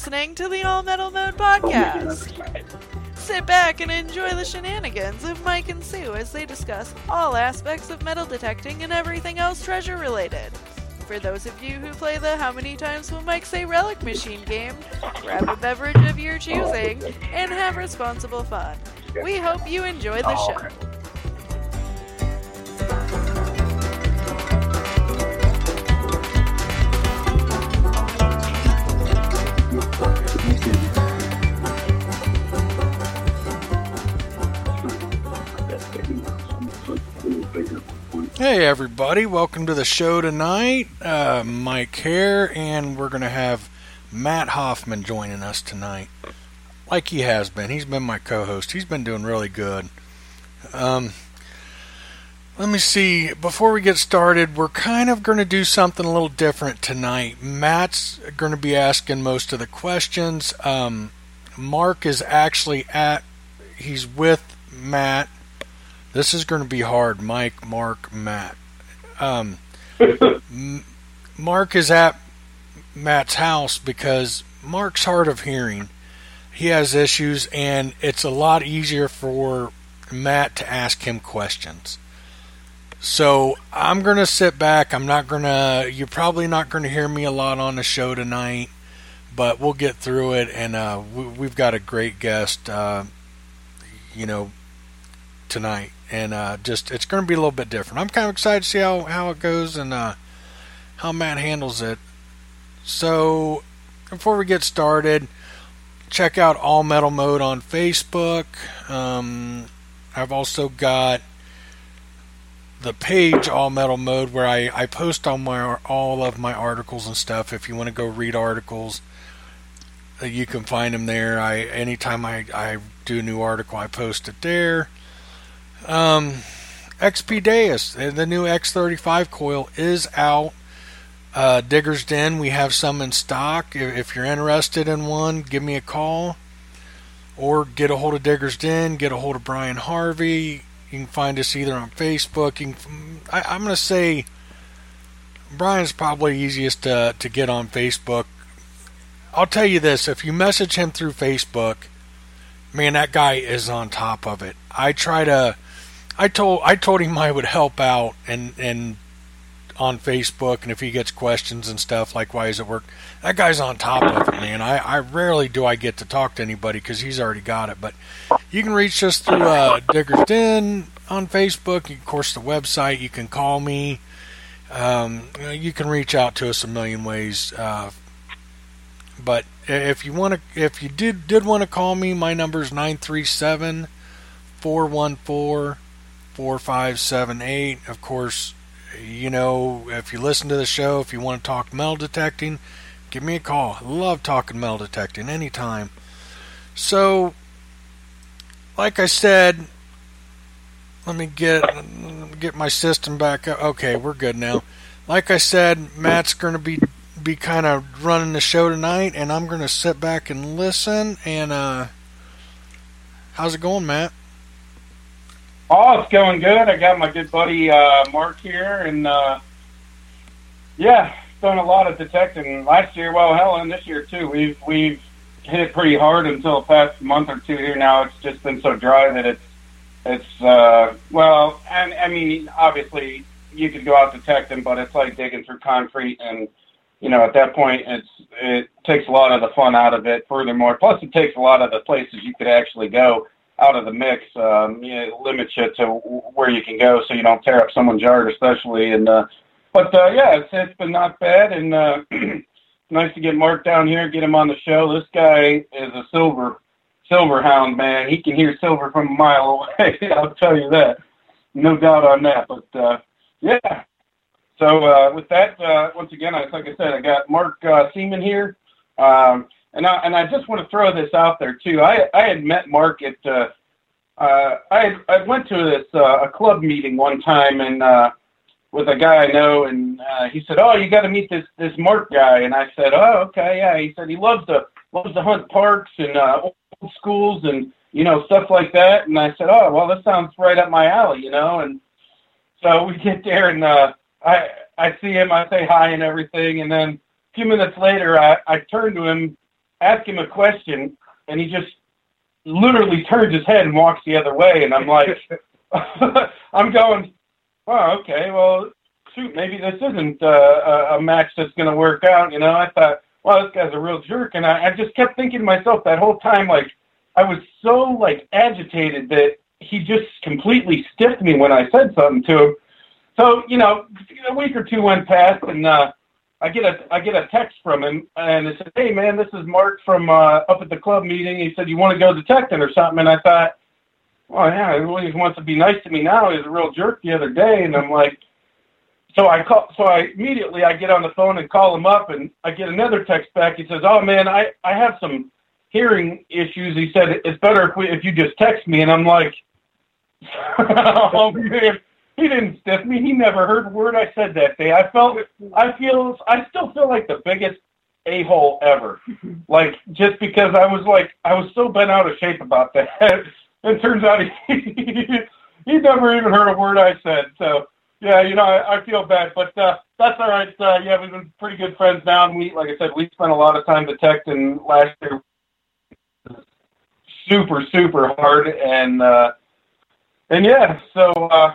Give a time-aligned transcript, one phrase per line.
[0.00, 2.32] listening to the All Metal Mode podcast.
[3.16, 7.90] Sit back and enjoy the shenanigans of Mike and Sue as they discuss all aspects
[7.90, 10.56] of metal detecting and everything else treasure related.
[11.06, 14.42] For those of you who play the How Many Times Will Mike Say Relic Machine
[14.46, 14.74] game,
[15.20, 17.04] grab a beverage of your choosing
[17.34, 18.78] and have responsible fun.
[19.22, 20.99] We hope you enjoy the show.
[38.38, 40.88] Hey everybody, welcome to the show tonight.
[41.02, 43.68] Uh, Mike here, and we're going to have
[44.10, 46.08] Matt Hoffman joining us tonight.
[46.90, 47.68] Like he has been.
[47.68, 48.72] He's been my co host.
[48.72, 49.90] He's been doing really good.
[50.72, 51.12] Um,
[52.58, 53.34] let me see.
[53.34, 57.42] Before we get started, we're kind of going to do something a little different tonight.
[57.42, 60.54] Matt's going to be asking most of the questions.
[60.64, 61.10] Um,
[61.58, 63.22] Mark is actually at,
[63.76, 65.28] he's with Matt
[66.12, 67.20] this is going to be hard.
[67.20, 68.56] Mike, Mark, Matt.
[69.20, 69.58] Um,
[71.38, 72.18] Mark is at
[72.94, 75.88] Matt's house because Mark's hard of hearing.
[76.52, 79.72] He has issues, and it's a lot easier for
[80.10, 81.98] Matt to ask him questions.
[82.98, 84.92] So I'm going to sit back.
[84.92, 87.82] I'm not going to, you're probably not going to hear me a lot on the
[87.82, 88.68] show tonight,
[89.34, 90.48] but we'll get through it.
[90.52, 93.04] And uh, we, we've got a great guest, uh,
[94.14, 94.50] you know,
[95.48, 98.00] tonight and uh, just it's going to be a little bit different.
[98.00, 100.14] I'm kind of excited to see how, how it goes and uh,
[100.96, 101.98] how Matt handles it.
[102.82, 103.62] So,
[104.08, 105.28] before we get started,
[106.08, 108.46] check out All Metal Mode on Facebook.
[108.90, 109.66] Um,
[110.16, 111.20] I've also got
[112.82, 117.06] the page All Metal Mode where I, I post all my all of my articles
[117.06, 117.52] and stuff.
[117.52, 119.00] If you want to go read articles,
[120.20, 121.38] uh, you can find them there.
[121.38, 124.88] I anytime I, I do a new article, I post it there.
[125.86, 126.42] Um,
[127.00, 130.52] XP Deus, the new X35 coil is out.
[131.34, 133.74] Uh, Digger's Den, we have some in stock.
[133.74, 136.36] If, you're interested in one, give me a call
[137.36, 140.62] or get a hold of Digger's Den, get a hold of Brian Harvey.
[140.90, 142.56] You can find us either on Facebook.
[142.56, 142.74] Can,
[143.32, 144.24] I, I'm going to say
[145.56, 148.26] Brian's probably easiest to, to get on Facebook.
[149.32, 151.76] I'll tell you this if you message him through Facebook,
[152.74, 154.56] man, that guy is on top of it.
[154.70, 155.56] I try to
[156.20, 158.98] I told I told him I would help out and and
[159.78, 162.84] on Facebook and if he gets questions and stuff like why is it work
[163.22, 164.60] that guy's on top of it man.
[164.60, 167.78] I, I rarely do I get to talk to anybody because he's already got it
[167.80, 167.94] but
[168.50, 173.08] you can reach us through uh, Digger's Den on Facebook of course the website you
[173.08, 174.00] can call me.
[174.70, 177.92] Um, you can reach out to us a million ways uh,
[179.24, 182.60] but if you want to if you did did want to call me my number
[182.60, 183.88] is 937
[184.58, 185.78] 414
[186.34, 187.78] 4578.
[187.88, 188.54] Of course,
[189.02, 192.58] you know, if you listen to the show, if you want to talk metal detecting,
[193.10, 193.78] give me a call.
[193.80, 195.90] I love talking metal detecting anytime.
[196.74, 197.34] So,
[198.76, 199.66] like I said,
[201.06, 201.64] let me get
[202.38, 203.62] get my system back up.
[203.62, 204.62] Okay, we're good now.
[205.08, 206.78] Like I said, Matt's going to be
[207.22, 211.18] be kind of running the show tonight, and I'm going to sit back and listen.
[211.24, 211.88] And uh,
[213.32, 214.12] how's it going, Matt?
[215.72, 216.68] Oh, it's going good.
[216.68, 219.38] I got my good buddy uh, Mark here, and uh,
[220.76, 223.12] yeah, done a lot of detecting last year.
[223.12, 224.28] Well, hell, and this year too.
[224.28, 225.00] We've we've
[225.44, 227.76] hit it pretty hard until the past month or two here.
[227.76, 229.42] Now it's just been so dry that it's
[230.04, 233.24] it's uh, well, and I mean, obviously
[233.54, 236.48] you could go out detecting, but it's like digging through concrete, and
[236.98, 238.08] you know, at that point, it's
[238.42, 240.26] it takes a lot of the fun out of it.
[240.28, 243.28] Furthermore, plus it takes a lot of the places you could actually go
[243.60, 244.24] out of the mix.
[244.36, 245.86] Um, you know, limits you to
[246.34, 248.92] where you can go, so you don't tear up someone's yard, especially.
[248.92, 249.26] And uh,
[249.72, 252.02] but uh, yeah, it's it's been not bad, and uh,
[252.90, 254.92] nice to get Mark down here, get him on the show.
[254.92, 256.60] This guy is a silver
[257.10, 258.08] silver hound, man.
[258.08, 259.98] He can hear silver from a mile away.
[260.14, 260.98] I'll tell you that,
[261.54, 262.48] no doubt on that.
[262.48, 262.98] But uh,
[263.40, 263.84] yeah.
[264.58, 267.90] So uh, with that, uh, once again, I, like I said, I got Mark uh,
[267.94, 268.58] Seaman here,
[268.98, 271.80] um, and I and I just want to throw this out there too.
[271.80, 273.48] I I had met Mark at uh,
[274.18, 277.82] uh, I I went to this uh, a club meeting one time and.
[277.82, 278.10] Uh,
[278.72, 281.44] with a guy I know, and uh, he said, "Oh, you got to meet this
[281.58, 285.12] this Mark guy." And I said, "Oh, okay, yeah." He said he loves to loves
[285.14, 289.08] to hunt parks and uh, old schools and you know stuff like that.
[289.08, 291.60] And I said, "Oh, well, this sounds right up my alley," you know.
[291.60, 291.80] And
[292.62, 293.94] so we get there, and uh,
[294.24, 298.18] I I see him, I say hi and everything, and then a few minutes later,
[298.18, 299.36] I I turn to him,
[299.80, 300.96] ask him a question,
[301.28, 301.72] and he just
[302.44, 305.18] literally turns his head and walks the other way, and I'm like,
[306.52, 307.12] I'm going
[307.70, 308.70] oh, okay, well,
[309.14, 312.32] shoot, maybe this isn't uh, a match that's going to work out.
[312.32, 315.16] You know, I thought, well, this guy's a real jerk, and I, I just kept
[315.16, 316.70] thinking to myself that whole time, like,
[317.16, 322.22] I was so like agitated that he just completely stiffed me when I said something
[322.24, 322.54] to him.
[323.18, 323.86] So, you know,
[324.28, 325.92] a week or two went past, and uh,
[326.40, 329.28] I get a I get a text from him, and it said, "Hey, man, this
[329.34, 332.14] is Mark from uh, up at the club meeting." He said, "You want to go
[332.14, 333.56] detecting or something?" And I thought,
[334.30, 336.30] well, yeah, he always wants to be nice to me now.
[336.30, 338.20] He was a real jerk the other day, and I'm like,
[339.16, 342.10] so I call, so I immediately I get on the phone and call him up,
[342.10, 343.56] and I get another text back.
[343.56, 345.32] He says, "Oh man, I I have some
[345.70, 349.04] hearing issues." He said it's better if we if you just text me, and I'm
[349.04, 349.34] like,
[350.58, 351.80] oh man.
[352.20, 353.00] He didn't stiff me.
[353.00, 354.72] He never heard a word I said that day.
[354.72, 355.18] I felt,
[355.54, 357.60] I feel, I still feel like the biggest
[358.06, 359.00] a hole ever.
[359.48, 362.88] Like just because I was like, I was so bent out of shape about that.
[363.64, 364.28] it turns out he
[365.66, 367.32] he never even heard a word I said.
[367.36, 367.66] So
[368.00, 370.54] yeah, you know, I, I feel bad, but uh, that's all right.
[370.60, 373.30] Uh, yeah, we've been pretty good friends now, and we, like I said, we spent
[373.30, 375.20] a lot of time detecting last year.
[377.28, 379.32] Super, super hard, and uh,
[380.30, 381.54] and yeah, so uh,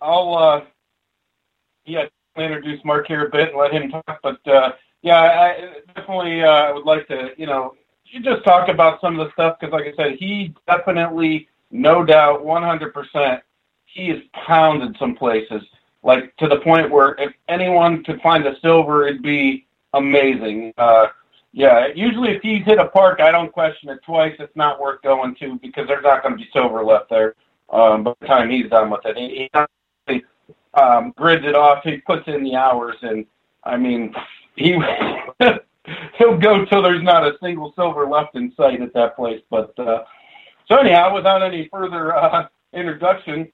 [0.00, 0.60] I'll uh,
[1.84, 2.06] yeah
[2.36, 4.72] introduce Mark here a bit and let him talk, but uh,
[5.02, 9.26] yeah, I definitely uh, would like to, you know, you just talk about some of
[9.26, 13.40] the stuff because, like I said, he definitely, no doubt, 100%,
[13.84, 15.62] he has pounded some places,
[16.02, 20.72] like to the point where if anyone could find a silver, it'd be amazing.
[20.76, 21.06] Uh,
[21.52, 24.34] yeah, usually if he's hit a park, I don't question it twice.
[24.38, 27.34] It's not worth going to because there's not going to be silver left there
[27.70, 29.16] um, by the time he's done with it.
[29.16, 29.50] He, he
[30.76, 31.82] um, grids it off.
[31.84, 33.26] He puts in the hours, and
[33.64, 34.14] I mean,
[34.56, 34.78] he
[36.18, 39.42] he'll go till there's not a single silver left in sight at that place.
[39.50, 40.04] But uh,
[40.68, 43.50] so anyhow, without any further uh, introduction,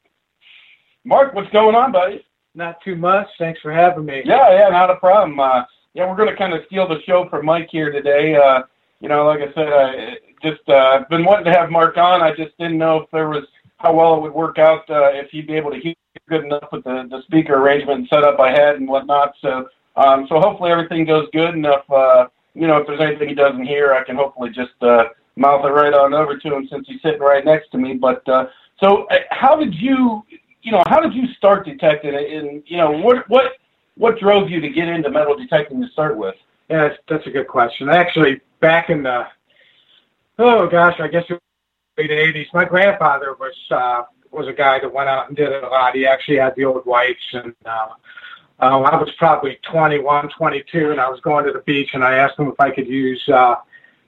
[1.05, 2.25] Mark, what's going on, buddy?
[2.55, 3.29] Not too much.
[3.39, 4.23] Thanks for having me.
[4.25, 5.41] Yeah, yeah, not a problem.
[5.41, 8.35] Uh, yeah, we're going to kind of steal the show from Mike here today.
[8.37, 8.63] Uh,
[9.01, 12.23] you know, like I said, I just uh, been wanting to have Mark on.
[12.23, 13.45] I just didn't know if there was
[13.79, 15.95] how well it would work out uh, if he'd be able to hear
[16.33, 19.35] good enough with the, the speaker arrangement and setup I had and whatnot.
[19.43, 23.35] So um, so hopefully everything goes good, if uh, you know if there's anything he
[23.35, 25.05] doesn't hear, I can hopefully just uh,
[25.37, 27.95] mouth it right on over to him since he's sitting right next to me.
[27.95, 28.47] But uh,
[28.81, 30.25] so, uh, how did you,
[30.63, 32.33] you know, how did you start detecting it?
[32.33, 33.53] And you know, what what
[33.97, 36.37] what drove you to get into metal detecting to start with?
[36.71, 37.91] Yeah, that's, that's a good question.
[37.91, 39.27] Actually, back in the
[40.39, 41.25] oh gosh, I guess
[41.99, 45.63] late '80s, my grandfather was uh, was a guy that went out and did it
[45.63, 45.95] a lot.
[45.95, 47.55] He actually had the old whites and.
[47.65, 47.89] Uh,
[48.61, 52.19] uh, I was probably 21, 22, and I was going to the beach, and I
[52.19, 53.57] asked him if I could use uh,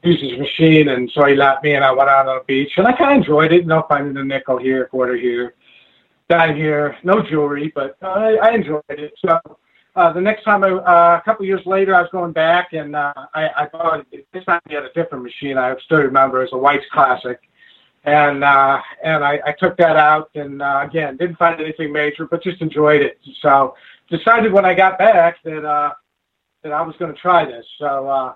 [0.04, 2.72] use his machine, and so he let me, and I went out on the beach,
[2.76, 5.54] and I kind of enjoyed it, know, finding a nickel here, a quarter here,
[6.28, 6.96] down here.
[7.02, 9.14] No jewelry, but I, I enjoyed it.
[9.18, 9.40] So
[9.96, 12.94] uh, the next time, I, uh, a couple years later, I was going back, and
[12.94, 15.56] uh, I, I thought this time he had a different machine.
[15.58, 17.40] I still remember it was a White's Classic,
[18.04, 22.26] and uh, and I, I took that out, and uh, again didn't find anything major,
[22.26, 23.18] but just enjoyed it.
[23.40, 23.76] So
[24.10, 25.92] decided when I got back that uh,
[26.62, 27.64] that I was going to try this.
[27.78, 28.34] So uh,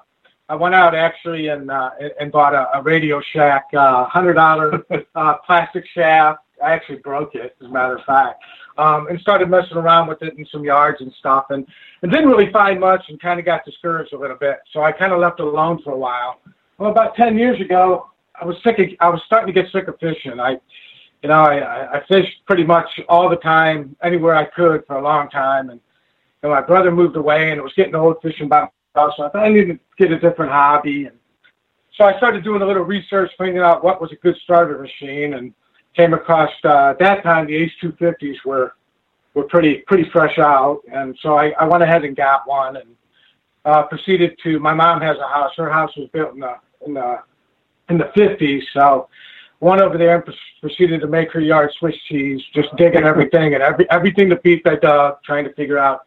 [0.48, 4.82] I went out actually and uh, and bought a, a Radio Shack uh, hundred dollar
[5.14, 6.40] uh, plastic shaft.
[6.64, 8.42] I actually broke it, as a matter of fact,
[8.78, 11.64] um, and started messing around with it in some yards and stuff, and,
[12.02, 14.58] and didn't really find much, and kind of got discouraged a little bit.
[14.72, 16.40] So I kind of left it alone for a while.
[16.78, 18.10] Well, about ten years ago,
[18.40, 18.78] I was sick.
[18.78, 20.38] Of, I was starting to get sick of fishing.
[20.40, 20.58] I,
[21.22, 25.02] you know, I, I fished pretty much all the time, anywhere I could for a
[25.02, 25.80] long time, and
[26.42, 29.14] and my brother moved away, and it was getting old fishing by myself.
[29.16, 31.16] So I thought I needed to get a different hobby, and
[31.96, 35.34] so I started doing a little research, finding out what was a good starter machine,
[35.34, 35.52] and
[35.96, 38.74] came across uh, at that time the Ace 250s were
[39.34, 42.96] were pretty pretty fresh out, and so I, I went ahead and got one, and
[43.64, 44.60] uh, proceeded to.
[44.60, 45.52] My mom has a house.
[45.56, 46.54] Her house was built in the
[46.86, 47.20] in the
[47.88, 49.08] in the 50s, so
[49.60, 53.62] went over there and proceeded to make her yard Swiss cheese, just digging everything and
[53.62, 56.06] every everything the beef I dug, trying to figure out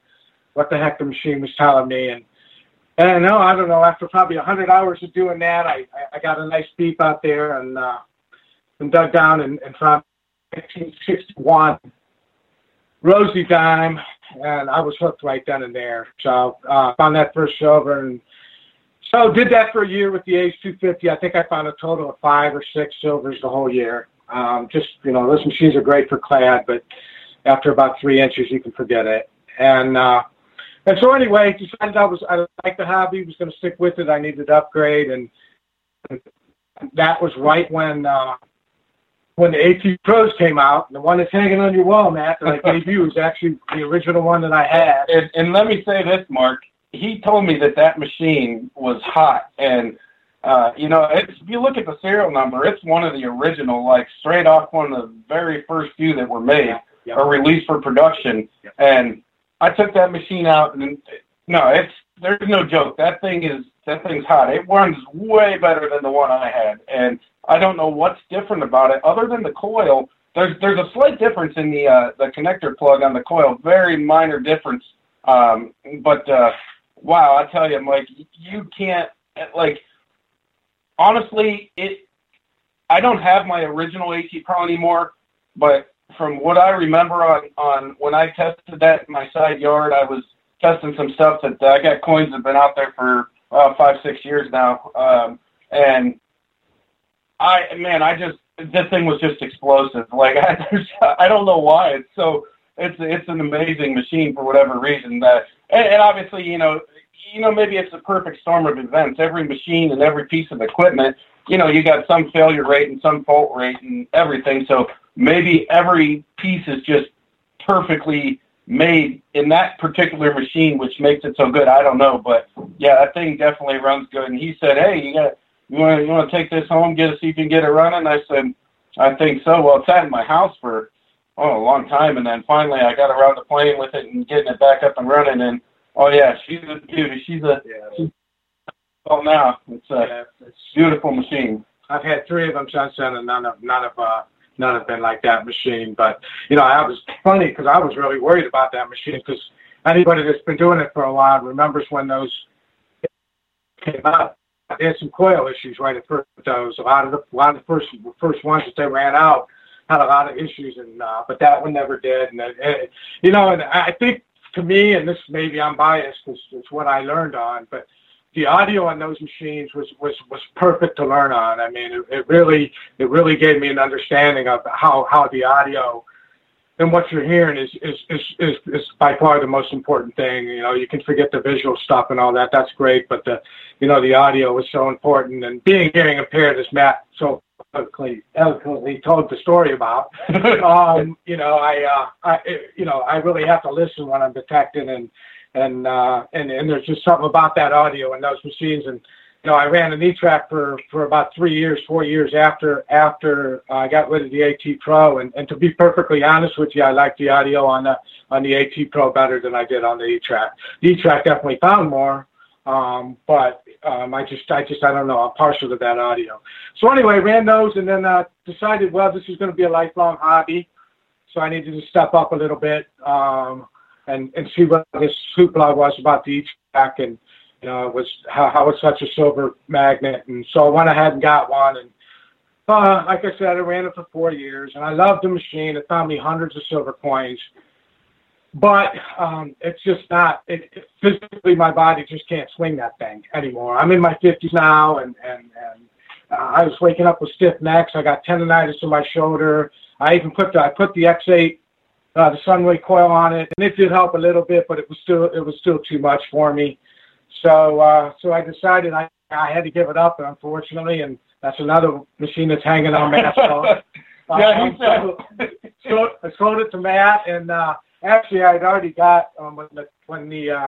[0.54, 2.10] what the heck the machine was telling me.
[2.10, 2.24] And
[2.98, 3.84] and no, I don't know.
[3.84, 7.22] After probably a hundred hours of doing that, I I got a nice beef out
[7.22, 8.00] there and uh,
[8.80, 10.04] and dug down and, and found
[10.54, 11.80] 1961
[13.02, 14.00] Rosie dime,
[14.44, 16.08] and I was hooked right then and there.
[16.22, 18.22] So uh, found that first silver and
[19.14, 21.10] so did that for a year with the Ace 250.
[21.10, 24.08] I think I found a total of five or six silvers the whole year.
[24.30, 26.84] Um, just you know, those machines are great for clad, but
[27.46, 29.30] after about three inches, you can forget it.
[29.60, 30.24] And uh,
[30.86, 34.00] and so anyway, decided I was I liked the hobby, was going to stick with
[34.00, 34.10] it.
[34.10, 35.30] I needed to upgrade, and
[36.94, 38.36] that was right when uh,
[39.36, 40.92] when the AT Pros came out.
[40.94, 43.84] The one that's hanging on your wall, Matt, that I gave you was actually the
[43.84, 45.10] original one that I had.
[45.10, 46.62] And, and let me say this, Mark
[46.92, 49.98] he told me that that machine was hot and
[50.44, 53.24] uh, you know, it's, if you look at the serial number, it's one of the
[53.26, 57.16] original, like straight off one of the very first few that were made yeah.
[57.16, 58.50] or released for production.
[58.64, 58.72] Yeah.
[58.80, 59.22] And
[59.60, 60.98] I took that machine out, and
[61.48, 62.98] no, it's there's no joke.
[62.98, 64.54] That thing is that thing's hot.
[64.54, 68.64] It runs way better than the one I had, and I don't know what's different
[68.64, 70.10] about it other than the coil.
[70.34, 73.98] There's there's a slight difference in the uh, the connector plug on the coil, very
[73.98, 74.84] minor difference.
[75.26, 76.54] Um, but uh,
[77.02, 79.10] wow, I tell you, Mike, you can't
[79.56, 79.80] like.
[80.98, 82.08] Honestly, it.
[82.90, 85.14] I don't have my original AT Pro anymore,
[85.56, 89.94] but from what I remember on on when I tested that in my side yard,
[89.94, 90.24] I was
[90.60, 93.74] testing some stuff that uh, I got coins that have been out there for uh,
[93.76, 95.40] five six years now, um,
[95.72, 96.20] and
[97.40, 100.06] I man, I just this thing was just explosive.
[100.14, 100.38] Like
[101.02, 102.46] I, I don't know why it's so.
[102.78, 106.82] It's it's an amazing machine for whatever reason that, and, and obviously you know
[107.32, 109.20] you know, maybe it's a perfect storm of events.
[109.20, 111.16] Every machine and every piece of equipment,
[111.48, 114.66] you know, you got some failure rate and some fault rate and everything.
[114.68, 117.10] So maybe every piece is just
[117.66, 121.68] perfectly made in that particular machine, which makes it so good.
[121.68, 124.30] I don't know, but yeah, that thing definitely runs good.
[124.30, 125.38] And he said, "Hey, you got
[125.70, 127.50] you want to you want to take this home, get it, see if you can
[127.50, 128.54] get it running." I said,
[128.98, 130.92] "I think so." Well, it's at my house for
[131.42, 134.28] oh a long time, and then finally I got around to playing with it and
[134.28, 135.62] getting it back up and running, and
[135.96, 137.22] Oh yeah, she's a beauty.
[137.26, 137.90] She's a yeah.
[137.98, 138.10] she's,
[139.08, 141.66] oh now it's a yeah, it's, beautiful machine.
[141.90, 144.24] I've had three of them since then, and none of none of uh,
[144.58, 145.94] none have been like that machine.
[145.94, 149.42] But you know, I was funny because I was really worried about that machine because
[149.86, 152.46] anybody that's been doing it for a while remembers when those
[153.82, 154.38] came out.
[154.80, 156.30] They had some coil issues right at first.
[156.46, 159.16] Those a lot of the a lot of the first first ones that they ran
[159.16, 159.48] out
[159.92, 162.32] had a lot of issues, and uh, but that one never did.
[162.32, 166.20] And it, it, you know, and I think to me, and this maybe I'm biased
[166.26, 167.88] because it's what I learned on, but
[168.34, 171.60] the audio on those machines was was was perfect to learn on.
[171.60, 175.44] I mean, it, it really it really gave me an understanding of how how the
[175.44, 176.04] audio
[176.80, 180.48] and what you're hearing is is, is is is by far the most important thing.
[180.48, 182.50] You know, you can forget the visual stuff and all that.
[182.52, 183.42] That's great, but the
[183.80, 185.44] you know the audio is so important.
[185.44, 190.10] And being hearing impaired, as Matt so eloquently, eloquently told the story about.
[190.64, 192.40] um, you know, I, uh, I,
[192.76, 195.10] you know, I really have to listen when I'm detecting, and
[195.54, 198.86] and uh, and and there's just something about that audio and those machines.
[198.86, 199.02] And
[199.44, 203.64] you know, I ran an E-Trac for for about three years, four years after after
[203.70, 205.20] I got rid of the AT Pro.
[205.20, 208.00] And and to be perfectly honest with you, I like the audio on the
[208.30, 210.52] on the AT Pro better than I did on the E-Trac.
[210.82, 212.28] The E-Trac definitely found more,
[212.66, 215.20] um, but um, I just, I just, I don't know.
[215.20, 216.42] I'm partial to that audio.
[216.78, 219.70] So anyway, ran those and then uh, decided, well, this is going to be a
[219.70, 220.70] lifelong hobby.
[221.34, 223.68] so I needed to step up a little bit um,
[224.08, 227.18] and and see what this hoopla was about the E-Trac and
[227.62, 230.24] you know it was how, how it's such a silver magnet.
[230.28, 231.78] And so I went ahead and got one.
[231.78, 231.90] And
[232.68, 235.78] uh, like I said, I ran it for four years, and I loved the machine.
[235.78, 237.40] It found me hundreds of silver coins.
[238.54, 240.44] But um, it's just not.
[240.48, 243.78] It, it, physically, my body just can't swing that thing anymore.
[243.78, 245.84] I'm in my 50s now, and and and
[246.32, 247.92] uh, I was waking up with stiff necks.
[247.96, 249.72] I got tendonitis in my shoulder.
[250.02, 251.60] I even put the I put the X8
[252.16, 254.90] uh, the Sunray coil on it, and it did help a little bit, but it
[254.90, 256.78] was still it was still too much for me.
[257.42, 261.60] So uh, so I decided I I had to give it up, unfortunately, and that's
[261.60, 263.82] another machine that's hanging on phone.
[264.30, 266.12] yeah, he said.
[266.24, 270.30] I sold it to Matt, and uh, actually I'd already got um, when the when
[270.30, 270.68] the uh,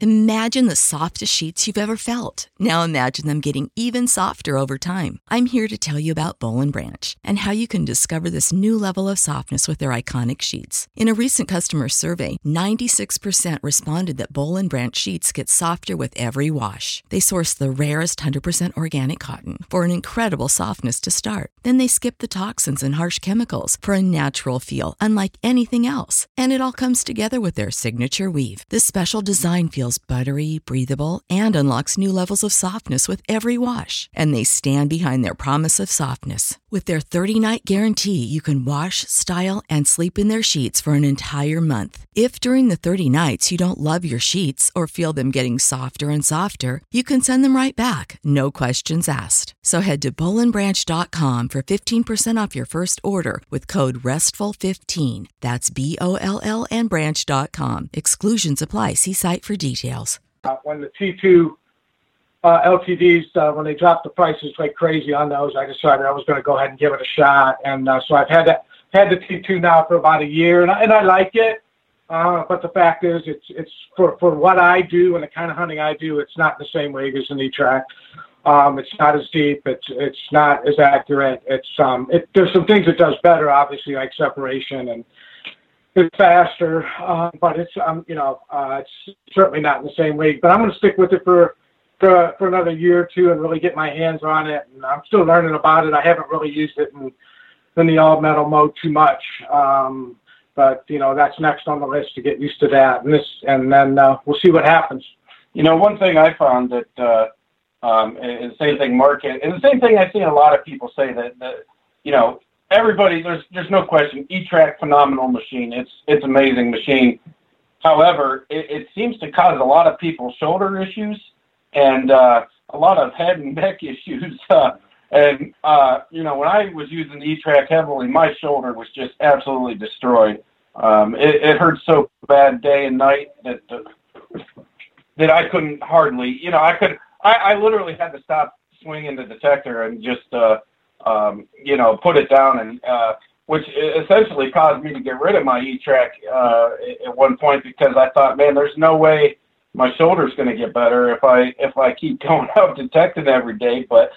[0.00, 2.48] Imagine the softest sheets you've ever felt.
[2.58, 5.20] Now imagine them getting even softer over time.
[5.28, 8.52] I'm here to tell you about Boll & Branch and how you can discover this
[8.52, 10.88] new level of softness with their iconic sheets.
[10.96, 16.12] In a recent customer survey, 96% responded that Boll & Branch sheets get softer with
[16.16, 17.04] every wash.
[17.10, 21.52] They source the rarest 100% organic cotton for an incredible softness to start.
[21.62, 26.26] Then they skip the toxins and harsh chemicals for a natural feel unlike anything else.
[26.36, 28.64] And it all comes together with their signature weave.
[28.70, 34.08] This special design feels buttery, breathable, and unlocks new levels of softness with every wash.
[34.14, 36.58] And they stand behind their promise of softness.
[36.74, 40.94] With their 30 night guarantee, you can wash, style, and sleep in their sheets for
[40.94, 42.04] an entire month.
[42.16, 46.10] If during the 30 nights you don't love your sheets or feel them getting softer
[46.10, 49.54] and softer, you can send them right back, no questions asked.
[49.62, 55.26] So head to bollandbranch.com for 15% off your first order with code RESTFUL15.
[55.40, 57.90] That's B O L L and branch.com.
[57.92, 58.94] Exclusions apply.
[58.94, 60.18] See site for details.
[60.42, 61.54] Uh, when the T2
[62.44, 66.10] uh, LTDs, uh, when they dropped the prices like crazy on those, I decided I
[66.10, 67.56] was going to go ahead and give it a shot.
[67.64, 70.70] And uh, so I've had that, had the T2 now for about a year, and
[70.70, 71.62] I, and I like it.
[72.10, 75.50] Uh, but the fact is, it's it's for for what I do and the kind
[75.50, 77.82] of hunting I do, it's not the same rig as an E-Trac.
[78.44, 79.62] Um, it's not as deep.
[79.64, 81.42] It's it's not as accurate.
[81.46, 85.04] It's um, it, there's some things it does better, obviously, like separation and
[85.96, 86.86] it's faster.
[87.00, 90.42] Uh, but it's um, you know, uh, it's certainly not in the same league.
[90.42, 91.56] But I'm going to stick with it for
[92.00, 94.66] for for another year or two and really get my hands on it.
[94.74, 95.94] And I'm still learning about it.
[95.94, 97.12] I haven't really used it in
[97.76, 99.22] in the all metal mode too much.
[99.50, 100.16] Um,
[100.54, 103.04] but you know, that's next on the list to get used to that.
[103.04, 105.04] And this, and then uh, we'll see what happens.
[105.52, 109.40] You know, one thing I found that, uh, um, and the same thing Mark, and
[109.40, 111.64] the same thing I've seen a lot of people say that, that
[112.02, 115.72] you know, everybody, there's there's no question, E-Trac phenomenal machine.
[115.72, 117.18] It's it's amazing machine.
[117.80, 121.20] However, it, it seems to cause a lot of people shoulder issues
[121.74, 124.38] and uh, a lot of head and neck issues.
[124.50, 124.72] Uh,
[125.10, 129.14] and uh, you know, when I was using the E-Trac heavily, my shoulder was just
[129.20, 130.42] absolutely destroyed.
[130.74, 134.40] Um, it, it hurt so bad day and night that uh,
[135.16, 139.16] that I couldn't hardly, you know, I could, I, I literally had to stop swinging
[139.16, 140.58] the detector and just, uh,
[141.06, 143.14] um, you know, put it down and, uh,
[143.46, 146.70] which essentially caused me to get rid of my E-Trac uh,
[147.06, 149.36] at one point because I thought, man, there's no way
[149.74, 153.58] my shoulder's going to get better if I if I keep going out detecting every
[153.58, 153.86] day.
[153.88, 154.10] But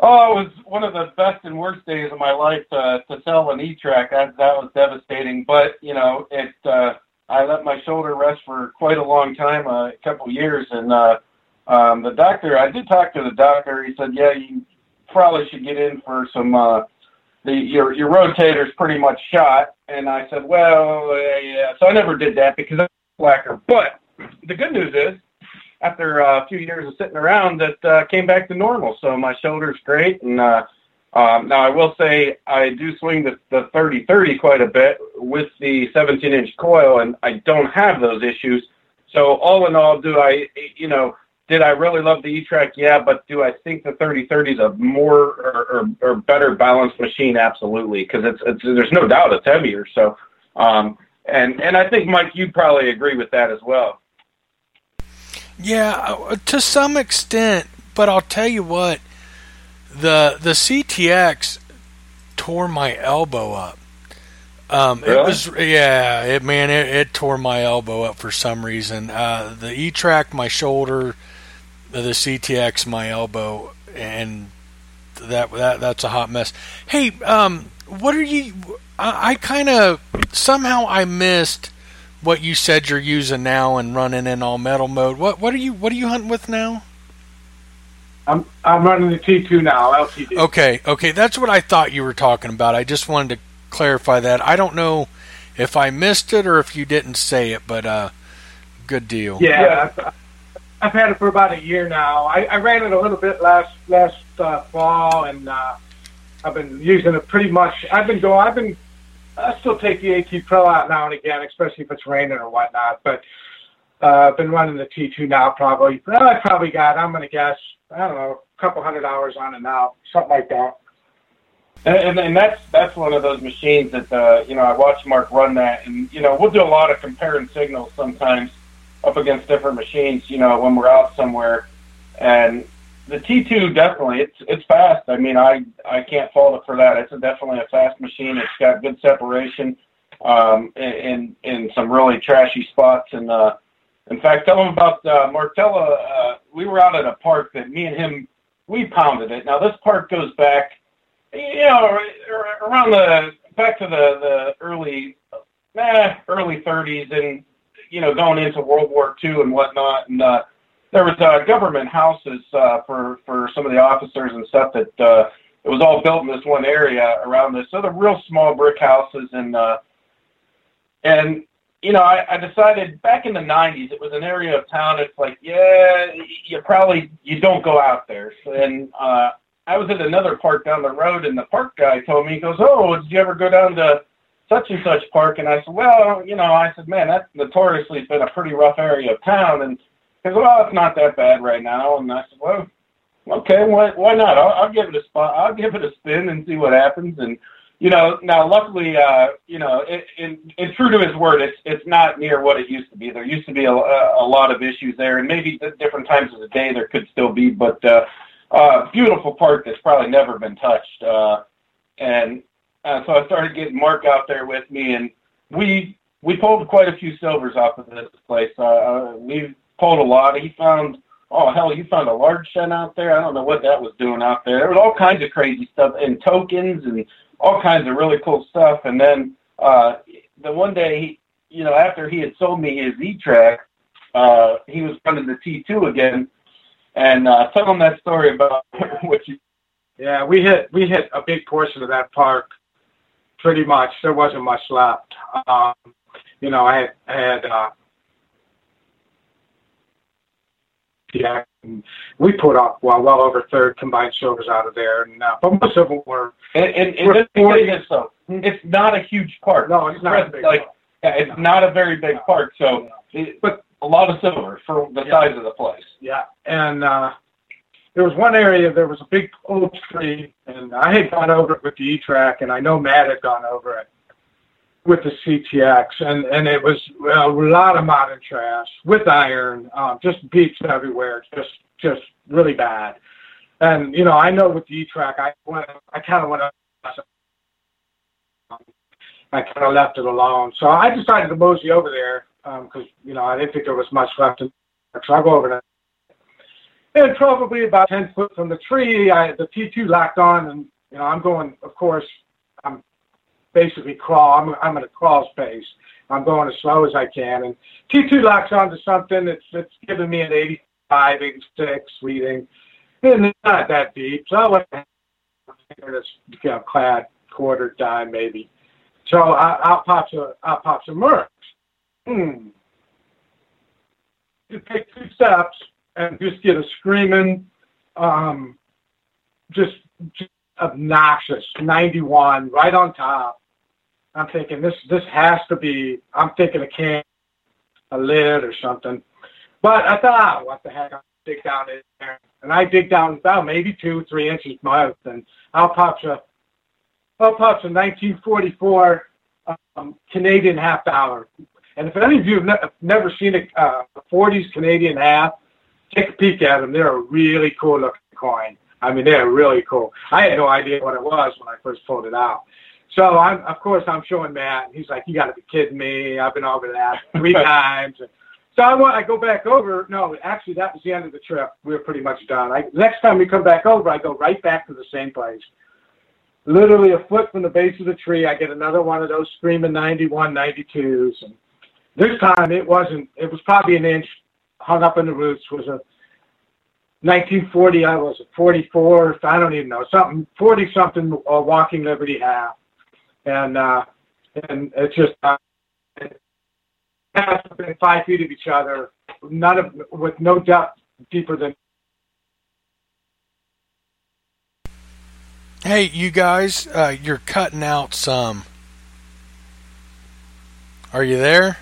[0.00, 3.22] oh, it was one of the best and worst days of my life to to
[3.22, 4.10] sell an E-Trac.
[4.10, 5.44] That that was devastating.
[5.44, 6.94] But you know, it uh,
[7.28, 10.92] I let my shoulder rest for quite a long time, uh, a couple years, and
[10.92, 11.18] uh,
[11.66, 12.58] um, the doctor.
[12.58, 13.84] I did talk to the doctor.
[13.84, 14.62] He said, yeah, you
[15.08, 16.54] probably should get in for some.
[16.54, 16.82] Uh,
[17.44, 21.72] the your your rotator's pretty much shot, and I said, well, uh, yeah.
[21.80, 23.60] So I never did that because I'm a slacker.
[23.66, 23.98] But
[24.44, 25.18] the good news is,
[25.80, 28.96] after a few years of sitting around, that uh, came back to normal.
[29.00, 30.66] So my shoulder's great, and uh,
[31.14, 35.50] Um, now I will say I do swing the, the 30-30 quite a bit with
[35.60, 38.66] the 17-inch coil, and I don't have those issues.
[39.12, 41.16] So all in all, do I, you know,
[41.48, 42.72] did I really love the E-Trac?
[42.76, 46.98] Yeah, but do I think the 3030 is a more or, or, or better balanced
[46.98, 47.36] machine?
[47.36, 49.84] Absolutely, because it's, it's there's no doubt it's heavier.
[49.94, 50.16] So,
[50.56, 50.96] um,
[51.26, 54.00] and and I think Mike, you'd probably agree with that as well.
[55.58, 59.00] Yeah, uh, to some extent, but I'll tell you what,
[59.90, 61.58] the the CTX
[62.36, 63.78] tore my elbow up.
[64.70, 65.18] Um, really?
[65.18, 69.10] It was yeah, it man, it, it, tore my elbow up for some reason.
[69.10, 71.14] Uh, the E track, my shoulder,
[71.90, 74.50] the CTX, my elbow, and
[75.20, 76.52] that that that's a hot mess.
[76.86, 78.54] Hey, um, what are you?
[78.98, 80.00] I, I kind of
[80.32, 81.70] somehow I missed
[82.22, 85.18] what you said you're using now and running in all metal mode.
[85.18, 86.82] What what are you what are you hunting with now?
[88.26, 90.36] I'm I'm running the T2 now, LTD.
[90.36, 92.74] Okay, okay, that's what I thought you were talking about.
[92.74, 94.44] I just wanted to clarify that.
[94.46, 95.08] I don't know
[95.56, 98.10] if I missed it or if you didn't say it, but uh,
[98.86, 99.38] good deal.
[99.40, 100.14] Yeah, I've,
[100.80, 102.26] I've had it for about a year now.
[102.26, 105.76] I, I ran it a little bit last last uh, fall, and uh,
[106.44, 107.86] I've been using it pretty much.
[107.90, 108.46] I've been going.
[108.46, 108.76] I've been.
[109.36, 112.50] I still take the AT Pro out now and again, especially if it's raining or
[112.50, 113.00] whatnot.
[113.02, 113.22] But
[114.02, 115.50] uh, I've been running the T2 now.
[115.50, 116.02] Probably.
[116.06, 116.98] Well, I probably got.
[116.98, 117.58] I'm gonna guess.
[117.90, 120.76] I don't know, a couple hundred hours on it now, something like that.
[121.84, 125.04] And, and, and that's that's one of those machines that uh, you know I watch
[125.04, 128.50] Mark run that, and you know we'll do a lot of comparing signals sometimes
[129.04, 130.30] up against different machines.
[130.30, 131.68] You know when we're out somewhere,
[132.18, 132.64] and
[133.08, 135.08] the T2 definitely it's it's fast.
[135.08, 136.96] I mean I I can't fault it for that.
[136.96, 138.38] It's a, definitely a fast machine.
[138.38, 139.76] It's got good separation
[140.24, 143.08] um, in in some really trashy spots.
[143.12, 143.56] And uh,
[144.10, 145.94] in fact, tell them about uh, Martella.
[145.94, 148.28] Uh, we were out at a park that me and him
[148.66, 149.44] we pounded it.
[149.44, 150.72] Now this park goes back
[151.32, 151.98] you know,
[152.66, 155.16] around the back to the the early,
[155.76, 157.44] eh, early 30s, and
[157.90, 160.42] you know, going into World War II and whatnot, and uh,
[160.92, 165.00] there was uh, government houses uh, for for some of the officers and stuff that
[165.00, 165.30] uh,
[165.64, 167.66] it was all built in this one area around this.
[167.70, 169.78] So the real small brick houses, and uh,
[171.02, 171.44] and
[171.82, 175.00] you know, I, I decided back in the '90s, it was an area of town.
[175.00, 176.12] It's like, yeah,
[176.44, 179.30] you probably you don't go out there, and uh,
[179.66, 182.40] I was at another park down the road, and the park guy told me, he
[182.40, 184.04] goes, "Oh, did you ever go down to
[184.50, 188.02] such and such park?" And I said, "Well, you know," I said, "Man, that's notoriously
[188.02, 189.78] been a pretty rough area of town." And
[190.24, 192.68] he "Well, it's not that bad right now." And I said, "Well,
[193.28, 194.38] okay, why why not?
[194.38, 195.34] I'll, I'll give it a spot.
[195.36, 197.38] I'll give it a spin and see what happens." And
[197.78, 201.58] you know, now luckily, uh, you know, it, it, it, true to his word, it's
[201.64, 203.10] it's not near what it used to be.
[203.10, 206.40] There used to be a, a lot of issues there, and maybe different times of
[206.40, 207.84] the day there could still be, but.
[207.84, 208.04] uh
[208.52, 211.02] uh, beautiful park that's probably never been touched.
[211.02, 211.42] Uh,
[211.98, 212.42] and
[212.84, 215.10] uh, so I started getting Mark out there with me, and
[215.50, 218.52] we we pulled quite a few silvers off of this place.
[218.58, 220.40] Uh, uh, we pulled a lot.
[220.40, 220.98] He found
[221.32, 223.16] oh hell, you found a large cent out there.
[223.16, 224.58] I don't know what that was doing out there.
[224.58, 227.04] There was all kinds of crazy stuff and tokens and
[227.40, 228.82] all kinds of really cool stuff.
[228.84, 229.96] And then uh,
[230.40, 231.20] the one day, he,
[231.56, 233.60] you know, after he had sold me his E track,
[234.14, 236.28] uh, he was running the T2 again
[236.94, 238.66] and uh, tell them that story about
[239.02, 239.38] what you.
[239.98, 242.50] Yeah, we hit we hit a big portion of that park.
[243.38, 245.14] Pretty much, there wasn't much left.
[245.46, 245.74] Um,
[246.40, 247.70] you know, I had, I had uh,
[251.12, 251.44] yeah,
[252.18, 255.60] we put up well well over third combined silvers out of there, and uh, but
[255.60, 256.34] most of them were.
[256.54, 259.68] And, and, and just because this though, it's not a huge park.
[259.68, 260.32] No, it's not.
[260.42, 260.66] like
[261.02, 262.54] yeah, it's not a very big park.
[262.58, 265.10] So, it, but a lot of silver for the Yeah.
[265.10, 265.84] size of the place.
[266.00, 267.12] Yeah, and uh,
[267.94, 271.56] there was one area there was a big oak tree, and I had gone over
[271.56, 273.88] it with the E-Trac, and I know Matt had gone over it
[274.84, 276.78] with the CTX, and and it was
[277.14, 282.96] a lot of modern trash with iron, um, just beeps everywhere, just just really bad.
[283.60, 286.42] And you know, I know with the E-Trac, I went, I kind of went.
[289.34, 292.26] I kind of left it alone, so I decided to mosey over there
[292.64, 294.52] because you know I didn't think there was much left in
[294.92, 295.02] there.
[295.06, 295.62] So I go over there.
[296.94, 300.98] And probably about ten foot from the tree, I the T2 locked on, and you
[300.98, 301.56] know I'm going.
[301.62, 302.04] Of course,
[303.52, 304.38] basically crawl.
[304.38, 305.64] I'm I'm at a crawl space.
[306.10, 307.56] I'm going as slow as I can, and
[307.92, 309.28] T2 locks onto something.
[309.28, 312.48] It's it's giving me an 85, 86 reading,
[313.02, 314.24] and it's not that deep.
[314.28, 314.66] So I went
[315.78, 316.08] it's
[316.42, 318.50] you know, clad quarter dime maybe.
[319.06, 321.28] So I, I'll pop some I'll pop some mercs.
[322.06, 322.48] Hmm.
[324.48, 325.56] You take two steps
[325.96, 327.46] and just get a screaming,
[327.96, 328.58] um,
[329.50, 329.76] just,
[330.12, 333.40] just obnoxious, 91, right on top.
[334.14, 336.00] I'm thinking this this has to be.
[336.14, 337.02] I'm thinking a can,
[337.90, 339.02] a lid or something.
[339.62, 340.92] But I thought, oh, what the heck?
[340.92, 344.96] I'll dig down in there, and I dig down about maybe two, three inches mouth,
[345.04, 346.22] and I'll pop a,
[347.20, 349.08] I'll pop a 1944
[349.76, 351.28] um, Canadian half dollar.
[351.76, 355.34] And if any of you have ne- never seen a uh, 40s Canadian half,
[355.94, 356.72] take a peek at them.
[356.72, 358.58] They're a really cool looking coin.
[358.82, 359.92] I mean, they're really cool.
[360.10, 362.42] I had no idea what it was when I first pulled it out.
[362.94, 365.78] So I'm, of course, I'm showing Matt, and he's like, "You got to be kidding
[365.78, 366.18] me!
[366.18, 367.96] I've been over that three times."
[368.54, 369.86] So I want, I go back over.
[369.88, 371.52] No, actually, that was the end of the trip.
[371.64, 372.52] We were pretty much done.
[372.52, 375.40] I, next time we come back over, I go right back to the same place.
[376.44, 379.30] Literally a foot from the base of the tree, I get another one of those
[379.38, 381.22] screaming 91, 92s.
[381.22, 381.34] And
[381.96, 383.08] this time it wasn't.
[383.16, 384.06] It was probably an inch
[384.60, 385.50] hung up in the roots.
[385.50, 385.80] Was a
[387.00, 387.86] 1940.
[387.86, 389.18] I was a 44.
[389.22, 392.56] I don't even know something 40 something uh, Walking Liberty half
[393.24, 393.84] and uh,
[394.48, 395.36] and it's just uh,
[397.50, 398.90] within five feet of each other,
[399.22, 400.80] none of with no depth
[401.10, 401.54] deeper than.
[405.64, 408.44] Hey, you guys, uh, you're cutting out some.
[410.92, 411.58] Are you there?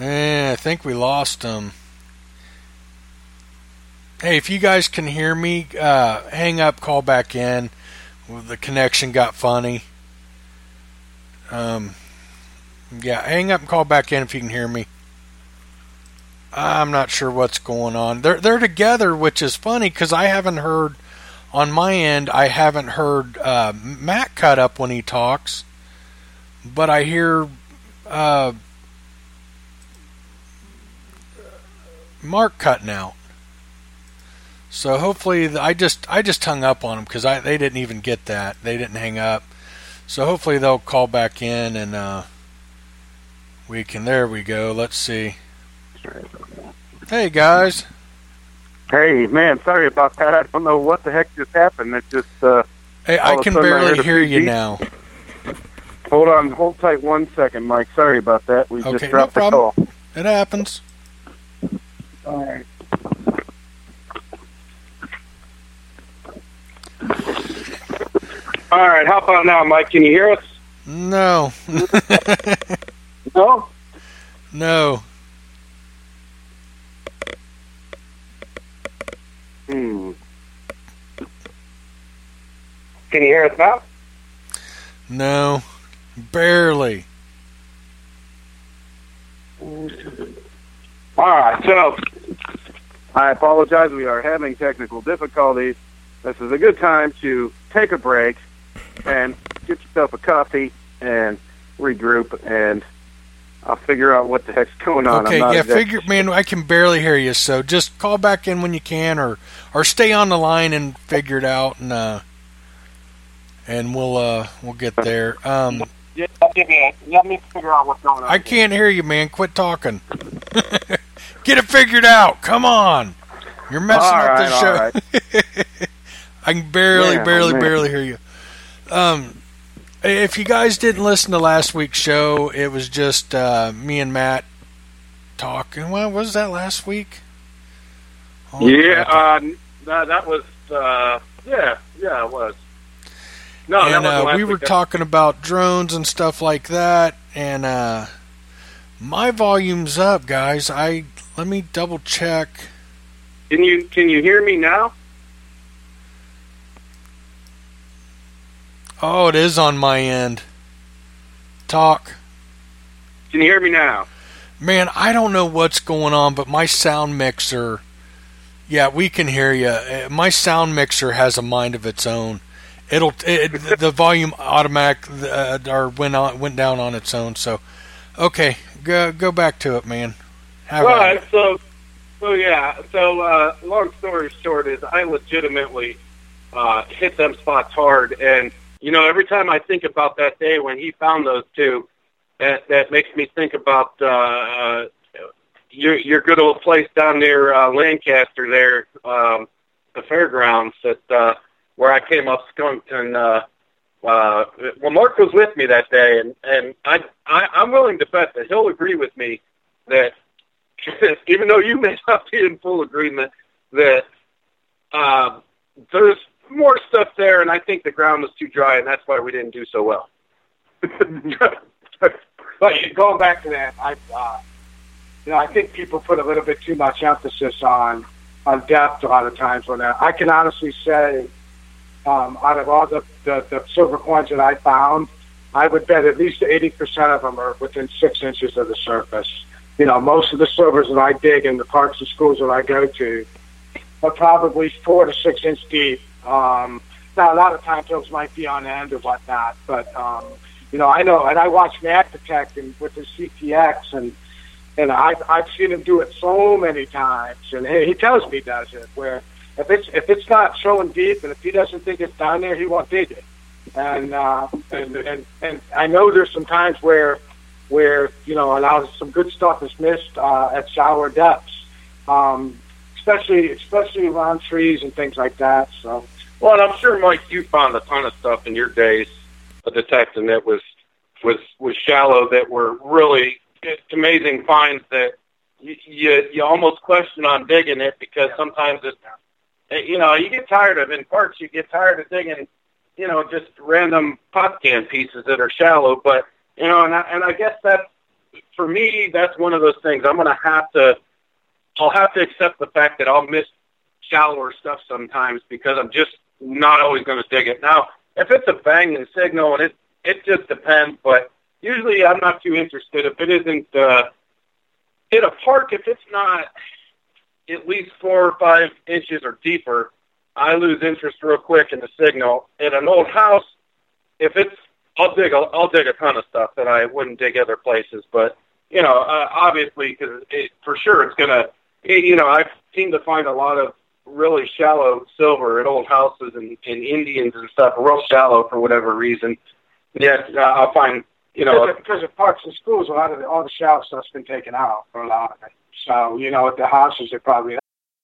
[0.00, 1.72] Eh, I think we lost them.
[4.20, 7.68] Hey, if you guys can hear me, uh, hang up, call back in
[8.28, 9.82] the connection got funny.
[11.50, 11.94] Um,
[13.02, 14.86] yeah, hang up and call back in if you can hear me.
[16.52, 18.22] I'm not sure what's going on.
[18.22, 20.94] They're they're together, which is funny because I haven't heard
[21.52, 22.30] on my end.
[22.30, 25.64] I haven't heard uh, Matt cut up when he talks,
[26.64, 27.48] but I hear
[28.06, 28.52] uh,
[32.22, 33.14] Mark cutting out.
[34.74, 38.00] So hopefully, I just I just hung up on them because I they didn't even
[38.00, 38.56] get that.
[38.64, 39.44] They didn't hang up.
[40.08, 42.24] So hopefully they'll call back in and uh,
[43.68, 44.04] we can.
[44.04, 44.72] There we go.
[44.72, 45.36] Let's see.
[47.08, 47.86] Hey guys.
[48.90, 50.34] Hey man, sorry about that.
[50.34, 51.94] I don't know what the heck just happened.
[51.94, 52.42] It just.
[52.42, 52.64] Uh,
[53.06, 54.80] hey, I can barely I hear you now.
[56.10, 57.86] Hold on, hold tight one second, Mike.
[57.94, 58.68] Sorry about that.
[58.70, 59.74] We okay, just dropped no the call.
[60.16, 60.80] It happens.
[62.26, 62.66] All right.
[68.74, 69.90] All right, how about now, Mike?
[69.90, 70.44] Can you hear us?
[70.84, 71.52] No.
[73.36, 73.68] no?
[74.52, 75.02] No.
[79.68, 80.10] Hmm.
[83.12, 83.80] Can you hear us now?
[85.08, 85.62] No.
[86.32, 87.04] Barely.
[89.62, 89.86] All
[91.16, 91.96] right, so
[93.14, 93.92] I apologize.
[93.92, 95.76] We are having technical difficulties.
[96.24, 98.36] This is a good time to take a break
[99.04, 99.34] and
[99.66, 101.38] get yourself a coffee and
[101.78, 102.84] regroup and
[103.66, 105.26] I'll figure out what the heck's going on.
[105.26, 108.74] Okay, yeah, figure, man, I can barely hear you, so just call back in when
[108.74, 109.38] you can, or
[109.72, 112.20] or stay on the line and figure it out, and uh,
[113.66, 115.36] and we'll uh, we'll get there.
[115.48, 115.82] Um,
[116.14, 116.26] yeah,
[117.06, 118.30] let me figure out what's going on.
[118.30, 119.30] I can't hear you, man.
[119.30, 120.02] Quit talking.
[121.44, 122.42] get it figured out.
[122.42, 123.14] Come on,
[123.70, 125.42] you're messing all up right, the show.
[125.42, 125.66] Right.
[126.46, 128.18] I can barely, man, barely, oh, barely hear you.
[128.94, 129.42] Um,
[130.04, 134.12] if you guys didn't listen to last week's show, it was just uh, me and
[134.12, 134.44] Matt
[135.36, 135.90] talking.
[135.90, 137.20] Well, was that last week?
[138.60, 139.40] yeah, uh,
[139.84, 140.44] that, that was.
[140.70, 142.54] Uh, yeah, yeah, it was.
[143.66, 148.06] No, and that uh, we were talking about drones and stuff like that, and uh,
[149.00, 150.70] my volume's up, guys.
[150.70, 151.04] I
[151.36, 152.68] let me double check.
[153.50, 154.92] Can you can you hear me now?
[159.06, 160.40] Oh, it is on my end.
[161.68, 162.14] Talk.
[163.30, 164.06] Can you hear me now?
[164.58, 167.82] Man, I don't know what's going on, but my sound mixer.
[168.66, 169.66] Yeah, we can hear you.
[169.66, 172.40] Uh, My sound mixer has a mind of its own.
[172.90, 177.36] It'll it, the volume automatic uh, or went on went down on its own.
[177.36, 177.60] So,
[178.18, 180.14] okay, go go back to it, man.
[180.68, 181.24] Have All at right, it.
[181.30, 181.60] so
[182.20, 185.98] so yeah, so uh, long story short is I legitimately
[186.54, 188.50] uh, hit them spots hard, and
[188.84, 191.88] you know every time I think about that day when he found those two,
[192.38, 194.86] that that makes me think about uh, uh,
[195.70, 199.48] your your good old place down near uh, Lancaster there, um,
[199.94, 201.32] the fairgrounds that uh,
[201.76, 203.16] where I came up skunked and.
[203.16, 203.42] Uh,
[204.06, 204.44] uh,
[204.82, 208.34] well, Mark was with me that day, and and I, I I'm willing to bet
[208.34, 209.40] that he'll agree with me
[209.88, 210.12] that
[211.26, 213.32] even though you may not be in full agreement
[213.72, 214.04] that
[214.92, 215.42] um,
[215.90, 216.18] there's
[216.50, 219.32] more stuff there, and I think the ground was too dry, and that's why we
[219.32, 220.08] didn't do so well.
[222.60, 224.40] but going back to that, I, uh,
[225.24, 228.04] you know, I think people put a little bit too much emphasis on
[228.46, 229.96] on depth a lot of times that.
[230.00, 231.26] I can honestly say,
[232.04, 235.08] um, out of all the, the the silver coins that I found,
[235.54, 238.76] I would bet at least eighty percent of them are within six inches of the
[238.76, 239.44] surface.
[239.78, 242.50] You know, most of the silvers that I dig in the parks and schools that
[242.50, 243.26] I go to
[244.02, 246.00] are probably four to six inch deep.
[246.26, 246.80] Um,
[247.16, 250.24] now, a lot of times those might be on end or whatnot, but um,
[250.72, 254.14] you know, I know, and I watch Matt detect and with his CTX, and
[254.76, 258.38] and I've I've seen him do it so many times, and he, he tells me
[258.38, 258.88] he does it.
[258.94, 259.22] Where
[259.56, 262.56] if it's if it's not showing deep, and if he doesn't think it's down there,
[262.56, 263.24] he won't dig it.
[263.76, 267.20] And uh, and and and I know there's some times where
[267.68, 271.64] where you know a lot of some good stuff is missed uh, at shallower depths.
[272.08, 272.58] Um,
[273.06, 275.68] especially especially around trees and things like that.
[275.82, 276.06] So,
[276.40, 279.08] well, and I'm sure Mike, you found a ton of stuff in your days
[279.64, 280.60] of detecting that was
[281.22, 283.40] was was shallow that were really
[283.92, 285.14] amazing finds that
[285.60, 290.46] you you, you almost question on digging it because sometimes it you know you get
[290.48, 292.46] tired of in parts you get tired of digging
[292.98, 296.26] you know just random pot can pieces that are shallow but
[296.58, 297.86] you know and I, and I guess that
[298.56, 300.04] for me that's one of those things.
[300.06, 300.96] I'm going to have to
[301.78, 303.46] I'll have to accept the fact that I'll miss
[304.00, 306.10] shallower stuff sometimes because I'm just
[306.44, 307.62] not always going to dig it.
[307.62, 311.30] Now, if it's a banging signal and it it just depends, but
[311.62, 314.10] usually I'm not too interested if it isn't uh,
[315.10, 315.72] in a park.
[315.72, 316.48] If it's not
[317.48, 319.92] at least four or five inches or deeper,
[320.36, 322.48] I lose interest real quick in the signal.
[322.60, 323.44] In an old house,
[324.18, 324.54] if it's
[324.96, 328.36] I'll dig I'll dig a ton of stuff that I wouldn't dig other places, but
[328.70, 330.22] you know, uh, obviously, because
[330.64, 331.48] for sure it's gonna
[331.84, 333.74] you know, I've seemed to find a lot of
[334.06, 338.94] really shallow silver at old houses and, and Indians and stuff, real shallow for whatever
[338.94, 339.36] reason.
[339.94, 343.12] Yet uh, I'll find, you know, because of, because of parks and schools, a lot
[343.12, 345.52] of the, all the shallow stuff's been taken out for a lot of it.
[345.86, 347.58] So you know, at the houses, it probably.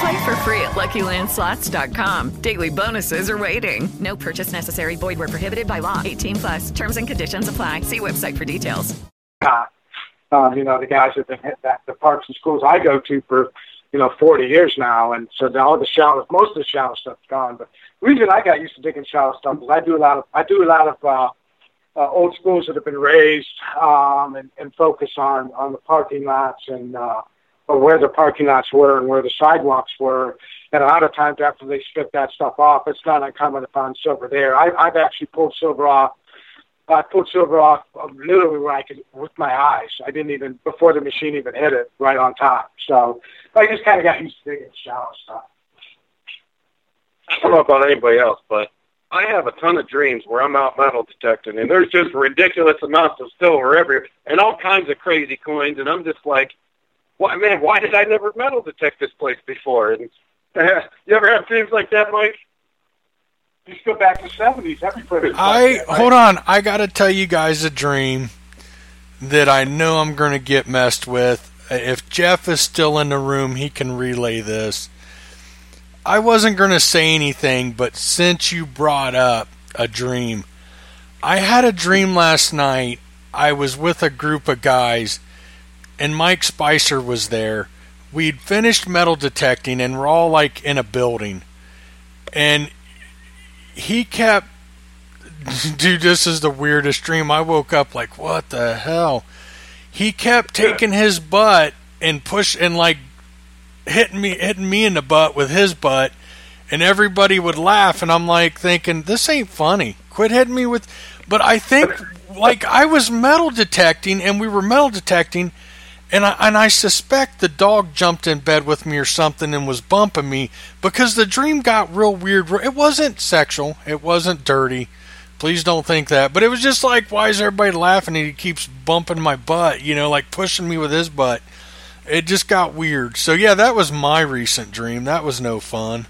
[0.00, 2.40] Play for free at LuckyLandSlots.com.
[2.40, 3.88] Daily bonuses are waiting.
[3.98, 4.94] No purchase necessary.
[4.94, 6.02] Void where prohibited by law.
[6.04, 6.70] 18 plus.
[6.70, 7.80] Terms and conditions apply.
[7.80, 8.94] See website for details.
[9.40, 9.64] Uh,
[10.30, 13.22] um, you know, the guys that hit that the parks and schools I go to
[13.22, 13.52] for
[13.92, 17.26] you know 40 years now, and so all the shallow, most of the shallow stuff's
[17.28, 17.56] gone.
[17.56, 17.68] But
[18.00, 20.24] the reason I got used to digging shallow stuff is I do a lot of
[20.34, 21.30] I do a lot of uh,
[21.96, 23.48] uh, old schools that have been raised
[23.80, 27.22] um, and, and focus on on the parking lots and uh,
[27.68, 30.38] or where the parking lots were and where the sidewalks were.
[30.72, 33.68] And a lot of times after they strip that stuff off, it's not uncommon to
[33.68, 34.56] find silver there.
[34.56, 36.12] I, I've actually pulled silver off.
[36.88, 39.90] I pulled silver off literally where I could with my eyes.
[40.06, 42.72] I didn't even before the machine even hit it right on top.
[42.86, 43.20] So
[43.54, 45.44] I just kind of got used to digging shallow stuff.
[47.28, 48.70] I don't know about anybody else, but
[49.10, 52.76] I have a ton of dreams where I'm out metal detecting, and there's just ridiculous
[52.82, 56.52] amounts of silver everywhere, and all kinds of crazy coins, and I'm just like,
[57.18, 59.92] why, man, why did I never metal detect this place before?
[59.92, 60.10] And
[60.56, 62.36] uh, you ever have dreams like that, Mike?
[63.66, 64.82] Just go back to seventies.
[64.82, 65.32] Everybody.
[65.34, 66.38] I hold on.
[66.46, 68.30] I got to tell you guys a dream
[69.20, 71.44] that I know I'm going to get messed with.
[71.70, 74.88] If Jeff is still in the room, he can relay this.
[76.06, 80.44] I wasn't going to say anything, but since you brought up a dream,
[81.22, 83.00] I had a dream last night.
[83.34, 85.20] I was with a group of guys
[85.98, 87.68] and Mike Spicer was there.
[88.12, 91.42] We'd finished metal detecting, and we're all like in a building,
[92.32, 92.70] and
[93.74, 94.48] he kept.
[95.76, 97.30] Dude, this is the weirdest dream.
[97.30, 99.24] I woke up like, what the hell?
[99.90, 102.98] He kept taking his butt and push and like
[103.86, 106.12] hitting me hitting me in the butt with his butt
[106.70, 109.96] and everybody would laugh and I'm like thinking this ain't funny.
[110.10, 110.86] Quit hitting me with
[111.26, 111.92] but I think
[112.36, 115.52] like I was metal detecting and we were metal detecting
[116.10, 119.68] and I and I suspect the dog jumped in bed with me or something and
[119.68, 120.50] was bumping me
[120.80, 122.50] because the dream got real weird.
[122.50, 123.76] It wasn't sexual.
[123.86, 124.88] It wasn't dirty.
[125.38, 126.32] Please don't think that.
[126.32, 128.16] But it was just like, why is everybody laughing?
[128.16, 131.42] And he keeps bumping my butt, you know, like pushing me with his butt.
[132.08, 133.16] It just got weird.
[133.16, 135.04] So yeah, that was my recent dream.
[135.04, 136.06] That was no fun.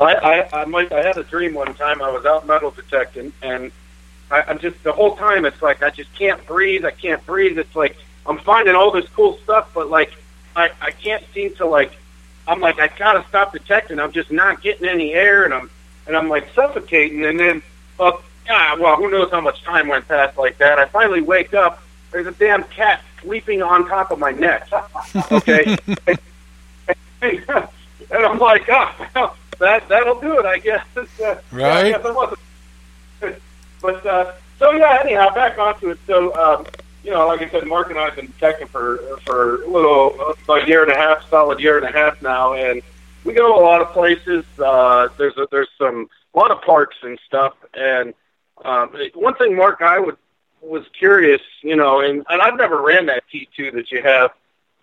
[0.00, 2.00] I I I, might, I had a dream one time.
[2.00, 3.70] I was out metal detecting, and
[4.30, 5.44] I, I'm just the whole time.
[5.44, 6.84] It's like I just can't breathe.
[6.84, 7.58] I can't breathe.
[7.58, 7.96] It's like
[8.26, 10.12] I'm finding all this cool stuff, but like
[10.56, 11.92] I I can't seem to like.
[12.48, 14.00] I'm like I gotta stop detecting.
[14.00, 15.70] I'm just not getting any air, and I'm
[16.06, 17.24] and I'm like suffocating.
[17.24, 17.62] And then,
[17.98, 18.12] uh,
[18.46, 20.78] yeah, well, who knows how much time went past like that?
[20.78, 21.82] I finally wake up.
[22.10, 24.68] There's a damn cat sleeping on top of my neck.
[25.30, 25.76] Okay.
[26.06, 26.18] and,
[27.22, 30.84] and I'm like, oh, well, that that'll do it, I guess.
[31.52, 31.94] Right.
[31.94, 32.36] I
[33.22, 33.38] guess.
[33.80, 34.98] But uh, so yeah.
[35.02, 35.98] Anyhow, back onto it.
[36.06, 36.66] So um,
[37.02, 40.34] you know, like I said, Mark and I have been detecting for for a little
[40.48, 42.82] a year and a half, solid year and a half now, and
[43.24, 44.44] we go a lot of places.
[44.58, 48.14] Uh, there's a, there's some a lot of parks and stuff, and
[48.64, 50.16] um, one thing, Mark, I would
[50.60, 54.30] was curious, you know, and, and I've never ran that T2 that you have,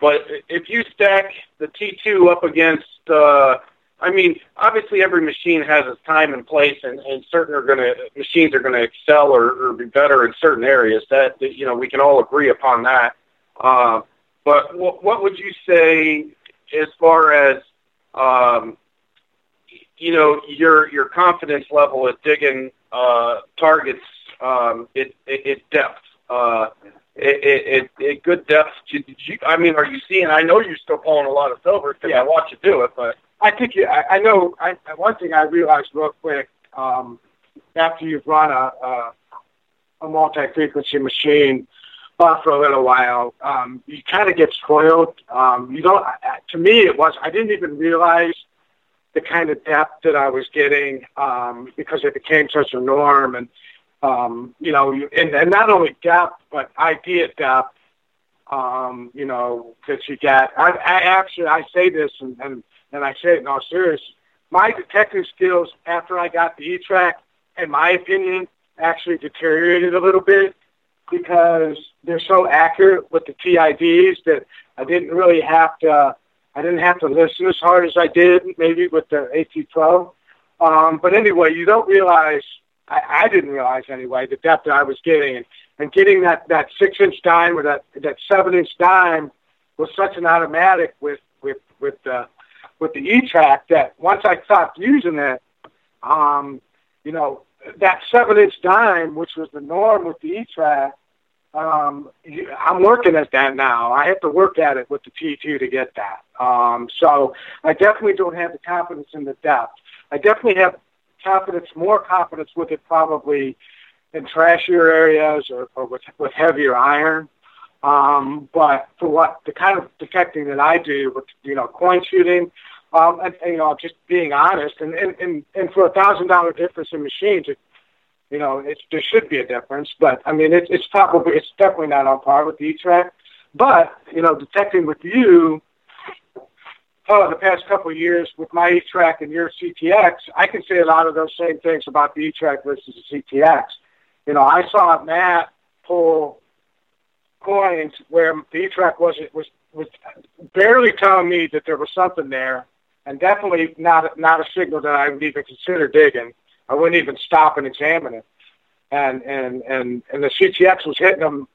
[0.00, 3.58] but if you stack the T2 up against, uh,
[4.00, 7.78] I mean, obviously every machine has its time and place, and, and certain are going
[7.78, 11.04] to machines are going to excel or, or be better in certain areas.
[11.10, 13.16] That you know, we can all agree upon that.
[13.60, 14.02] Uh,
[14.44, 16.26] but w- what would you say
[16.78, 17.62] as far as
[18.14, 18.76] um,
[19.98, 24.00] you know your your confidence level at digging uh, targets
[24.40, 26.00] um, it, it depth.
[26.28, 26.68] Uh,
[27.16, 28.70] it, it, it, good depth.
[28.90, 30.26] Did you, I mean, are you seeing?
[30.28, 32.20] I know you're still pulling a lot of silver because Yeah.
[32.20, 34.54] I watch you do it, but I think you, I, I know.
[34.60, 37.18] I, one thing I realized real quick um,
[37.76, 39.12] after you've run a, a,
[40.02, 41.66] a multi-frequency machine
[42.18, 45.14] uh, for a little while, um, you kind of get spoiled.
[45.28, 46.04] Um, you don't.
[46.04, 47.14] I- To me, it was.
[47.22, 48.34] I didn't even realize
[49.14, 53.34] the kind of depth that I was getting um, because it became such a norm,
[53.36, 53.48] and
[54.02, 57.74] um, you know, and, and not only depth but idea depth.
[58.50, 60.52] Um, you know that you get.
[60.56, 62.62] I, I actually I say this and, and
[62.92, 64.12] and I in all seriousness.
[64.50, 67.14] My detective skills after I got the E-Trac,
[67.58, 70.54] in my opinion, actually deteriorated a little bit
[71.10, 76.16] because they're so accurate with the TIDs that I didn't really have to.
[76.54, 80.12] I didn't have to listen as hard as I did maybe with the AT12.
[80.60, 82.42] Um, but anyway, you don't realize.
[82.88, 85.44] I, I didn't realize anyway the depth that I was getting, and,
[85.78, 89.30] and getting that that six inch dime or that that seven inch dime
[89.76, 92.28] was such an automatic with with with the
[92.78, 95.42] with the E-Trac that once I stopped using it,
[96.02, 96.60] um,
[97.04, 97.42] you know,
[97.78, 100.92] that seven inch dime, which was the norm with the E-Trac,
[101.54, 102.10] um,
[102.58, 103.92] I'm working at that now.
[103.92, 106.22] I have to work at it with the T2 to get that.
[106.42, 109.72] Um, so I definitely don't have the confidence in the depth.
[110.12, 110.76] I definitely have
[111.24, 113.56] confidence, more confidence with it probably
[114.12, 117.28] in trashier areas or, or with, with heavier iron.
[117.82, 122.02] Um, but for what the kind of detecting that I do with, you know, coin
[122.04, 122.50] shooting,
[122.92, 126.26] um, and, and, you know, just being honest and, and, and, and for a thousand
[126.26, 127.58] dollar difference in machines, it,
[128.30, 131.52] you know, it's, there should be a difference, but I mean, it's, it's probably, it's
[131.56, 133.12] definitely not on par with the E-Trac,
[133.54, 135.62] but, you know, detecting with you,
[137.08, 140.78] oh, the past couple of years with my E-Trac and your CTX, I can say
[140.78, 143.64] a lot of those same things about the E-Trac versus the CTX.
[144.26, 145.50] You know, I saw Matt
[145.86, 146.40] pull
[147.40, 149.88] coins where the E-Trac was was was
[150.54, 152.66] barely telling me that there was something there,
[153.06, 156.32] and definitely not not a signal that I would even consider digging.
[156.68, 158.24] I wouldn't even stop and examine it.
[158.90, 161.48] And and and and the CTX was hitting them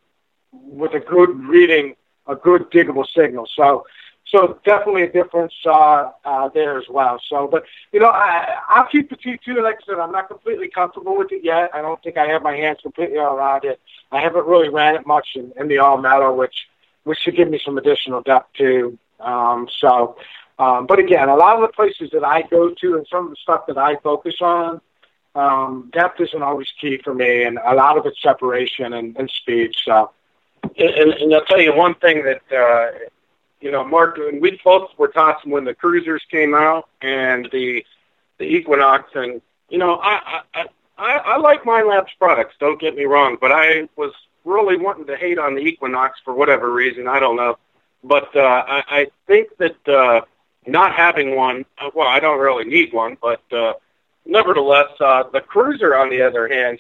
[0.52, 1.96] with a good reading,
[2.28, 3.48] a good diggable signal.
[3.56, 3.86] So
[4.26, 7.20] so definitely a difference uh, uh, there as well.
[7.30, 9.62] So, but you know, I, I'll keep the T2.
[9.62, 11.70] Like I said, I'm not completely comfortable with it yet.
[11.74, 13.80] I don't think I have my hands completely around it.
[14.12, 16.68] I haven't really ran it much in, in the all metal, which
[17.04, 18.98] which should give me some additional depth too.
[19.20, 20.18] Um, so,
[20.58, 23.30] um, but again, a lot of the places that I go to and some of
[23.32, 24.82] the stuff that I focus on,
[25.36, 29.30] um, depth isn't always key for me, and a lot of it's separation and, and
[29.30, 29.74] speed.
[29.84, 30.12] So,
[30.78, 32.92] and, and I'll tell you one thing that uh,
[33.64, 37.86] you know, Mark, and we both were taught when the cruisers came out and the
[38.38, 40.66] the Equinox, and you know, I I
[40.98, 42.56] I, I like Minelab's products.
[42.60, 44.12] Don't get me wrong, but I was
[44.44, 47.08] really wanting to hate on the Equinox for whatever reason.
[47.08, 47.58] I don't know,
[48.04, 50.22] but uh, I, I think that uh,
[50.68, 53.76] not having one, uh, well, I don't really need one, but uh,
[54.26, 56.80] nevertheless, uh, the Kruzer, on the other hand,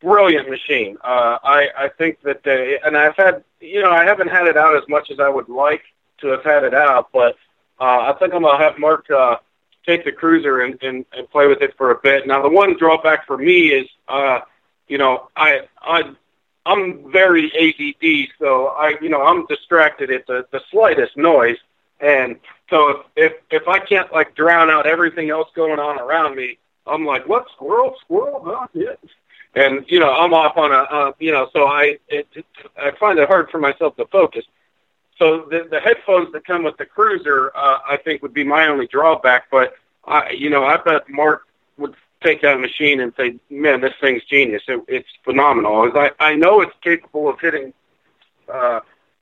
[0.00, 0.96] brilliant machine.
[1.02, 4.56] Uh, I, I think that, uh, and I've had, you know, I haven't had it
[4.56, 5.82] out as much as I would like
[6.18, 7.36] to have had it out, but
[7.80, 9.36] uh, I think I'm gonna have Mark uh,
[9.86, 12.26] take the cruiser and, and, and play with it for a bit.
[12.26, 14.40] Now, the one drawback for me is, uh,
[14.88, 16.12] you know, I I
[16.66, 21.56] I'm very ADD, so I, you know, I'm distracted at the the slightest noise,
[22.00, 22.36] and
[22.68, 23.32] so if if,
[23.62, 27.46] if I can't like drown out everything else going on around me, I'm like, what
[27.54, 28.94] squirrel, squirrel, oh, yeah
[29.54, 32.28] and you know I'm off on a uh, you know so I it,
[32.80, 34.44] I find it hard for myself to focus.
[35.18, 38.68] So the the headphones that come with the Kruzer uh, I think would be my
[38.68, 39.50] only drawback.
[39.50, 39.74] But
[40.06, 41.42] I you know I bet Mark
[41.78, 44.62] would take that machine and say, man, this thing's genius.
[44.68, 45.90] It, it's phenomenal.
[45.96, 47.72] I I know it's capable of hitting
[48.52, 48.80] uh,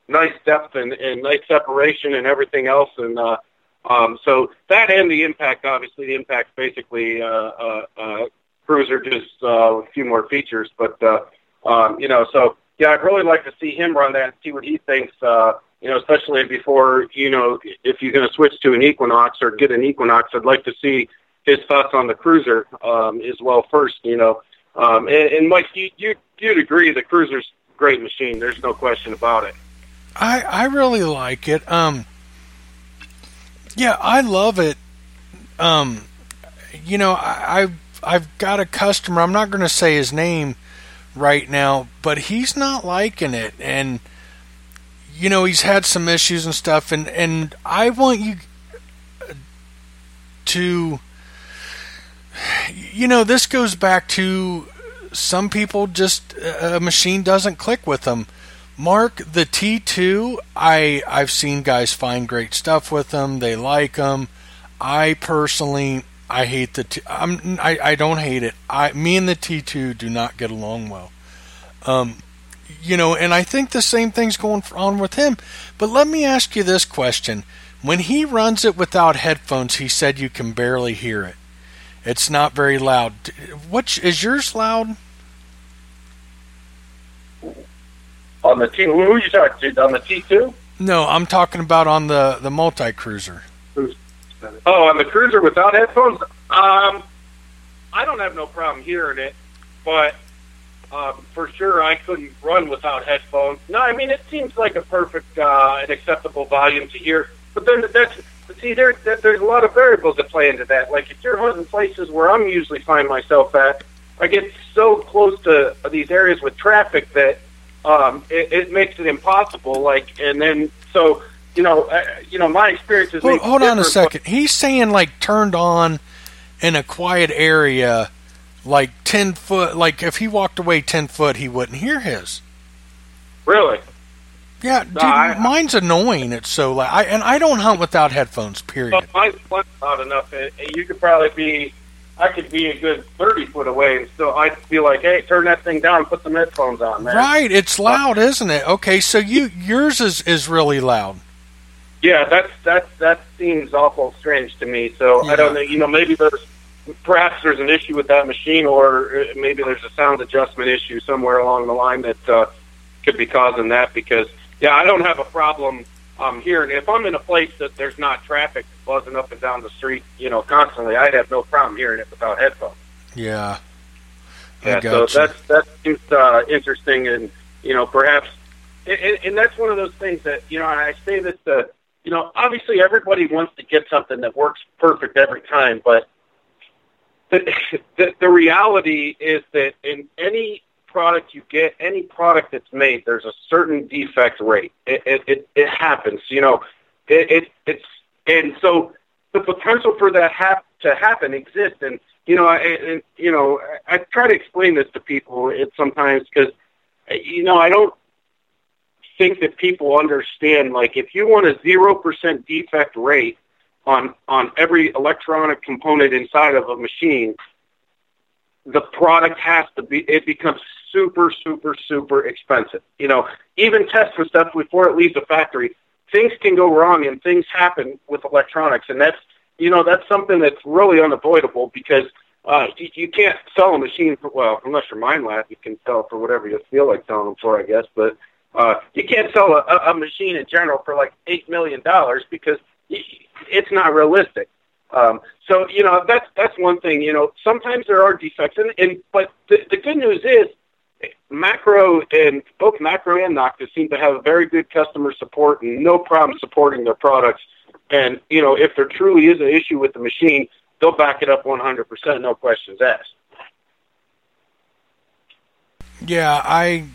[0.09, 3.19] nice depth and, and nice separation and everything else and.
[3.19, 3.37] uh
[3.85, 8.25] um, so that and the impact, obviously, the impact basically uh, uh, uh,
[8.69, 10.71] Kruzer, just uh, a few more features.
[10.77, 11.21] But uh,
[11.65, 14.53] um, you know, so yeah, I'd really like to see him run that and see
[14.53, 15.13] what he thinks.
[15.23, 19.39] Uh, you know, especially before you know if you're going to switch to an Equinox
[19.41, 21.09] or get an Equinox, I'd like to see
[21.45, 23.97] his thoughts on the Kruzer um, as well first.
[24.03, 24.43] You know,
[24.75, 28.39] um, and, and Mike, you, you you'd agree the Kruzer's a great machine.
[28.39, 29.55] There's no question about it.
[30.15, 31.71] I I really like it.
[31.71, 32.05] Um,
[33.77, 34.77] yeah, I love it.
[35.59, 36.03] Um,
[36.85, 37.67] you know, I, I
[38.03, 39.21] I've got a customer.
[39.21, 40.57] I'm not going to say his name
[41.15, 44.01] right now, but he's not liking it, and
[45.15, 48.37] you know he's had some issues and stuff, and and I want you
[50.47, 50.99] to,
[52.93, 54.67] you know, this goes back to
[55.13, 58.27] some people just a machine doesn't click with them.
[58.77, 63.41] Mark the T2, I I've seen guys find great stuff with them.
[63.41, 64.29] They like them.
[64.81, 67.01] I personally I hate the T.
[67.07, 68.55] I'm I, I don't hate it.
[68.69, 71.11] I me and the T2 do not get along well.
[71.87, 72.19] Um,
[72.83, 75.39] you know, and I think the same thing's going on with him.
[75.79, 77.45] But let me ask you this question:
[77.83, 81.37] When he runs it without headphones, he said you can barely hear it.
[82.05, 83.13] It's not very loud.
[83.71, 84.97] Which is yours loud?
[88.45, 89.83] On the T, who are you talking to?
[89.83, 90.55] On the T two?
[90.79, 93.43] No, I'm talking about on the the multi cruiser.
[94.67, 96.21] Oh, on the cruiser without headphones?
[96.51, 97.03] Um,
[97.93, 99.35] I don't have no problem hearing it,
[99.85, 100.15] but
[100.93, 103.59] um, for sure I couldn't run without headphones.
[103.69, 107.31] No, I mean it seems like a perfect uh, and acceptable volume to hear.
[107.55, 108.15] But then that's
[108.61, 110.91] see there, there there's a lot of variables that play into that.
[110.91, 113.83] Like if you're hunting places where I'm usually find myself at,
[114.21, 117.39] I get so close to these areas with traffic that
[117.85, 119.81] um, it, it makes it impossible.
[119.81, 121.23] Like and then so
[121.55, 123.23] you know, uh, you know, my experience is.
[123.23, 124.25] Hold, hold on a second.
[124.27, 126.01] He's saying like turned on
[126.61, 128.11] in a quiet area,
[128.65, 129.77] like ten foot.
[129.77, 132.43] Like if he walked away ten foot, he wouldn't hear his.
[133.47, 133.81] Really?
[134.63, 136.33] Yeah, dude, I, mine's annoying.
[136.33, 136.93] It's so loud.
[136.93, 138.61] I, and I don't hunt without headphones.
[138.61, 139.07] Period.
[139.15, 140.33] Mine's loud enough.
[140.33, 141.75] And You could probably be.
[142.21, 145.45] I could be a good thirty foot away, and still I'd be like, "Hey, turn
[145.45, 146.05] that thing down.
[146.05, 147.51] Put some headphones on, man." Right.
[147.51, 148.67] It's loud, isn't it?
[148.69, 151.21] Okay, so you yours is is really loud.
[152.03, 154.95] Yeah, that's that that seems awful strange to me.
[154.99, 155.33] So yeah.
[155.33, 155.61] I don't know.
[155.61, 156.47] You know, maybe there's
[157.03, 161.01] perhaps there's an issue with that machine, or uh, maybe there's a sound adjustment issue
[161.01, 162.47] somewhere along the line that uh,
[163.05, 163.95] could be causing that.
[163.95, 164.29] Because
[164.61, 165.85] yeah, I don't have a problem
[166.21, 166.71] um, hearing.
[166.71, 170.05] If I'm in a place that there's not traffic buzzing up and down the street,
[170.19, 172.77] you know, constantly, I'd have no problem hearing it without headphones.
[173.17, 173.59] Yeah.
[174.65, 177.31] yeah, so that's that seems uh, interesting, and
[177.65, 178.29] you know, perhaps,
[178.87, 180.67] and, and that's one of those things that you know.
[180.67, 181.69] I say this to
[182.09, 186.09] you know, obviously everybody wants to get something that works perfect every time, but
[187.31, 187.53] the,
[187.99, 193.27] the, the reality is that in any product you get, any product that's made, there's
[193.27, 194.73] a certain defect rate.
[194.87, 196.63] It it it, it happens, you know.
[197.09, 197.85] It, it it's
[198.27, 198.95] and so
[199.35, 203.61] the potential for that hap- to happen exists, and you know, I, and, you know,
[203.87, 205.53] I, I try to explain this to people.
[205.77, 206.55] Sometimes because
[207.11, 207.93] you know I don't
[209.19, 213.37] think that people understand like if you want a zero percent defect rate
[213.85, 217.35] on on every electronic component inside of a machine
[218.69, 220.61] the product has to be, it becomes
[220.93, 222.83] super, super, super expensive.
[222.99, 225.75] You know, even testing stuff before it leaves the factory,
[226.13, 228.87] things can go wrong and things happen with electronics.
[228.89, 229.17] And that's,
[229.59, 232.05] you know, that's something that's really unavoidable because
[232.45, 236.07] uh, you, you can't sell a machine for, well, unless you're Minelab, you can sell
[236.09, 237.85] for whatever you feel like selling them for, I guess.
[237.95, 238.17] But
[238.55, 241.83] uh, you can't sell a, a machine in general for like $8 million
[242.31, 244.49] because it's not realistic.
[244.91, 247.03] Um, so you know that's that's one thing.
[247.03, 250.47] You know sometimes there are defects, and, and but the, the good news is
[251.31, 255.99] Makro and both Makro and Nokta seem to have very good customer support and no
[255.99, 257.43] problem supporting their products.
[257.91, 260.49] And you know if there truly is an issue with the machine,
[260.81, 263.15] they'll back it up 100%, no questions asked.
[266.07, 266.87] Yeah, I.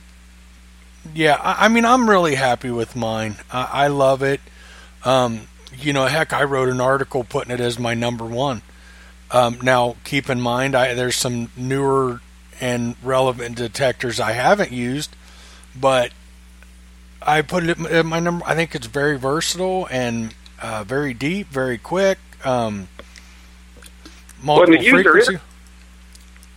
[1.13, 3.37] Yeah, I, I mean, I'm really happy with mine.
[3.51, 4.39] I, I love it.
[5.03, 5.47] Um,
[5.77, 8.61] you know, heck, I wrote an article putting it as my number one.
[9.31, 12.21] Um, now, keep in mind, I, there's some newer
[12.61, 15.15] and relevant detectors I haven't used,
[15.75, 16.11] but
[17.21, 18.45] I put it at my number.
[18.45, 22.19] I think it's very versatile and uh, very deep, very quick.
[22.45, 22.87] Um,
[24.41, 25.35] multiple well, frequency.
[25.35, 25.41] is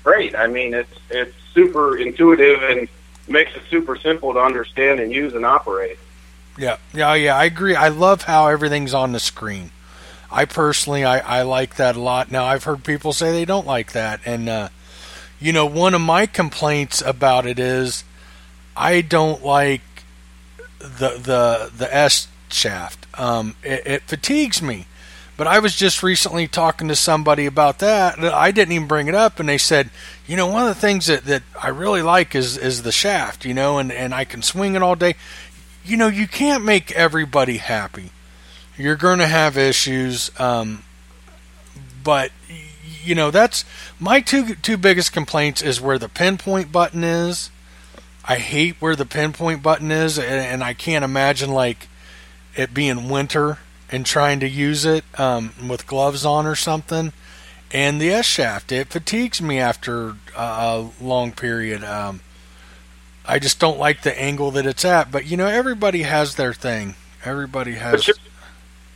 [0.04, 0.34] great.
[0.34, 2.88] I mean, it's it's super intuitive and
[3.28, 5.98] makes it super simple to understand and use and operate.
[6.58, 7.36] Yeah, yeah, yeah.
[7.36, 7.74] I agree.
[7.74, 9.70] I love how everything's on the screen.
[10.30, 12.30] I personally, I, I like that a lot.
[12.30, 14.68] Now, I've heard people say they don't like that, and uh,
[15.38, 18.04] you know, one of my complaints about it is
[18.76, 19.82] I don't like
[20.78, 23.06] the the the S shaft.
[23.18, 24.86] Um, it, it fatigues me.
[25.36, 28.18] But I was just recently talking to somebody about that.
[28.18, 29.90] I didn't even bring it up, and they said,
[30.26, 33.44] you know, one of the things that, that I really like is is the shaft,
[33.44, 35.14] you know, and, and I can swing it all day
[35.86, 38.10] you know, you can't make everybody happy.
[38.76, 40.82] You're going to have issues, um,
[42.02, 42.30] but
[43.02, 43.64] you know that's
[44.00, 47.50] my two two biggest complaints is where the pinpoint button is.
[48.24, 51.88] I hate where the pinpoint button is, and, and I can't imagine like
[52.56, 53.58] it being winter
[53.90, 57.12] and trying to use it um, with gloves on or something.
[57.72, 61.82] And the S shaft, it fatigues me after a long period.
[61.84, 62.20] Um,
[63.26, 65.10] I just don't like the angle that it's at.
[65.10, 66.94] But you know, everybody has their thing.
[67.24, 68.06] Everybody has.
[68.06, 68.16] You're,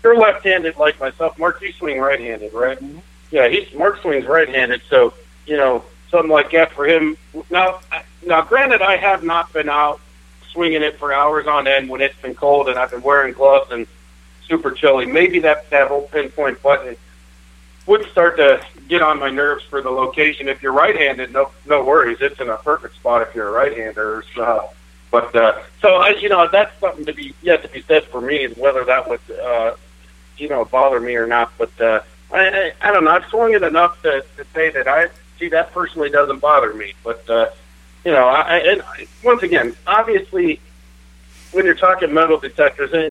[0.04, 1.36] you're, left-handed like myself.
[1.38, 2.78] Mark, you swing right-handed, right?
[2.78, 3.00] Mm-hmm.
[3.32, 4.82] Yeah, he's Mark swings right-handed.
[4.88, 5.14] So
[5.46, 7.16] you know, something like that for him.
[7.50, 7.80] Now,
[8.24, 10.00] now, granted, I have not been out
[10.52, 13.70] swinging it for hours on end when it's been cold and I've been wearing gloves
[13.70, 13.86] and
[14.50, 15.06] super chilly.
[15.06, 16.96] Maybe that that whole pinpoint button
[17.86, 20.48] would start to get on my nerves for the location.
[20.48, 22.18] If you're right-handed, no no worries.
[22.20, 24.24] It's in a perfect spot if you're a right-hander.
[24.34, 24.70] So,
[25.10, 28.20] but uh, so I, you know that's something to be yet to be said for
[28.20, 29.76] me, whether that would uh,
[30.36, 31.52] you know bother me or not.
[31.56, 32.00] But uh,
[32.32, 33.12] I, I I don't know.
[33.12, 36.94] I've swung it enough to, to say that I see that personally doesn't bother me.
[37.02, 37.50] But uh,
[38.04, 38.82] you know, I, and
[39.22, 40.60] once again, obviously,
[41.52, 43.10] when you're talking metal detectors, and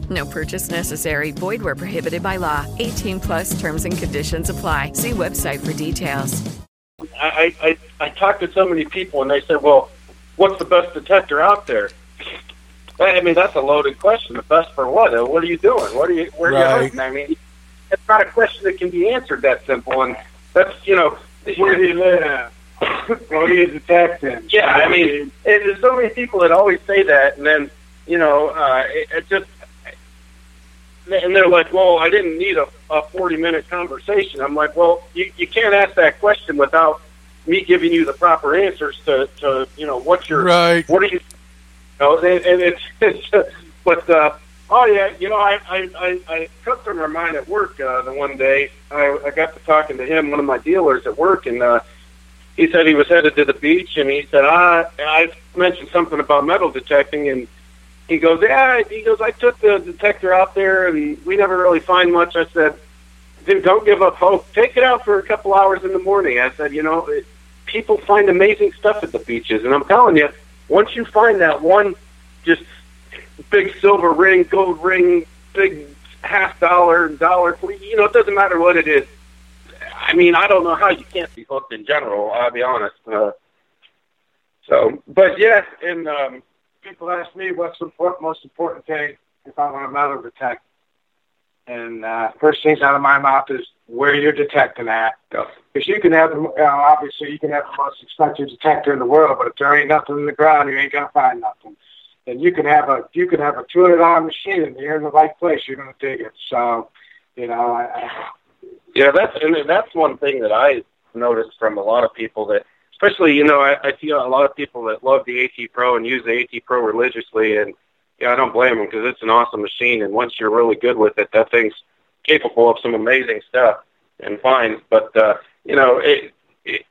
[0.11, 1.31] No purchase necessary.
[1.31, 2.65] Void where prohibited by law.
[2.79, 4.91] 18 plus terms and conditions apply.
[4.93, 6.43] See website for details.
[7.19, 9.89] I, I, I talked to so many people and they said, well,
[10.35, 11.89] what's the best detector out there?
[12.99, 14.35] I mean, that's a loaded question.
[14.35, 15.11] The best for what?
[15.29, 15.95] What are you doing?
[15.95, 16.99] What are you, where are you hurting?
[16.99, 17.35] I mean,
[17.89, 20.03] it's not a question that can be answered that simple.
[20.03, 20.17] And
[20.53, 21.17] that's, you know,
[21.57, 22.53] where do you live?
[23.29, 24.49] what are you detecting?
[24.49, 27.71] Yeah, I mean, there's so many people that always say that, and then,
[28.07, 29.49] you know, uh, it, it just,
[31.13, 34.41] and they're like, well, I didn't need a, a 40 minute conversation.
[34.41, 37.01] I'm like, well, you, you can't ask that question without
[37.47, 40.87] me giving you the proper answers to, to you know, what's your, right.
[40.87, 44.35] what are you, you know, and, and it's, it's, but, uh,
[44.69, 48.03] oh yeah, you know, I, I, I, I took from my mind at work, uh,
[48.03, 51.17] the one day I, I got to talking to him, one of my dealers at
[51.17, 51.79] work, and, uh,
[52.57, 56.19] he said he was headed to the beach and he said, ah, I mentioned something
[56.19, 57.47] about metal detecting and,
[58.11, 58.81] he goes, yeah.
[58.89, 62.35] He goes, I took the detector out there, and we never really find much.
[62.35, 62.75] I said,
[63.45, 64.51] dude, don't give up hope.
[64.51, 66.37] Take it out for a couple hours in the morning.
[66.37, 67.25] I said, you know, it,
[67.65, 70.27] people find amazing stuff at the beaches, and I'm telling you,
[70.67, 71.95] once you find that one,
[72.43, 72.63] just
[73.49, 75.87] big silver ring, gold ring, big
[76.21, 79.07] half dollar, dollar, you know, it doesn't matter what it is.
[79.95, 82.29] I mean, I don't know how you can't be hooked in general.
[82.29, 82.95] I'll be honest.
[83.07, 83.31] Uh,
[84.67, 86.43] so, but yeah, and um,
[86.81, 89.15] people ask me what's the most important thing
[89.45, 90.63] if I want to metal detect.
[91.67, 95.13] And uh, first things out of my mouth is where you're detecting at.
[95.29, 98.99] Because you can have, you know, obviously, you can have the most expensive detector in
[98.99, 101.77] the world, but if there ain't nothing in the ground, you ain't gonna find nothing.
[102.27, 104.97] And you can have a, you can have a two hundred dollar machine, and you're
[104.97, 106.33] in the right place, you're gonna dig it.
[106.49, 106.89] So,
[107.35, 108.11] you know, I, I,
[108.95, 112.65] yeah, that's and that's one thing that I noticed from a lot of people that
[113.01, 115.95] especially, you know, I, I see a lot of people that love the AT Pro
[115.95, 117.73] and use the AT Pro religiously, and
[118.19, 120.97] yeah, I don't blame them because it's an awesome machine, and once you're really good
[120.97, 121.73] with it, that thing's
[122.23, 123.77] capable of some amazing stuff
[124.19, 124.81] and fine.
[124.89, 125.35] But uh,
[125.65, 126.31] you know, it,
[126.63, 126.85] it,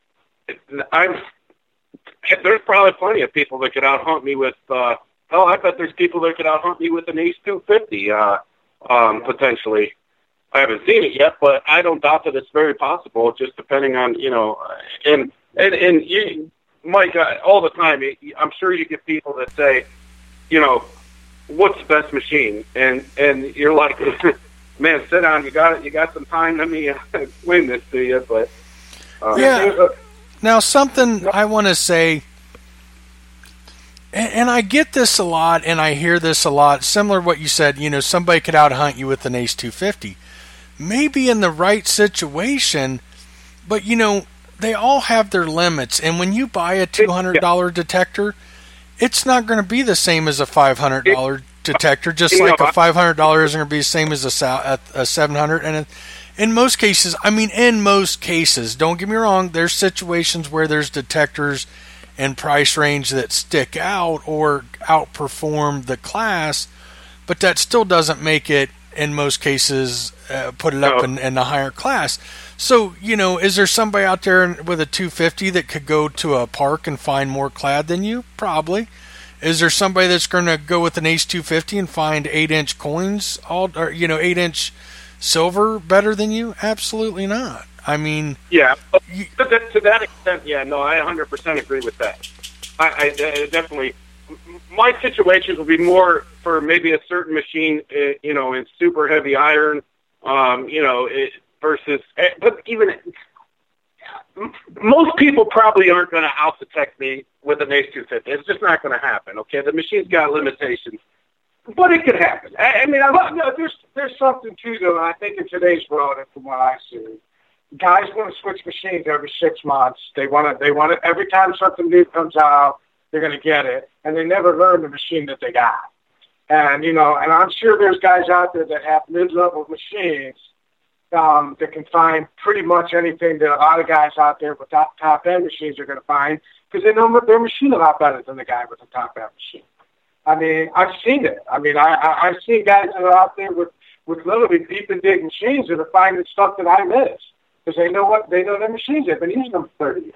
[0.49, 0.59] it,
[0.93, 1.15] I'm
[2.43, 4.57] there's probably plenty of people that could out hunt me with.
[4.69, 4.97] uh
[5.33, 8.39] Oh, I bet there's people that could out hunt me with an Ace 250 uh,
[8.89, 9.93] um, potentially.
[10.53, 13.33] I haven't seen it yet, but I don't doubt that it's very possible.
[13.33, 14.59] Just depending on you know,
[15.05, 16.51] and and and you,
[16.85, 18.03] Mike, uh, all the time,
[18.39, 19.85] I'm sure you get people that say,
[20.49, 20.85] you know,
[21.49, 24.01] what's the best machine, and and you're like,
[24.79, 26.59] man, sit down, you got it, you got some time.
[26.59, 28.51] Let me uh, explain this to you, but
[29.23, 29.89] uh, yeah.
[30.43, 32.23] Now, something I want to say,
[34.13, 36.83] and, and I get this a lot, and I hear this a lot.
[36.83, 39.55] Similar to what you said, you know, somebody could out hunt you with an Ace
[39.55, 40.17] 250,
[40.79, 43.01] maybe in the right situation,
[43.69, 44.25] but you know,
[44.61, 48.35] they all have their limits, and when you buy a two hundred dollar detector,
[48.99, 52.13] it's not going to be the same as a five hundred dollar detector.
[52.13, 55.07] Just like a five hundred dollar isn't going to be the same as a, a
[55.07, 55.65] seven hundred.
[55.65, 55.87] And
[56.37, 59.51] in most cases, I mean, in most cases, don't get me wrong.
[59.51, 61.67] There's situations where there's detectors
[62.17, 66.69] and price range that stick out or outperform the class,
[67.27, 68.71] but that still doesn't make it
[69.01, 72.19] in most cases uh, put it up in, in a higher class.
[72.59, 76.35] So, you know, is there somebody out there with a 250 that could go to
[76.35, 78.25] a park and find more clad than you?
[78.37, 78.89] Probably.
[79.41, 82.79] Is there somebody that's going to go with an Ace 250 and find eight inch
[82.79, 84.71] coins, all or you know, eight inch
[85.19, 86.55] silver better than you?
[86.63, 87.67] Absolutely not.
[87.87, 88.75] I mean, yeah,
[89.11, 92.31] you, to, that, extent, yeah, no, I 100% agree with that.
[92.79, 93.95] I, I, I definitely.
[94.71, 99.09] My situations will be more for maybe a certain machine, uh, you know, in super
[99.09, 99.83] heavy iron.
[100.23, 102.91] Um, you know, it, versus, eh, but even
[104.83, 108.31] most people probably aren't going to out detect me with an Ace 250.
[108.31, 109.39] It's just not going to happen.
[109.39, 111.01] Okay, the machine's got limitations,
[111.77, 112.53] but it could happen.
[112.59, 114.99] I, I mean, I, you know, there's there's something to though.
[114.99, 117.17] I think in today's world, and from what I see,
[117.77, 120.01] guys want to switch machines every six months.
[120.17, 122.79] They want to they want to every time something new comes out,
[123.11, 125.81] they're going to get it, and they never learn the machine that they got.
[126.51, 130.35] And you know, and I'm sure there's guys out there that have mid-level machines
[131.13, 134.69] um, that can find pretty much anything that a lot of guys out there with
[134.69, 136.41] top, top end machines are going to find
[136.71, 139.29] because they know their machine a lot better than the guy with the top end
[139.37, 139.67] machine.
[140.27, 141.39] I mean, I've seen it.
[141.51, 143.69] I mean, I, I, I've seen guys that are out there with,
[144.07, 147.21] with literally deep and dig machines that are finding stuff that I miss
[147.65, 149.07] because they know what they know their machines.
[149.07, 150.15] They've been using them for 30 years.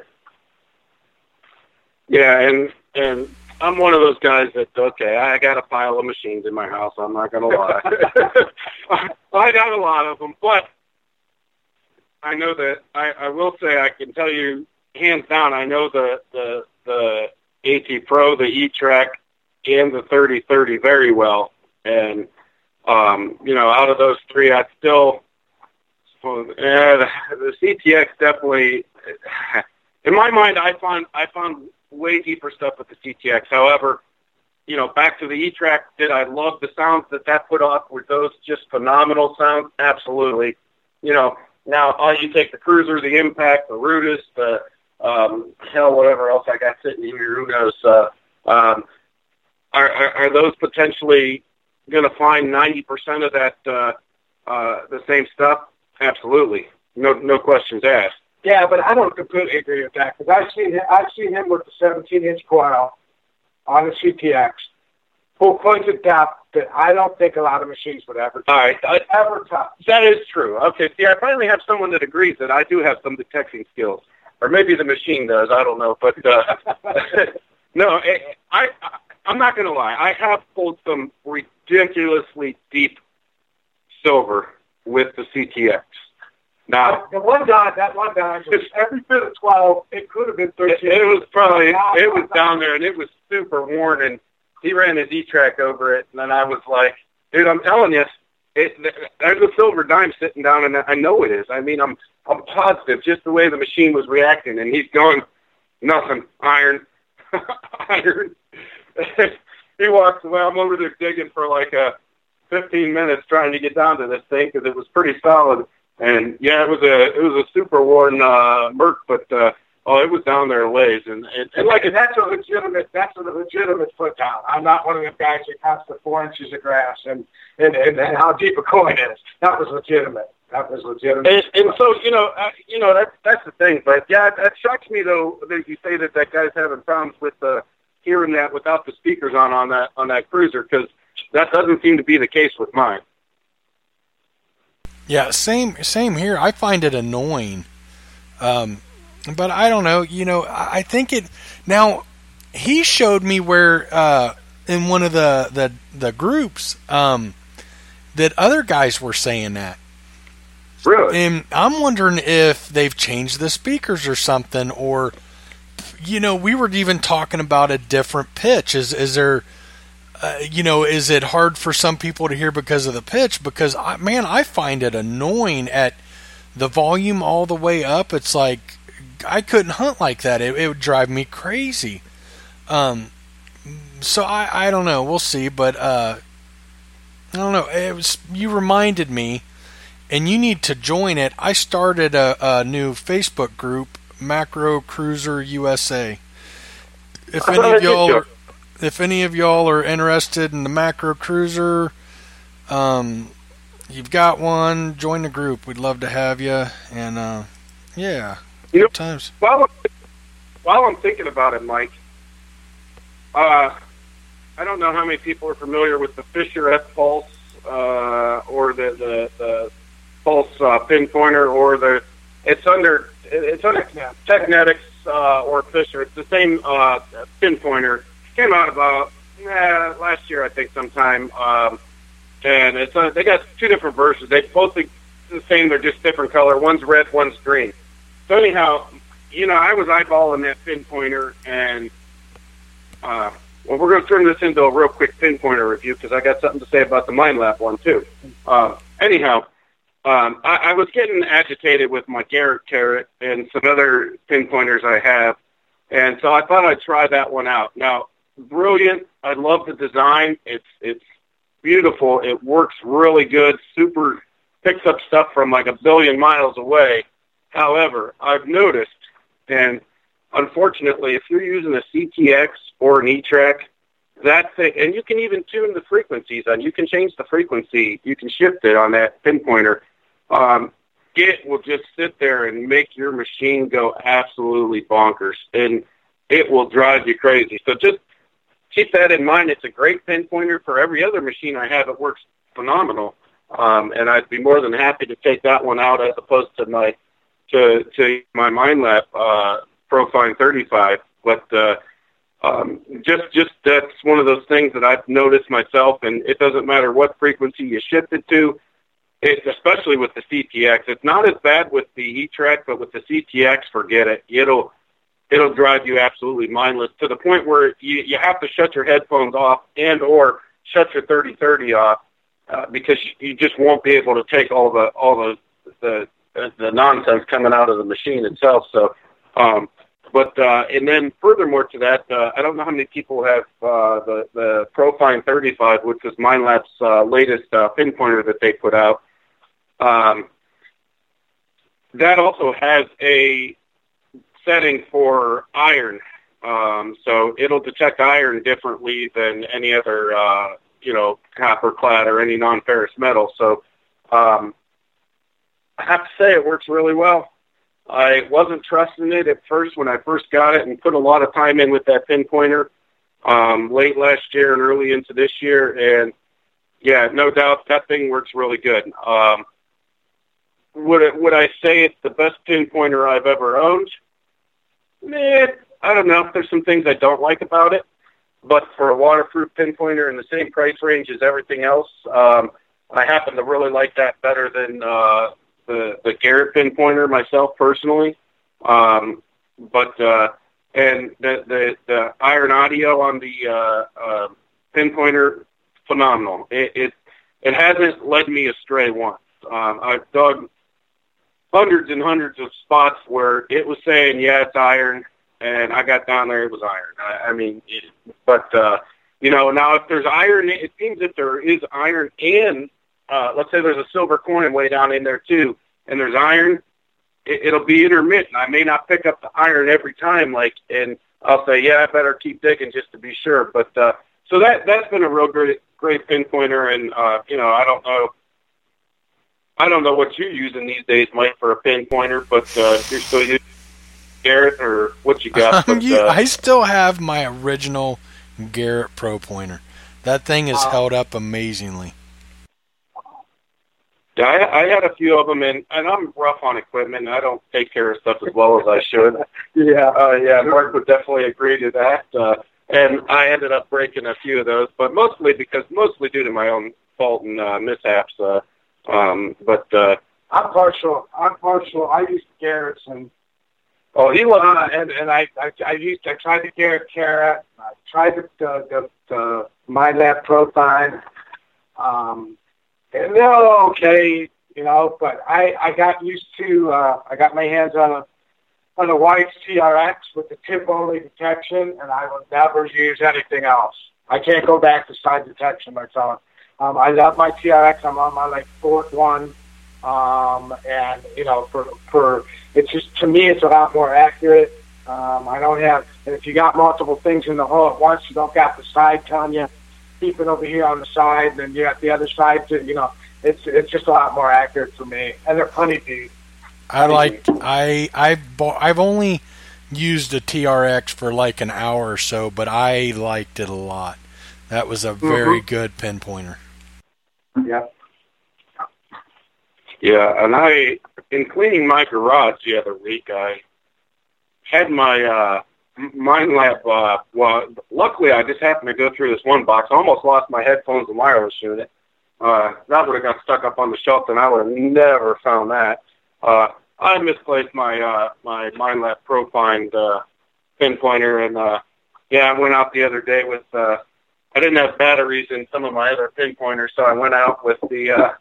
[2.09, 3.35] Yeah, and and
[3.65, 6.69] I'm one of those guys that okay, I got a pile of machines in my
[6.69, 6.93] house.
[6.99, 7.81] I'm not gonna lie,
[9.33, 10.69] I got a lot of them, but
[12.23, 15.55] I know that I, I will say I can tell you hands down.
[15.55, 17.29] I know the the the
[17.65, 19.13] AT Pro, the E Track,
[19.67, 21.51] and the 3030 very well,
[21.87, 22.29] and
[22.87, 25.23] um, you know, out of those three, I'd still.
[26.23, 27.07] Well, uh,
[27.37, 28.87] the CTX definitely,
[30.05, 33.47] in my mind, I found I found way deeper stuff with the CTX.
[33.51, 34.03] However,
[34.67, 37.91] you know, back to the E-Trac, did I love the sounds that that put off?
[37.91, 39.71] Were those just phenomenal sounds?
[39.79, 40.57] Absolutely.
[41.03, 41.37] You know,
[41.67, 44.63] now, all you take the Kruzer, the Impact, the Rutus, the
[45.01, 47.75] um, hell, whatever else I got sitting here, who knows?
[47.85, 48.09] Uh,
[48.47, 48.85] um,
[49.73, 51.43] are, are, are those potentially
[51.91, 53.93] going to find 90% of that uh,
[54.47, 55.61] uh, the same stuff?
[56.01, 58.17] Absolutely, no no questions asked.
[58.45, 61.49] Yeah, but I don't completely agree with that because I've seen him, I've seen him
[61.49, 62.93] with the 17 inch coil
[63.67, 64.53] on the CTX,
[65.39, 68.45] full points of depth that I don't think a lot of machines would ever.
[68.47, 69.71] All right, I, ever touch.
[69.87, 70.59] That is true.
[70.59, 74.03] Okay, see, I finally have someone that agrees that I do have some detecting skills,
[74.43, 75.49] or maybe the machine does.
[75.51, 76.57] I don't know, but uh,
[77.75, 78.69] no, I, I
[79.25, 79.95] I'm not going to lie.
[79.95, 82.99] I have pulled some ridiculously deep
[84.05, 84.51] silver
[84.85, 85.83] with the CTX.
[86.67, 89.85] Now, the one guy, that one guy, was every bit of 12.
[89.93, 90.77] It could have been 13.
[90.91, 94.19] It, it was probably, it was down there, and it was super worn, and
[94.63, 96.97] he ran his E-Trac over it, and then I was like,
[97.33, 98.05] dude, I'm telling you,
[98.55, 98.77] it,
[99.21, 101.47] there's a silver dime sitting down, and I know it is.
[101.51, 105.23] I mean, I'm I'm positive, just the way the machine was reacting, and he's going,
[105.83, 106.87] nothing, iron,
[107.89, 108.35] iron.
[109.79, 110.41] he walks away.
[110.41, 111.97] I'm over there digging for like a
[112.51, 115.67] 15 minutes trying to get down to this thing because it was pretty solid.
[115.99, 119.53] And yeah, it was a it was a super worn uh, Merc, but uh,
[119.87, 122.89] oh, it was down there in ways, and and, and like and that's a legitimate
[122.93, 124.43] that's a legitimate foot down.
[124.49, 127.25] I'm not one of the guys that counts the four inches of grass and
[127.59, 129.19] and, and and how deep a coin is.
[129.41, 130.31] That was legitimate.
[130.51, 131.27] That was legitimate.
[131.27, 133.83] And, and so you know, uh, you know that that's the thing.
[133.85, 137.35] But yeah, that shocks me though that you say that that guy's having problems with
[137.41, 137.61] uh,
[138.03, 140.89] hearing that without the speakers on on that on that cruiser because
[141.33, 143.01] that doesn't seem to be the case with mine.
[145.07, 146.39] Yeah, same same here.
[146.39, 147.65] I find it annoying.
[148.41, 148.79] Um,
[149.37, 150.03] but I don't know.
[150.03, 151.25] You know, I think it.
[151.67, 152.05] Now,
[152.53, 154.35] he showed me where uh,
[154.67, 157.35] in one of the the the groups um,
[158.15, 159.79] that other guys were saying that.
[160.85, 161.17] Really?
[161.17, 165.13] And I'm wondering if they've changed the speakers or something, or
[166.03, 168.75] you know, we were even talking about a different pitch.
[168.75, 169.45] Is is there?
[170.23, 173.43] Uh, you know, is it hard for some people to hear because of the pitch?
[173.43, 175.95] Because I, man, I find it annoying at
[176.55, 178.13] the volume all the way up.
[178.13, 178.79] It's like
[179.27, 180.41] I couldn't hunt like that.
[180.41, 182.03] It, it would drive me crazy.
[182.69, 183.11] Um,
[184.01, 185.03] so I, I don't know.
[185.03, 185.49] We'll see.
[185.49, 186.19] But uh,
[187.33, 187.69] I don't know.
[187.69, 189.43] It was you reminded me,
[190.11, 191.33] and you need to join it.
[191.39, 196.19] I started a, a new Facebook group, Makro Kruzer USA.
[197.29, 198.27] If any of y'all are,
[198.85, 201.93] if any of y'all are interested in the Makro Kruzer,
[202.73, 203.31] um,
[203.89, 205.67] you've got one, join the group.
[205.67, 206.67] We'd love to have you.
[206.93, 207.45] And uh,
[207.97, 208.39] yeah,
[208.73, 209.33] you know, times.
[209.39, 209.69] While
[210.63, 211.93] while I'm thinking about it, Mike,
[213.35, 213.75] uh,
[214.57, 217.27] I don't know how many people are familiar with the Fisher F Pulse
[217.67, 219.73] uh, or the the, the
[220.25, 222.03] Pulse uh, pinpointer or the
[222.45, 223.83] it's under it's under
[224.27, 226.03] Teknetics uh, or Fisher.
[226.03, 227.01] It's the same uh,
[227.41, 228.05] pinpointer
[228.37, 229.13] came out about
[229.43, 231.31] eh, last year, I think, sometime.
[231.33, 231.79] Um,
[232.45, 234.29] and it's uh, they got two different versions.
[234.29, 234.89] They both the
[235.49, 235.69] same.
[235.69, 236.59] They're just different color.
[236.59, 237.73] One's red, one's green.
[238.29, 238.87] So anyhow,
[239.31, 241.91] you know, I was eyeballing that pinpointer, and
[243.03, 243.31] uh,
[243.65, 246.41] well, we're going to turn this into a real quick pinpointer review because I got
[246.41, 248.07] something to say about the Minelab one too.
[248.47, 249.45] Uh, anyhow,
[250.05, 254.99] um, I, I was getting agitated with my Garrett carrot and some other pinpointers I
[254.99, 255.37] have,
[255.91, 257.77] and so I thought I'd try that one out.
[257.77, 258.09] Now,
[258.39, 259.07] brilliant.
[259.23, 260.39] I love the design.
[260.45, 261.05] It's it's
[261.63, 262.21] beautiful.
[262.21, 263.59] It works really good.
[263.75, 264.23] Super
[264.63, 267.05] picks up stuff from like a billion miles away.
[267.51, 268.91] However, I've noticed,
[269.49, 269.81] and
[270.33, 272.49] unfortunately, if you're using a CTX
[272.81, 273.61] or an E-Trac,
[274.25, 276.61] that thing, and you can even tune the frequencies on.
[276.61, 278.01] You can change the frequency.
[278.05, 279.81] You can shift it on that pinpointer.
[280.31, 280.73] Um,
[281.15, 285.85] it will just sit there and make your machine go absolutely bonkers, and
[286.29, 287.61] it will drive you crazy.
[287.67, 287.99] So just
[288.75, 289.51] keep that in mind.
[289.51, 291.89] It's a great pinpointer for every other machine I have.
[291.89, 292.23] It works
[292.55, 293.15] phenomenal,
[293.57, 296.67] um, and I'd be more than happy to take that one out as opposed to
[296.67, 296.95] my
[297.51, 299.59] to to my Minelab uh,
[299.89, 300.99] Pro-Find 35.
[301.25, 301.77] But uh,
[302.43, 306.67] um, just just that's one of those things that I've noticed myself, and it doesn't
[306.67, 308.61] matter what frequency you shift it to.
[309.23, 313.01] It, especially with the CTX, it's not as bad with the E-Trac, but with the
[313.01, 314.23] CTX, forget it.
[314.29, 314.71] It'll
[315.31, 318.85] it'll drive you absolutely mindless to the point where you, you have to shut your
[318.85, 321.99] headphones off and or shut your 3030 off
[322.49, 325.39] uh, because you just won't be able to take all the all the
[325.81, 326.09] the,
[326.59, 328.67] the nonsense coming out of the machine itself.
[328.73, 328.95] So,
[329.37, 329.69] um,
[330.13, 333.45] but uh, and then furthermore to that, uh, I don't know how many people have
[333.63, 338.75] uh, the the Pro-Find 35, which is Minelab's uh, latest uh, pinpointer that they put
[338.75, 339.03] out.
[339.81, 340.29] Um,
[341.95, 343.57] that also has a
[344.45, 346.01] setting for iron.
[346.43, 352.21] Um, so it'll detect iron differently than any other uh, you know, copper clad or
[352.21, 353.33] any non-ferrous metal.
[353.37, 353.63] So
[354.13, 354.55] um,
[355.79, 357.31] I have to say it works really well.
[357.89, 361.23] I wasn't trusting it at first when I first got it and put a lot
[361.23, 362.69] of time in with that pinpointer
[363.25, 366.03] um, late last year and early into this year.
[366.03, 366.13] And
[366.81, 368.91] yeah, no doubt that thing works really good.
[369.05, 369.45] Um,
[370.75, 373.91] would it, would I say it's the best pinpointer I've ever owned?
[375.13, 375.47] Eh,
[375.83, 376.31] I don't know.
[376.33, 377.83] There's some things I don't like about it,
[378.43, 382.51] but for a waterproof pinpointer in the same price range as everything else, um,
[382.91, 385.31] I happen to really like that better than uh,
[385.67, 388.17] the the Garrett pinpointer myself personally.
[388.65, 389.23] Um,
[389.59, 390.29] but uh,
[390.75, 394.29] and the, the the iron audio on the uh, uh,
[394.75, 395.45] pinpointer
[395.87, 396.47] phenomenal.
[396.51, 396.95] It, it
[397.43, 399.21] it hasn't led me astray once.
[399.51, 400.49] Um, I've dug
[401.55, 405.05] hundreds and hundreds of spots where it was saying, yeah, it's iron,
[405.41, 406.95] and I got down there, it was iron.
[406.99, 407.85] I, I mean, it,
[408.27, 408.79] but, uh,
[409.21, 412.69] you know, now if there's iron, it seems that there is iron and,
[413.09, 416.61] uh, let's say there's a silver coin way down in there too, and there's iron,
[417.25, 418.35] it, it'll be intermittent.
[418.35, 421.93] I may not pick up the iron every time, like, and I'll say, yeah, I
[421.93, 423.45] better keep digging just to be sure.
[423.45, 423.93] But, uh,
[424.29, 427.85] so that, that's been a real great, great pinpointer, and, uh, you know, I don't
[427.85, 428.09] know,
[429.57, 433.01] I don't know what you're using these days, Mike, for a pinpointer, but uh, you're
[433.01, 433.39] still using
[434.23, 435.67] Garrett or what you got.
[435.67, 438.01] But, you, uh, I still have my original
[438.53, 439.61] Garrett Pro-Pointer.
[440.03, 441.95] That thing is held up amazingly.
[444.17, 447.09] Yeah, I, I had a few of them, and, and I'm rough on equipment.
[447.09, 449.17] I don't take care of stuff as well as I should.
[449.55, 452.07] yeah, uh, yeah, Mark would definitely agree to that.
[452.15, 452.37] Uh,
[452.69, 456.31] and I ended up breaking a few of those, but mostly because mostly due to
[456.31, 458.15] my own fault and uh, mishaps.
[458.19, 458.41] Uh,
[458.89, 459.97] um, but uh,
[460.31, 461.09] I'm partial.
[461.17, 461.89] I'm partial.
[461.89, 463.11] I used Garrett's and
[463.95, 467.45] oh, he was uh, and and I, I I used I tried the Garrett Carrot.
[467.59, 471.01] I tried the the, the, the Minelab Pro-Find.
[471.77, 472.37] Um,
[472.93, 474.97] and they're okay, you know.
[474.99, 476.73] But I I got used to.
[476.73, 478.07] Uh, I got my hands on a
[478.77, 483.45] on a White's TRX with the tip only detection, and I will never use anything
[483.45, 483.75] else.
[484.09, 486.21] I can't go back to side detection myself.
[486.61, 487.85] Um, I love my TRX.
[487.85, 489.35] I'm on my like fourth one,
[489.83, 492.25] um, and you know, for for
[492.55, 494.53] it's just to me, it's a lot more accurate.
[494.87, 495.87] Um, I don't have.
[496.07, 499.07] If you got multiple things in the hole at once, you don't got the side
[499.07, 499.49] telling you
[500.01, 502.63] keep it over here on the side, and then you got the other side to
[502.65, 502.93] you know.
[503.23, 506.13] It's it's just a lot more accurate for me, and they're plenty deep.
[506.69, 509.23] I like I I've bought, I've only
[509.73, 513.99] used a TRX for like an hour or so, but I liked it a lot.
[514.51, 515.47] That was a very Mhm.
[515.47, 516.37] good pinpointer.
[517.43, 517.67] Yeah.
[519.81, 520.79] Yeah, and I,
[521.11, 523.41] in cleaning my garage the other week, I
[524.43, 525.43] had my uh,
[525.79, 526.67] Minelab.
[526.67, 529.69] Uh, well, luckily I just happened to go through this one box.
[529.71, 531.71] I almost lost my headphones and wireless unit.
[532.21, 535.19] Uh, that would have got stuck up on the shelf, and I would have never
[535.23, 535.83] found that.
[536.23, 540.01] Uh, I misplaced my uh, my Minelab Pro-Find uh,
[540.61, 541.61] pinpointer, and uh,
[542.11, 543.43] yeah, I went out the other day with.
[543.53, 543.79] Uh,
[544.35, 547.59] I didn't have batteries in some of my other pinpointers, so I went out with
[547.71, 548.13] the uh,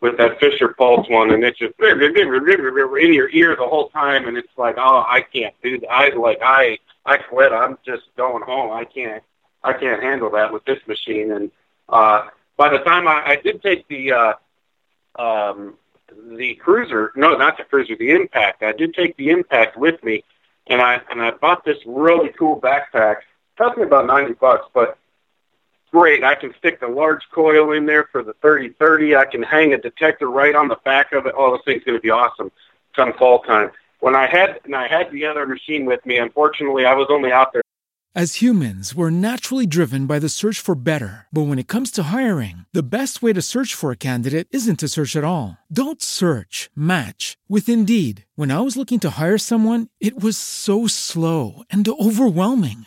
[0.00, 4.36] with that Fisher Pulse one, and it just in your ear the whole time, and
[4.36, 5.90] it's like, oh, I can't do that.
[5.90, 7.52] I like, I, I quit.
[7.52, 8.72] I'm just going home.
[8.72, 9.22] I can't,
[9.62, 11.32] I can't handle that with this machine.
[11.32, 11.50] And
[11.88, 14.32] uh, by the time I, I did take the, uh,
[15.18, 15.74] um,
[16.30, 18.62] the Kruzer, no, not the Kruzer, the impact.
[18.62, 20.24] I did take the impact with me,
[20.66, 23.16] and I and I bought this really cool backpack.
[23.56, 24.98] Cost me about ninety bucks, but
[25.90, 26.24] great.
[26.24, 29.16] I can stick the large coil in there for the 3030.
[29.16, 31.34] I can hang a detector right on the back of it.
[31.36, 32.50] Oh, this thing's going to be awesome
[32.98, 33.70] come fall time.
[34.00, 37.32] When I had and I had the other machine with me, unfortunately, I was only
[37.32, 37.62] out there.
[38.14, 41.26] As humans, we're naturally driven by the search for better.
[41.30, 44.80] But when it comes to hiring, the best way to search for a candidate isn't
[44.80, 45.58] to search at all.
[45.70, 48.24] Don't search, match with Indeed.
[48.34, 52.86] When I was looking to hire someone, it was so slow and overwhelming.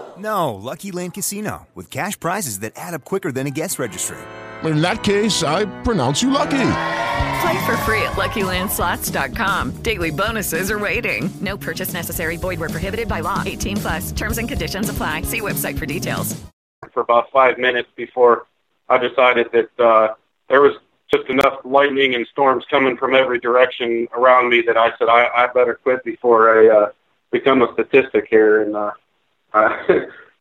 [0.21, 4.19] No, Lucky Land Casino, with cash prizes that add up quicker than a guest registry.
[4.63, 6.49] In that case, I pronounce you lucky.
[7.41, 9.81] Play for free at LuckyLandSlots.com.
[9.81, 11.31] Daily bonuses are waiting.
[11.41, 12.37] No purchase necessary.
[12.37, 13.41] Void where prohibited by law.
[13.43, 14.11] 18 plus.
[14.11, 15.23] Terms and conditions apply.
[15.23, 16.39] See website for details.
[16.93, 18.45] For about five minutes before
[18.89, 20.13] I decided that uh,
[20.49, 20.75] there was
[21.11, 25.29] just enough lightning and storms coming from every direction around me that I said I,
[25.35, 26.91] I better quit before I uh,
[27.31, 28.61] become a statistic here.
[28.61, 28.91] And uh,
[29.53, 29.77] uh,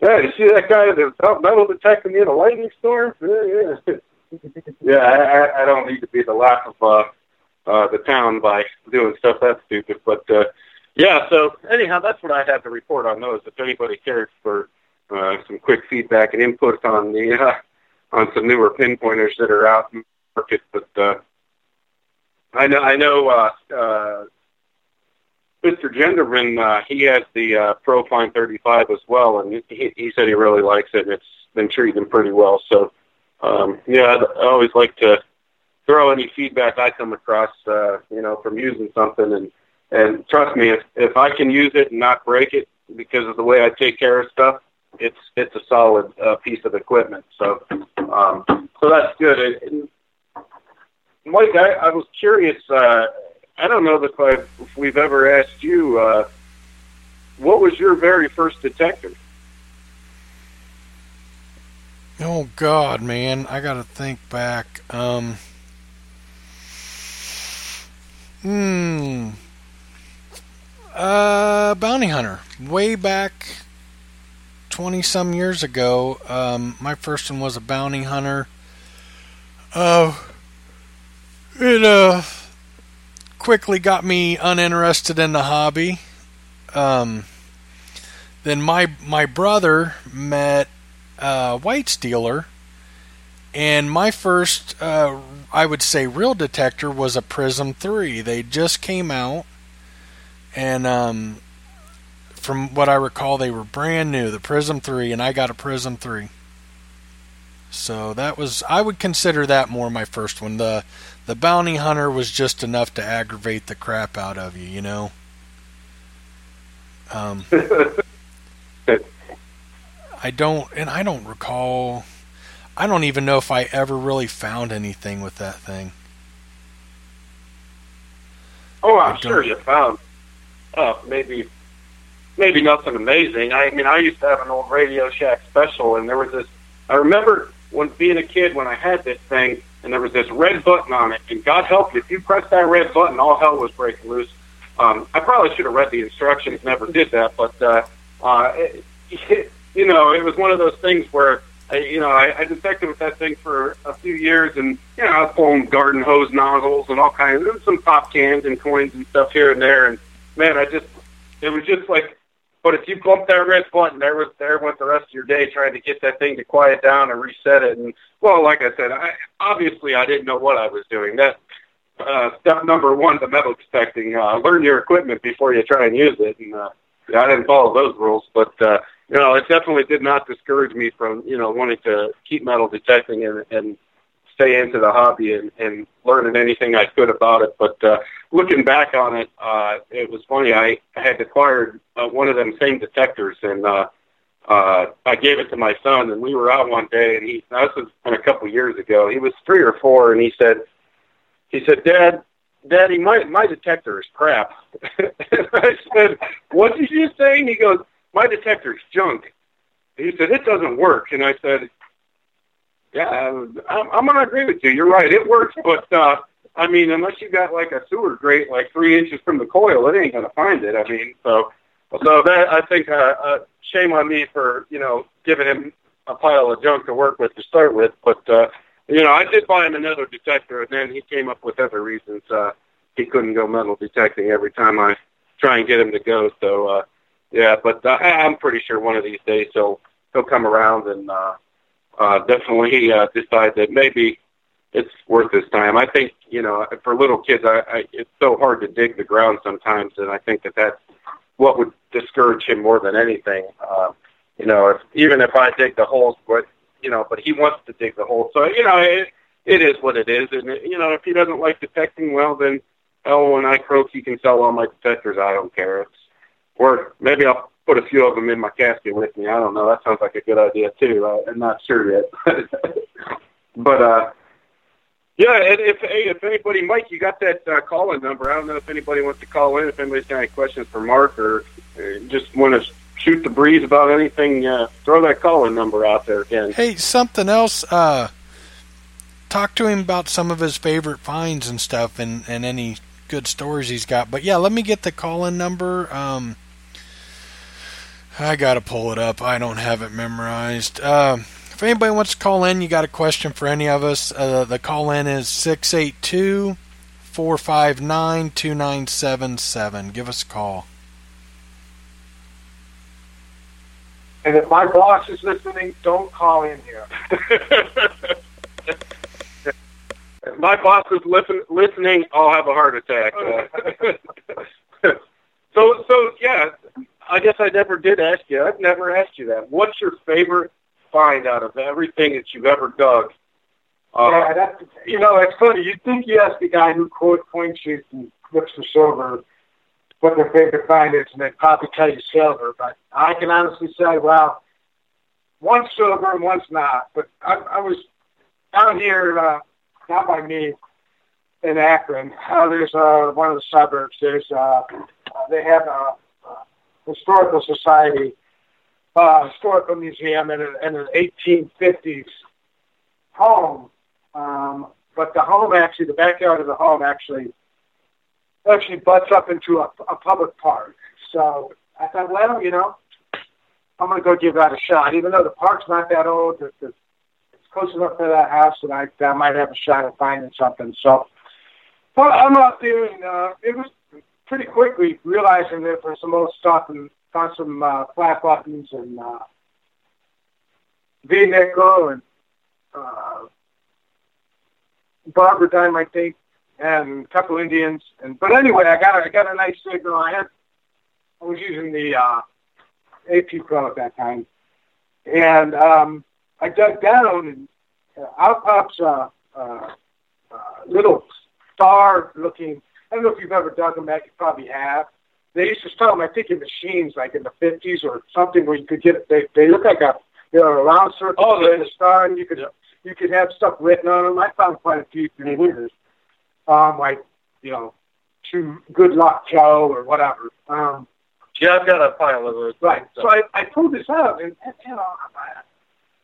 [0.01, 0.89] yeah, you see that guy
[1.27, 3.15] out metal detecting in a lightning storm?
[3.21, 3.95] Yeah, yeah.
[4.81, 7.05] yeah, I, I don't need to be the laugh of uh,
[7.71, 10.01] uh, the town by doing stuff that stupid.
[10.05, 10.45] But uh,
[10.95, 13.41] yeah, so anyhow, that's what I have to report on those.
[13.47, 14.69] If anybody cares for
[15.11, 19.67] uh, some quick feedback and input on the uh, on some newer pinpointers that are
[19.67, 20.05] out in the
[20.37, 21.15] market, but uh,
[22.53, 24.25] I know I know uh, uh,
[25.65, 25.93] Mr.
[25.93, 30.35] Genderman, uh, he has the uh, Pro-Find 35 as well, and he, he said he
[30.35, 32.63] really likes it, and it's been treating him pretty well.
[32.71, 32.93] So
[33.43, 35.23] um, yeah, I always like to
[35.87, 39.51] throw any feedback I come across, uh, you know, from using something, and
[39.91, 43.37] and trust me, if if I can use it and not break it because of
[43.37, 44.63] the way I take care of stuff,
[44.99, 47.25] it's it's a solid uh, piece of equipment.
[47.39, 47.65] So
[47.99, 48.45] um,
[48.81, 49.39] so that's good.
[49.39, 49.89] And, and
[51.25, 52.63] Mike, I, I was curious.
[52.69, 53.07] Uh,
[53.61, 55.99] I don't know if, I've, if we've ever asked you.
[55.99, 56.29] Uh,
[57.37, 59.13] what was your very first detector?
[62.19, 64.83] Oh God, man, I gotta think back.
[64.95, 65.37] Um,
[68.43, 69.31] hmm.
[70.95, 72.41] Uh, bounty hunter.
[72.61, 73.65] Way back,
[74.69, 76.19] twenty some years ago.
[76.29, 78.49] Um, my first one was a bounty hunter.
[79.75, 80.19] Uh,
[81.59, 82.23] it uh
[83.51, 85.99] quickly got me uninterested in the hobby.
[86.73, 87.25] Um,
[88.45, 90.69] then my my brother met
[91.19, 92.47] uh, White's dealer,
[93.53, 95.19] and my first, uh,
[95.53, 98.21] I would say, real detector was a Prism 3.
[98.21, 99.47] They just came out,
[100.55, 101.39] and um,
[102.29, 105.55] from what I recall, they were brand new, the Prism 3, and I got a
[105.55, 106.29] Prism 3.
[107.73, 110.57] So that was, I would consider that more my first one.
[110.57, 110.85] The
[111.31, 115.13] the bounty hunter was just enough to aggravate the crap out of you, you know.
[117.13, 117.45] Um,
[120.25, 122.03] I don't, and I don't recall.
[122.77, 125.93] I don't even know if I ever really found anything with that thing.
[128.83, 129.99] Oh, I'm sure you found.
[130.75, 131.49] Uh, maybe,
[132.39, 133.53] maybe nothing amazing.
[133.53, 136.49] I mean, I used to have an old Radio Shack special, and there was this.
[136.89, 140.31] I remember when being a kid when I had this thing, and there was this
[140.31, 143.39] red button on it, and God help you, if you press that red button, all
[143.39, 144.31] hell was breaking loose.
[144.79, 146.63] Um, I probably should have read the instructions.
[146.65, 147.87] Never did that, but uh,
[148.23, 152.11] uh, it, it, you know, it was one of those things where, I, you know,
[152.11, 155.33] I, I detected with that thing for a few years, and you know, I was
[155.35, 159.33] pulling garden hose nozzles and all kinds, of some pop cans and coins and stuff
[159.33, 159.99] here and there, and
[160.37, 160.87] man, I just,
[161.41, 162.19] it was just like,
[162.63, 165.25] but if you bump that red button, there was there went the rest of your
[165.25, 168.63] day trying to get that thing to quiet down and reset it, and well, like
[168.63, 171.17] I said, I obviously I didn't know what I was doing.
[171.17, 171.39] That
[171.99, 175.97] uh, step number one to metal detecting: uh, learn your equipment before you try and
[175.97, 176.39] use it.
[176.39, 176.71] And uh,
[177.17, 178.79] I didn't follow those rules, but uh,
[179.11, 182.69] you know, it definitely did not discourage me from, you know, wanting to keep metal
[182.69, 183.77] detecting and, and
[184.35, 187.57] stay into the hobby and, and learning anything I could about it.
[187.59, 187.99] But uh,
[188.33, 190.53] looking back on it, uh, it was funny.
[190.53, 193.89] I had acquired uh, one of them same detectors, and uh,
[194.49, 196.11] uh, I gave it to my son.
[196.11, 199.09] And we were out one day, and he now this was a couple years ago.
[199.09, 200.59] He was three or four, and he said,
[201.49, 202.23] he said, Dad,
[202.67, 204.53] Daddy, my my detector is crap.
[204.99, 206.19] and I said,
[206.53, 207.41] What did you say?
[207.41, 207.81] And he goes,
[208.13, 209.33] my detector's junk.
[209.97, 211.13] He said, it doesn't work.
[211.13, 211.71] And I said,
[212.93, 213.09] yeah,
[213.69, 214.71] I'm, I'm to agree with you.
[214.71, 215.13] You're right.
[215.13, 216.17] It works, but, uh,
[216.57, 219.89] I mean, unless you got like a sewer grate like three inches from the coil,
[219.89, 220.75] it ain't to find it.
[220.75, 221.53] I mean, so,
[222.05, 225.73] so that, I think, uh, uh, shame on me for, you know, giving him
[226.07, 227.93] a pile of junk to work with to start with.
[228.05, 228.49] But, uh,
[228.89, 231.83] you know, I did buy him another detector, and then he came up with other
[231.83, 232.23] reasons.
[232.31, 232.51] Uh,
[232.97, 234.97] he couldn't go metal detecting every time I
[235.39, 236.31] try and get him to go.
[236.41, 236.83] So, uh,
[237.31, 239.81] yeah, but uh, I'm pretty sure one of these days he'll
[240.13, 241.35] he'll come around and uh,
[241.99, 244.19] uh, definitely uh, decide that maybe
[244.73, 245.77] it's worth his time.
[245.77, 249.05] I think you know for little kids, I, I it's so hard to dig the
[249.05, 250.81] ground sometimes, and I think that that's
[251.37, 253.47] what would discourage him more than anything.
[253.61, 253.93] Uh,
[254.39, 256.47] you know, if, even if I dig the holes, but
[256.83, 258.31] you know, but he wants to dig the hole.
[258.33, 259.09] So you know, it,
[259.45, 262.61] it is what it is, and you know, if he doesn't like detecting, well, then
[263.07, 265.19] oh, when I croak, he can sell all my detectors.
[265.19, 265.83] I don't care.
[265.83, 265.91] It's
[266.57, 269.27] or maybe I'll put a few of them in my casket with me.
[269.27, 269.69] I don't know.
[269.69, 271.07] That sounds like a good idea too.
[271.07, 272.11] Uh, I'm not sure yet,
[273.57, 274.11] but uh,
[275.21, 275.53] yeah.
[275.53, 278.31] And if hey, if anybody, Mike, you got that uh, call-in number.
[278.31, 279.69] I don't know if anybody wants to call in.
[279.69, 281.45] If anybody's got any questions for Mark or
[281.79, 286.07] uh, just want to shoot the breeze about anything, uh, throw that call-in number out
[286.07, 286.53] there again.
[286.53, 287.65] Hey, something else.
[287.71, 288.09] Uh,
[289.29, 292.79] talk to him about some of his favorite finds and stuff, and and any
[293.09, 294.11] good stories he's got.
[294.11, 295.93] But yeah, let me get the call-in number.
[295.93, 296.37] Um,
[298.19, 299.21] I gotta pull it up.
[299.21, 300.81] I don't have it memorized.
[300.81, 301.19] Uh,
[301.61, 304.47] if anybody wants to call in, you got a question for any of us, uh,
[304.47, 306.57] the call in is 682
[307.03, 309.91] 459 2977.
[309.91, 310.67] Give us a call.
[314.25, 316.87] And if my boss is listening, don't call in here.
[319.45, 319.55] if
[320.39, 323.13] my boss is listen, listening, I'll have a heart attack.
[325.55, 326.53] so, so yeah,
[327.07, 328.43] I guess I never did ask you.
[328.43, 329.51] I've never asked you that.
[329.51, 330.53] What's your favorite
[330.93, 333.13] find out of everything that you've ever dug?
[333.93, 335.63] Uh, yeah, that's you know, it's funny.
[335.63, 339.25] You'd think you ask the guy who quote point shoots and looks for silver
[340.01, 342.55] what their favorite find is, and they'd probably tell you silver.
[342.59, 344.43] But I can honestly say, well,
[345.41, 346.89] one's silver and one's not.
[346.95, 347.77] But I, I was
[348.53, 349.41] down here, uh,
[349.89, 350.55] not by me,
[351.43, 352.13] in Akron.
[352.29, 353.97] Uh, there's uh, one of the suburbs.
[354.01, 354.63] There's uh, uh,
[355.29, 355.95] they have a,
[356.27, 356.45] a
[356.87, 358.15] historical society,
[358.97, 362.07] uh, historical museum, in, a, in an 1850s
[363.13, 363.71] home.
[364.15, 367.33] Um, but the home actually, the backyard of the home actually
[368.51, 370.77] actually butts up into a, a public park.
[371.13, 372.77] So I thought, well, you know,
[373.79, 374.95] I'm going to go give that a shot.
[374.95, 378.71] Even though the park's not that old, it's, it's close enough to that house that
[378.71, 380.75] I, I might have a shot at finding something.
[380.83, 381.07] So
[381.97, 383.67] well, I'm out there, and uh, it was
[384.27, 388.99] pretty quickly realizing that for some old stuff and found some uh, flat buttons and
[388.99, 389.19] uh,
[391.05, 392.03] V-nickel and
[392.75, 393.27] uh,
[395.51, 396.17] dime, I think,
[396.59, 397.83] and a couple Indians.
[398.03, 399.97] And but anyway, I got a, I got a nice signal.
[399.97, 400.27] I had
[401.21, 402.21] I was using the uh,
[403.13, 404.27] AT Pro at that time,
[405.07, 406.05] and um,
[406.41, 407.49] I dug down and
[407.99, 409.75] uh, out pops a uh,
[410.31, 411.05] uh, little
[411.55, 412.63] star-looking.
[412.91, 414.07] I don't know if you've ever dug them back.
[414.07, 414.87] You probably have.
[415.35, 418.47] They used to sell them, I think, in machines like in the 50s or something
[418.47, 419.09] where you could get.
[419.09, 419.97] They they look like a
[420.33, 422.39] you know a round circle oh, with a star, and you could.
[422.39, 422.55] Yep.
[422.83, 424.19] You could have stuff written on them.
[424.19, 425.71] I found quite a few the years
[426.51, 427.05] um, like,
[427.43, 427.75] you know,
[428.33, 430.31] to Good Luck Joe or whatever.
[430.49, 430.87] Um,
[431.41, 432.55] yeah, I've got a pile of those.
[432.61, 432.87] Right.
[432.95, 434.85] So I, I pulled this out, and, and you know,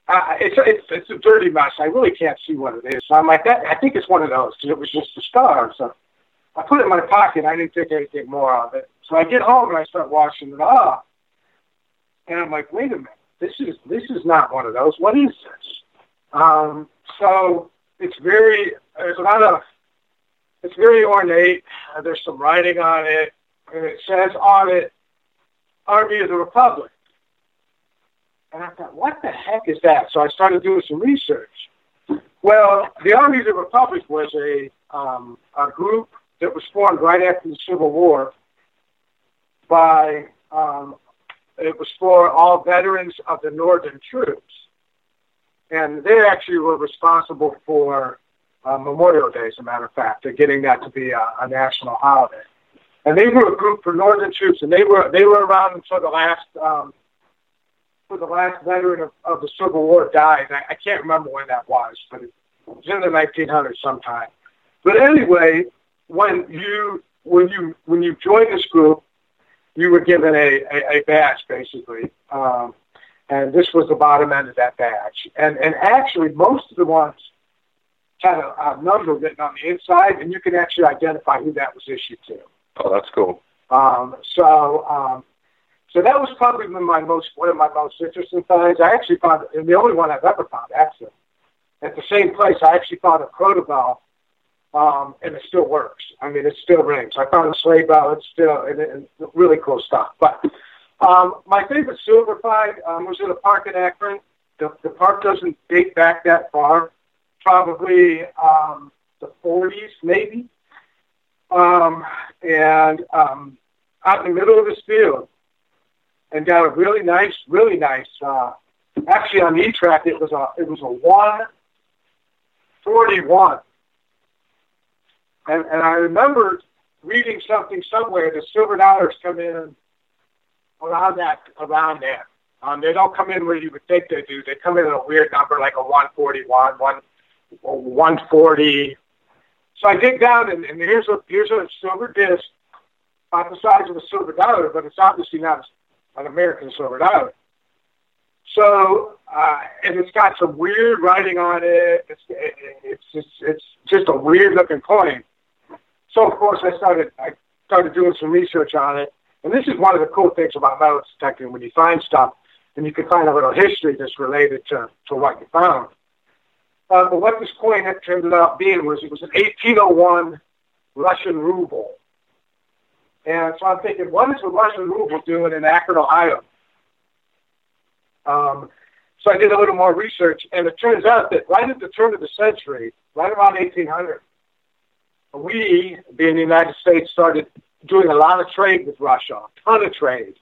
[0.09, 1.73] I, I, it's it's it's a dirty mess.
[1.79, 3.03] I really can't see what it is.
[3.07, 3.67] So I'm like that.
[3.67, 5.75] I think it's one of those because it was just a star.
[5.77, 5.95] So
[6.55, 7.45] I put it in my pocket.
[7.45, 8.89] I didn't think anything more of it.
[9.09, 11.05] So I get home and I start washing it off,
[12.27, 13.11] and I'm like, wait a minute.
[13.39, 14.95] This is this is not one of those.
[14.99, 15.83] What is this?
[16.33, 16.89] Um,
[17.19, 19.61] so it's very there's a lot of
[20.63, 21.65] it's very ornate.
[21.97, 23.33] Uh, there's some writing on it,
[23.73, 24.93] and it says on it,
[25.87, 26.91] Army of the Republic.
[28.53, 30.07] And I thought, what the heck is that?
[30.13, 31.51] So I started doing some research.
[32.43, 36.09] Well, the Army of the Republic was a, um, a group
[36.41, 38.33] that was formed right after the Civil War
[39.69, 40.97] by, um,
[41.59, 44.53] it was for all veterans of the Northern troops.
[45.71, 48.21] And they actually were responsible for
[48.65, 50.23] uh, Memorial Day, as a matter of fact.
[50.23, 52.43] They're getting that to be a, a national holiday.
[53.05, 56.01] And they were a group for Northern troops, and they were they were around until
[56.01, 56.93] the last um,
[58.09, 60.47] for the last veteran of, of the Civil War died.
[60.51, 62.33] I, I can't remember when that was, but it
[62.67, 64.29] was in the 1900s sometime.
[64.83, 65.65] But anyway,
[66.09, 69.03] when you when you when you joined this group,
[69.77, 72.75] you were given a, a, a badge basically, um,
[73.29, 75.29] and this was the bottom end of that badge.
[75.37, 77.17] And and actually, most of the ones
[78.21, 81.75] had a, a number written on the inside, and you can actually identify who that
[81.75, 82.39] was issued to.
[82.79, 83.43] Oh, that's cool.
[83.71, 85.25] Um, so, um,
[85.93, 88.81] so that was probably my most one of my most interesting finds.
[88.81, 91.11] I actually found, and the only one I've ever found, actually,
[91.83, 92.57] at the same place.
[92.63, 94.03] I actually found a crotal bell,
[94.75, 96.05] um, and it still works.
[96.21, 97.15] I mean, it still rings.
[97.17, 98.13] I found a sleigh bell.
[98.13, 100.13] It's still and, and really cool stuff.
[100.21, 100.45] But
[101.01, 104.21] um, my favorite silver find um, was in a park in Akron.
[104.59, 106.91] The, the park doesn't date back that far
[107.47, 108.91] probably um,
[109.21, 110.47] the 40s, maybe.
[111.51, 112.05] Um,
[112.43, 113.57] and um,
[114.05, 115.29] out in the middle of this field,
[116.33, 118.09] and got a really nice, really nice.
[118.21, 118.53] Uh,
[119.07, 121.43] actually, on the track, it was a it was a one
[122.83, 123.61] forty one,
[125.49, 126.61] and and I remember
[127.03, 128.31] reading something somewhere.
[128.31, 129.75] The silver dollars come in
[130.83, 132.25] around that around that.
[132.63, 134.43] Um, they don't come in where you would think they do.
[134.45, 137.01] They come in at a weird number, like a 141, one,
[137.61, 138.97] 140.
[139.79, 142.45] So I dig down, and, and here's a here's a silver disc,
[143.33, 145.65] about the size of a silver dollar, but it's obviously not
[146.17, 147.33] an American silver dollar.
[148.55, 152.07] So, uh, and it's got some weird writing on it.
[152.09, 155.25] It's it's just it's just a weird looking coin.
[156.17, 157.33] So of course I started I
[157.67, 159.13] started doing some research on it,
[159.45, 162.33] and this is one of the cool things about metal detecting when you find stuff
[162.75, 165.89] and you can find a little history that's related to, to what you found.
[166.89, 170.41] Uh, but what this coin had turned out being was it was an 1801
[170.95, 171.97] Russian ruble.
[173.25, 176.43] And so I'm thinking, what is a Russian ruble doing in Akron, Ohio?
[178.25, 178.71] Um,
[179.21, 181.89] so I did a little more research, and it turns out that right at the
[181.89, 184.21] turn of the century, right around 1800,
[185.43, 187.47] we, being the United States, started
[187.87, 190.35] doing a lot of trade with Russia, a ton of trade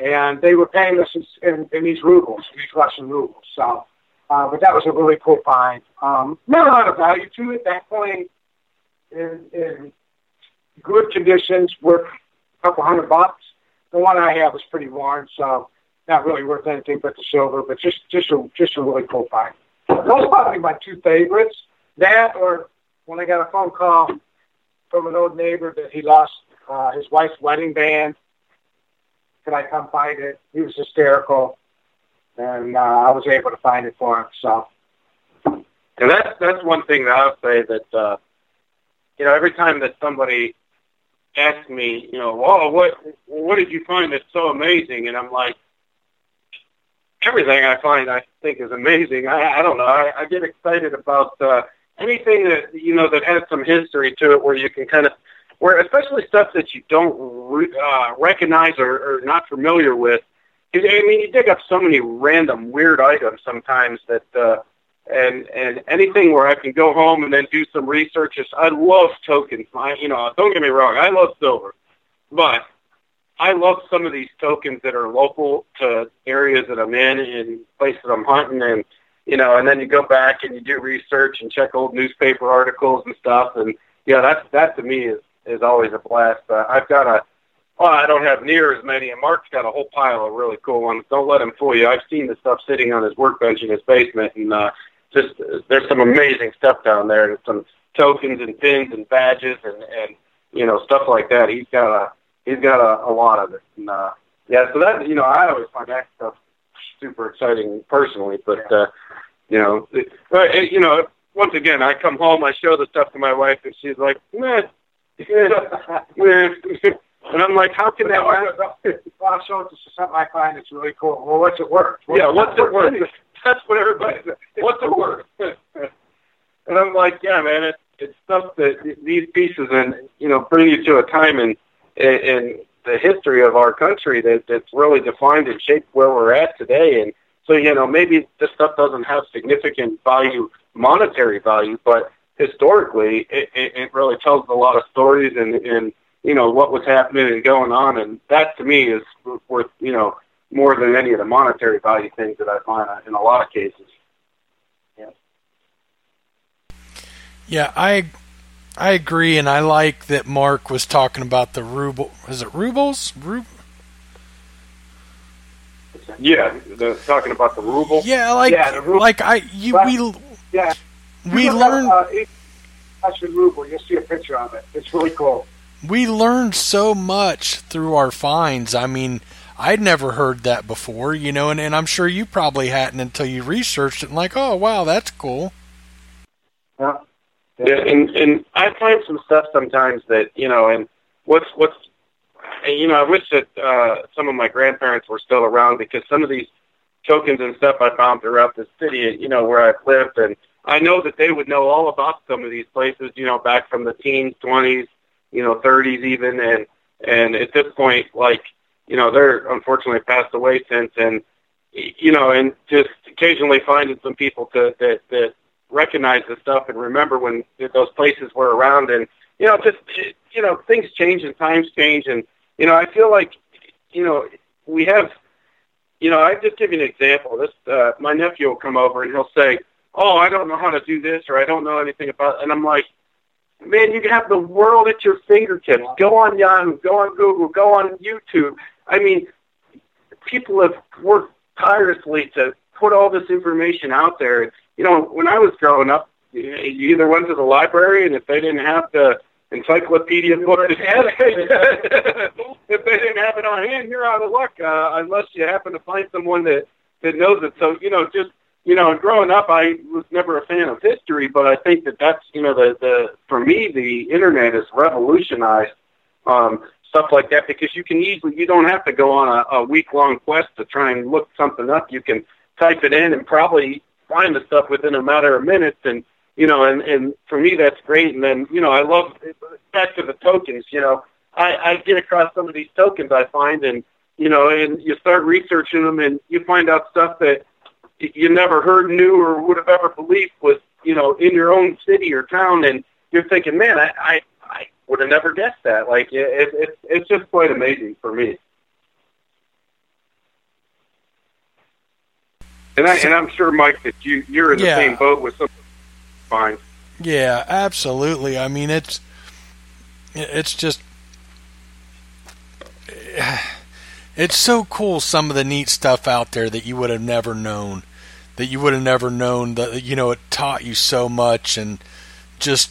[0.00, 3.44] and they were paying us in, in these rubles, these Russian rubles.
[3.54, 3.84] So,
[4.30, 5.82] uh, but that was a really cool find.
[6.00, 7.64] Um, not a lot of value to it.
[7.64, 8.26] That coin,
[9.10, 9.92] in, in
[10.82, 13.42] good conditions, worth a couple hundred bucks.
[13.92, 15.68] The one I have was pretty worn, so
[16.08, 17.62] not really worth anything but the silver.
[17.62, 19.52] But just just a just a really cool find.
[19.88, 21.56] Those probably my two favorites.
[21.98, 22.70] That or
[23.10, 24.08] when I got a phone call
[24.88, 26.32] from an old neighbor that he lost
[26.68, 28.14] uh, his wife's wedding band
[29.44, 30.38] could I come find it?
[30.52, 31.58] He was hysterical,
[32.36, 34.26] and uh, I was able to find it for him.
[34.40, 34.68] So,
[35.44, 38.16] and that's that's one thing that I'll say that uh,
[39.18, 40.54] you know every time that somebody
[41.36, 45.08] asks me, you know, oh, what what did you find that's so amazing?
[45.08, 45.56] And I'm like,
[47.22, 49.26] everything I find I think is amazing.
[49.26, 49.84] I, I don't know.
[49.84, 51.62] I, I get excited about uh,
[52.00, 55.12] anything that you know that has some history to it, where you can kind of
[55.58, 60.22] where especially stuff that you don't re- uh, recognize or, or not familiar with.
[60.74, 64.58] I mean, you dig up so many random weird items sometimes that, uh,
[65.12, 68.38] and and anything where I can go home and then do some research.
[68.38, 69.66] Is, I love tokens.
[69.74, 71.74] I, you know, don't get me wrong, I love silver,
[72.30, 72.66] but
[73.38, 77.60] I love some of these tokens that are local to areas that I'm in and
[77.78, 78.84] places I'm hunting and
[79.30, 82.50] you know, and then you go back and you do research and check old newspaper
[82.50, 83.74] articles and stuff and
[84.06, 86.42] yeah, that's that to me is is always a blast.
[86.48, 87.22] Uh, I've got a,
[87.78, 90.58] well, I don't have near as many, and Mark's got a whole pile of really
[90.62, 91.04] cool ones.
[91.10, 91.86] Don't let him fool you.
[91.88, 94.70] I've seen the stuff sitting on his workbench in his basement, and uh,
[95.12, 95.34] just
[95.68, 97.64] there's some amazing stuff down there, and some
[97.96, 100.16] tokens and pins and badges and and
[100.52, 101.48] you know stuff like that.
[101.48, 102.12] He's got a
[102.44, 104.10] he's got a, a lot of it, and uh,
[104.48, 104.72] yeah.
[104.72, 106.34] So that you know, I always find that stuff
[107.00, 108.86] super exciting personally, but uh,
[109.48, 113.12] you know, it, uh, you know, once again, I come home, I show the stuff
[113.12, 114.62] to my wife, and she's like, "Meh,
[117.32, 118.58] and I'm like, how can that work?
[119.24, 121.22] I'll show it to something I find that's really cool.
[121.26, 122.00] Well, what's it worth?
[122.06, 122.94] What's yeah, what's it worth?
[123.44, 124.18] That's what everybody.
[124.58, 125.24] What's it worth?
[125.38, 130.68] and I'm like, yeah, man, it's it's stuff that these pieces and you know bring
[130.68, 131.56] you to a time in
[131.96, 132.60] in
[132.90, 137.02] the history of our country that that's really defined and shaped where we're at today.
[137.02, 137.12] And
[137.46, 143.50] so you know maybe this stuff doesn't have significant value, monetary value, but historically, it,
[143.54, 145.92] it, it really tells a lot of stories and, and
[146.22, 149.02] you know what was happening and going on, and that to me is
[149.48, 150.16] worth you know
[150.50, 153.52] more than any of the monetary value things that I find in a lot of
[153.52, 153.86] cases.
[154.98, 155.10] Yeah.
[157.46, 158.06] Yeah, I
[158.76, 162.12] I agree, and I like that Mark was talking about the ruble.
[162.28, 163.12] Is it rubles?
[163.16, 163.46] Rub-
[166.18, 168.02] yeah, the, talking about the ruble.
[168.04, 170.14] Yeah, like yeah, like I you we
[170.52, 170.74] yeah
[171.24, 171.90] we learned.
[171.90, 172.06] Uh,
[173.02, 173.66] Russian ruble.
[173.66, 174.64] You'll see a picture of it.
[174.74, 175.46] It's really cool.
[175.86, 178.74] We learned so much through our finds.
[178.74, 179.22] I mean,
[179.58, 183.26] I'd never heard that before, you know, and, and I'm sure you probably hadn't until
[183.26, 185.52] you researched it and like, oh wow, that's cool.
[186.78, 186.98] Yeah.
[187.66, 190.88] Yeah, and and I find some stuff sometimes that you know, and
[191.24, 191.76] what's what's,
[192.64, 196.02] and, you know, I wish that uh, some of my grandparents were still around because
[196.08, 196.46] some of these
[197.06, 200.78] tokens and stuff I found throughout the city, you know, where I've lived, and I
[200.78, 203.84] know that they would know all about some of these places, you know, back from
[203.84, 204.86] the teens, twenties,
[205.30, 206.66] you know, thirties even, and
[207.06, 208.44] and at this point, like,
[208.86, 211.22] you know, they're unfortunately passed away since, and
[211.72, 215.34] you know, and just occasionally finding some people to that that
[215.70, 219.06] recognize the stuff and remember when those places were around, and
[219.38, 219.78] you know, just
[220.32, 222.24] you know, things change and times change, and
[222.58, 223.32] you know, I feel like,
[223.90, 224.28] you know,
[224.66, 225.10] we have,
[225.98, 227.38] you know, I just give you an example.
[227.38, 229.58] This uh, my nephew will come over and he'll say,
[229.94, 232.52] "Oh, I don't know how to do this, or I don't know anything about," and
[232.52, 232.84] I'm like,
[233.64, 235.84] "Man, you have the world at your fingertips.
[235.98, 238.56] Go on Yahoo, go on Google, go on YouTube.
[238.86, 239.26] I mean,
[240.24, 244.52] people have worked tirelessly to put all this information out there.
[244.80, 248.24] You know, when I was growing up, you either went to the library, and if
[248.24, 249.20] they didn't have the
[249.50, 250.78] encyclopedia book if
[251.18, 255.78] they didn't have it on hand, you're out of luck uh, unless you happen to
[255.80, 256.66] find someone that
[257.02, 257.52] that knows it.
[257.58, 258.30] So you know, just
[258.64, 261.98] you know, growing up, I was never a fan of history, but I think that
[261.98, 265.74] that's you know the the for me the internet has revolutionized
[266.26, 269.56] um, stuff like that because you can easily you don't have to go on a,
[269.56, 271.92] a week long quest to try and look something up.
[271.92, 272.24] You can
[272.58, 276.04] type it in and probably find the stuff within a matter of minutes and
[276.36, 278.14] you know, and and for me that's great.
[278.14, 279.12] And then you know, I love
[279.72, 280.64] back to the tokens.
[280.70, 281.04] You know,
[281.34, 283.84] I I get across some of these tokens I find, and
[284.16, 287.44] you know, and you start researching them, and you find out stuff that
[287.98, 291.76] you never heard, knew, or would have ever believed was you know in your own
[291.86, 295.88] city or town, and you're thinking, man, I I, I would have never guessed that.
[295.88, 298.38] Like it, it, it's it's just quite amazing for me.
[302.76, 304.76] And I and I'm sure, Mike, that you you're in the Yeah.
[304.76, 305.48] same boat with some
[306.28, 306.56] fine.
[307.00, 308.38] Yeah, absolutely.
[308.38, 309.00] I mean, it's
[310.14, 310.80] it's just
[314.16, 317.34] it's so cool some of the neat stuff out there that you would have never
[317.34, 317.82] known
[318.36, 321.78] that you would have never known that you know it taught you so much and
[322.38, 322.70] just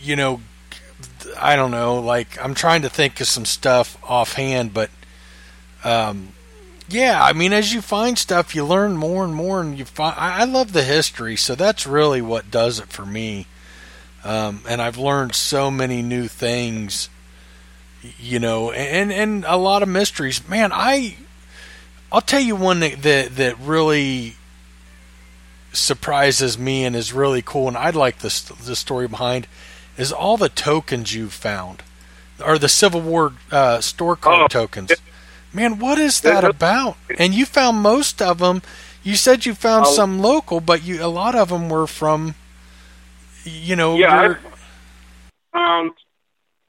[0.00, 0.40] you know
[1.40, 4.90] I don't know like I'm trying to think of some stuff offhand but
[5.82, 6.33] um
[6.88, 10.14] yeah, I mean, as you find stuff, you learn more and more, and you find.
[10.18, 13.46] I I love the history, so that's really what does it for me.
[14.24, 17.08] Um, and I've learned so many new things,
[18.18, 20.46] you know, and and a lot of mysteries.
[20.48, 21.16] Man, I,
[22.12, 24.36] I'll tell you one that that, that really
[25.72, 29.46] surprises me and is really cool, and I'd like the the story behind
[29.96, 31.82] is all the tokens you've found,
[32.44, 34.48] or the Civil War uh, store card Oh.
[34.48, 34.92] tokens.
[35.54, 36.96] Man, what is that about?
[37.18, 38.60] And you found most of them.
[39.04, 39.92] You said you found Oh.
[39.92, 42.34] some local, but you a lot of them were from,
[43.44, 44.38] you know, Yeah, your- I've
[45.52, 45.90] found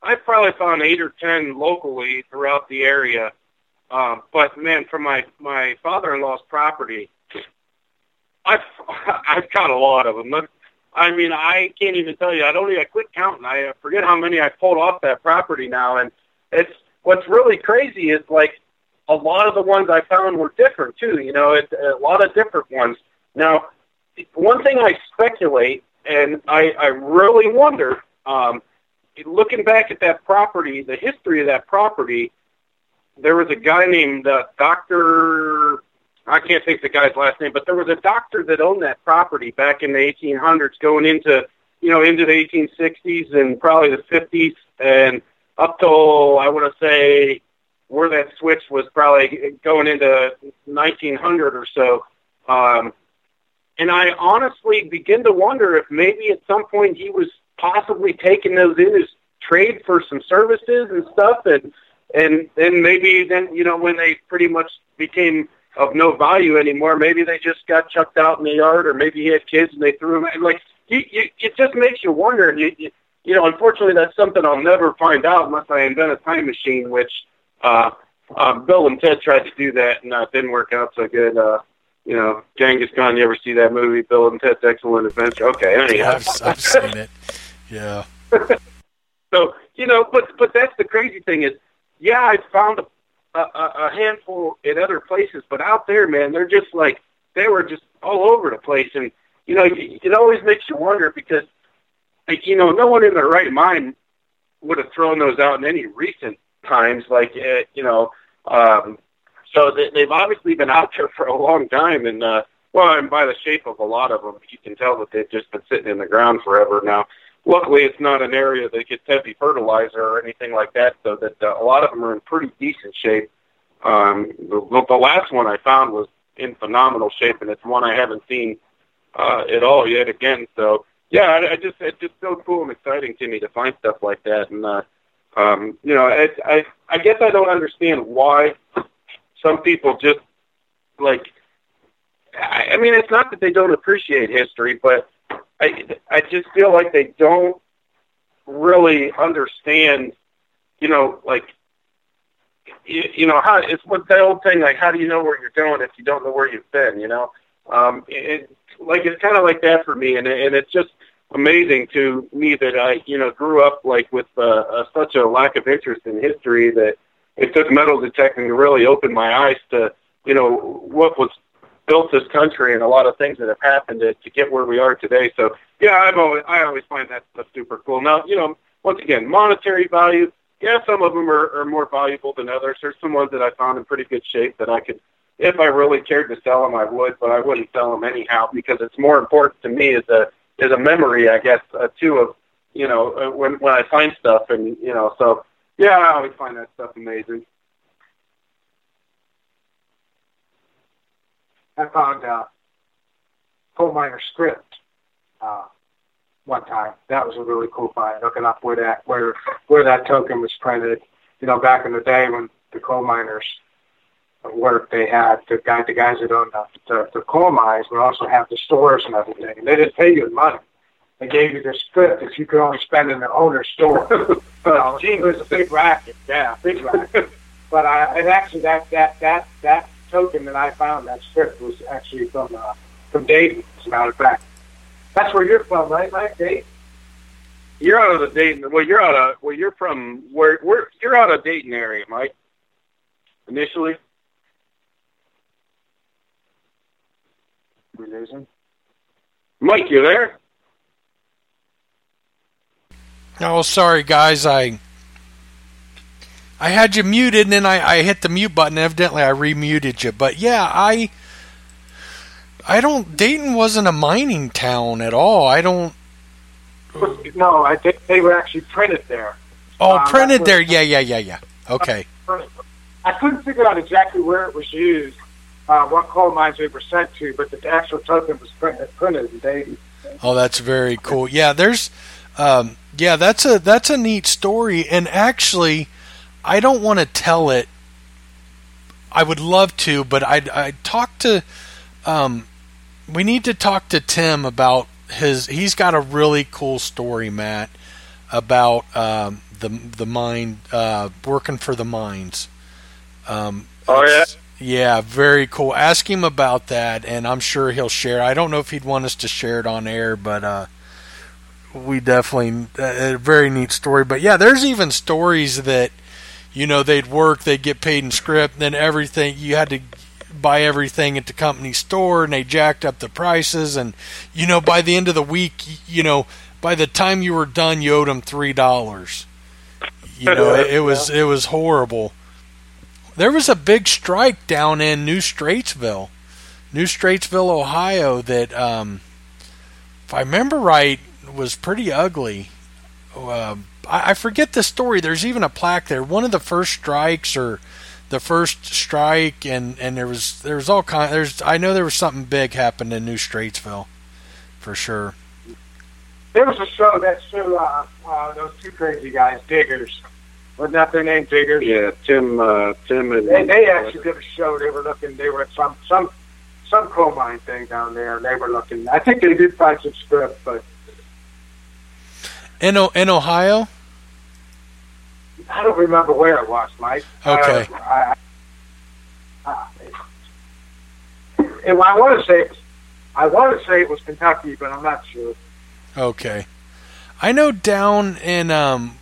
[0.03, 3.31] I've probably found eight or ten locally throughout the area.
[3.89, 7.09] Um, but man, from my my father-in-law's property,
[8.45, 8.61] I've
[9.27, 10.47] I've got a lot of them.
[10.93, 12.45] I mean, I can't even tell you.
[12.45, 12.81] I don't even.
[12.81, 13.45] I quit counting.
[13.45, 15.97] I forget how many I pulled off that property now.
[15.97, 16.11] And
[16.51, 16.71] it's
[17.01, 18.59] what's really crazy is like
[19.07, 21.19] a lot of the ones I found were different too.
[21.19, 22.97] You know, it, a lot of different ones.
[23.35, 23.65] Now,
[24.33, 28.61] one thing I speculate, and I, I really wonder, um,
[29.25, 32.31] looking back at that property, the history of that property,
[33.17, 35.83] there was a guy named uh, Doctor.
[36.27, 39.03] I can't think the guy's last name, but there was a doctor that owned that
[39.05, 41.47] property back in the 1800s, going into
[41.81, 45.21] you know into the 1860s and probably the 50s, and
[45.57, 47.41] up till I want to say
[47.87, 50.35] where that switch was probably going into
[50.65, 52.05] 1900 or so.
[52.47, 52.93] Um,
[53.77, 58.55] and I honestly begin to wonder if maybe at some point he was possibly taking
[58.55, 59.09] those in as
[59.41, 61.73] trade for some services and stuff, and
[62.13, 66.95] and then maybe then you know when they pretty much became of no value anymore,
[66.95, 69.81] maybe they just got chucked out in the yard, or maybe he had kids and
[69.81, 70.41] they threw them.
[70.41, 72.57] Like you, you, it just makes you wonder.
[72.57, 72.91] You, you,
[73.25, 76.89] you know, unfortunately, that's something I'll never find out unless I invent a time machine,
[76.89, 77.11] which
[77.65, 77.91] uh,
[78.35, 81.07] uh, Bill and Ted tried to do that, and uh, it didn't work out so
[81.07, 81.37] good.
[81.37, 81.59] Uh,
[82.05, 83.17] you know, Genghis Khan.
[83.17, 85.49] You ever see that movie, Bill and Ted's Excellent Adventure?
[85.49, 86.15] Okay, anyhow.
[86.15, 87.09] I've, I've seen it.
[87.69, 88.05] Yeah.
[89.33, 91.51] So you know, but but that's the crazy thing is,
[91.99, 92.79] yeah, I found
[93.33, 97.01] a, a, a handful in other places, but out there, man, they're just like
[97.33, 99.11] they were just all over the place, and
[99.45, 99.73] you know, it
[100.03, 101.43] it always makes you wonder because,
[102.29, 103.95] like, you know, no one in their right mind
[104.61, 108.11] would have thrown those out in any recent times, like uh, you know,
[108.45, 108.97] um,
[109.53, 112.43] so they, they've obviously been out there for a long time, and uh,
[112.73, 115.29] well, and by the shape of a lot of them, you can tell that they've
[115.29, 117.05] just been sitting in the ground forever now
[117.45, 121.41] luckily it's not an area that gets heavy fertilizer or anything like that, so that
[121.41, 123.29] uh, a lot of them are in pretty decent shape.
[123.83, 127.95] Um, the, the last one I found was in phenomenal shape, and it's one I
[127.95, 128.57] haven't seen
[129.13, 130.47] uh, at all yet again.
[130.55, 133.75] So yeah, I, I just it's just so cool and exciting to me to find
[133.79, 134.81] stuff like that, and uh,
[135.35, 138.55] um, you know, it, I I guess I don't understand why
[139.41, 140.19] some people just
[140.99, 141.25] like.
[142.37, 145.09] I, I mean, it's not that they don't appreciate history, but
[145.59, 147.61] I I just feel like they don't
[148.45, 150.13] really understand,
[150.79, 151.45] you know, like
[152.85, 155.39] you, you know, how it's what the old thing like, how do you know where
[155.39, 156.99] you're going if you don't know where you've been?
[156.99, 157.31] You know,
[157.71, 158.49] um, it,
[158.79, 160.89] like it's kind of like that for me, and and it's just
[161.33, 165.27] amazing to me that I, you know, grew up like with uh, uh, such a
[165.27, 166.95] lack of interest in history that
[167.37, 169.93] it took metal detecting to really open my eyes to,
[170.25, 171.29] you know, what was
[171.87, 174.65] built this country and a lot of things that have happened to, to get where
[174.65, 175.31] we are today.
[175.35, 178.01] So yeah, I've always I always find that stuff super cool.
[178.01, 180.31] Now, you know, once again, monetary value.
[180.61, 182.77] Yeah, some of them are, are more valuable than others.
[182.81, 185.01] There's some ones that I found in pretty good shape that I could,
[185.37, 188.49] if I really cared to sell them, I would, but I wouldn't sell them anyhow
[188.53, 190.27] because it's more important to me as a
[190.59, 192.35] as a memory, I guess, uh, too of
[192.73, 195.45] you know uh, when when I find stuff and you know so
[195.77, 197.45] yeah, I always find that stuff amazing.
[201.77, 202.45] I found uh,
[203.75, 204.75] coal miner script
[205.41, 205.65] uh,
[206.45, 206.93] one time.
[207.09, 208.21] That was a really cool find.
[208.23, 209.33] Looking up where that where
[209.67, 211.01] where that token was printed.
[211.41, 213.45] You know, back in the day when the coal miners
[214.53, 217.99] work, they had the guy the guys that owned the, the, the coal mines would
[217.99, 219.57] also have the stores and everything.
[219.57, 220.59] And they didn't pay you money.
[221.19, 224.07] They gave you the script that you could only spend in the owner's store.
[224.11, 226.15] you know, it was a big racket.
[226.27, 227.29] Yeah, big racket.
[227.71, 231.81] but I, and actually that that that that token that I found, that script was
[231.89, 232.73] actually from uh,
[233.11, 234.43] from Dayton, as a matter of fact.
[235.13, 236.37] That's where you're from, right, Mike?
[236.37, 236.65] Dayton.
[237.79, 238.69] You're out of the Dayton.
[238.71, 239.41] Well, you're out of.
[239.41, 240.59] Well, you're from where?
[240.61, 240.89] Where?
[241.01, 242.35] You're out of Dayton area, Mike.
[243.47, 243.95] Initially.
[247.97, 248.47] We losing?
[249.59, 250.37] Mike, you there?
[253.41, 254.45] Oh, sorry, guys.
[254.45, 254.79] I
[256.59, 258.77] I had you muted, and then I, I hit the mute button.
[258.77, 260.11] Evidently, I remuted you.
[260.11, 261.09] But yeah, I
[262.67, 263.15] I don't.
[263.17, 265.47] Dayton wasn't a mining town at all.
[265.47, 265.93] I don't.
[267.35, 269.35] No, I think they were actually printed there.
[269.81, 270.61] Oh, Um, printed there.
[270.61, 271.39] Yeah, yeah, yeah, yeah.
[271.69, 272.05] Okay.
[273.03, 275.17] I couldn't figure out exactly where it was used,
[275.67, 279.31] uh, what coal mines they were sent to, but the actual token was printed, printed
[279.31, 279.77] in Dayton.
[280.21, 281.27] Oh, that's very cool.
[281.27, 281.89] Yeah, there's,
[282.37, 284.87] um, yeah, that's a that's a neat story.
[284.87, 285.87] And actually,
[286.43, 287.67] I don't want to tell it.
[289.11, 291.43] I would love to, but I I talked to,
[292.05, 292.47] um,
[293.11, 295.47] we need to talk to Tim about his.
[295.47, 297.69] He's got a really cool story, Matt,
[298.31, 302.47] about um, the the mine uh, working for the mines.
[303.27, 304.25] Um, Oh yeah.
[304.59, 305.75] Yeah, very cool.
[305.75, 308.21] Ask him about that, and I'm sure he'll share.
[308.21, 310.65] I don't know if he'd want us to share it on air, but uh,
[311.73, 314.05] we definitely uh, a very neat story.
[314.05, 315.91] But yeah, there's even stories that
[316.53, 319.79] you know they'd work, they'd get paid in script, then everything you had to
[320.41, 323.93] buy everything at the company store, and they jacked up the prices, and
[324.33, 326.25] you know by the end of the week, you know
[326.61, 329.27] by the time you were done, you owed them three dollars.
[330.17, 332.13] You know, it, it was it was horrible.
[333.17, 336.09] There was a big strike down in New Straitsville,
[336.73, 338.21] New Straitsville, Ohio.
[338.21, 338.99] That, um,
[340.05, 340.99] if I remember right,
[341.33, 342.49] was pretty ugly.
[343.15, 343.55] Uh,
[343.87, 344.99] I, I forget the story.
[344.99, 346.03] There's even a plaque there.
[346.03, 347.61] One of the first strikes, or
[348.09, 351.11] the first strike, and, and there was there was all kind.
[351.11, 353.87] There's I know there was something big happened in New Straitsville,
[354.59, 355.15] for sure.
[356.33, 360.01] There was a show that showed uh, uh, those two crazy guys, Diggers.
[360.57, 361.63] Wasn't that their name, Diggers?
[361.65, 362.39] Yeah, Tim.
[362.39, 364.57] Uh, Tim and They, they actually did a show.
[364.57, 365.15] They were looking.
[365.17, 366.09] They were at some some
[366.69, 368.87] some coal mine thing down there, and they were looking.
[368.89, 370.63] I think they did find some script, but
[372.61, 373.67] In o- in Ohio.
[375.49, 377.05] I don't remember where it was, Mike.
[377.25, 377.67] Okay.
[377.71, 378.15] Uh, I,
[379.45, 379.67] I,
[381.65, 382.49] and I want to say,
[383.15, 385.33] I want to say it was Kentucky, but I'm not sure.
[385.97, 386.45] Okay.
[387.21, 388.97] I know down in um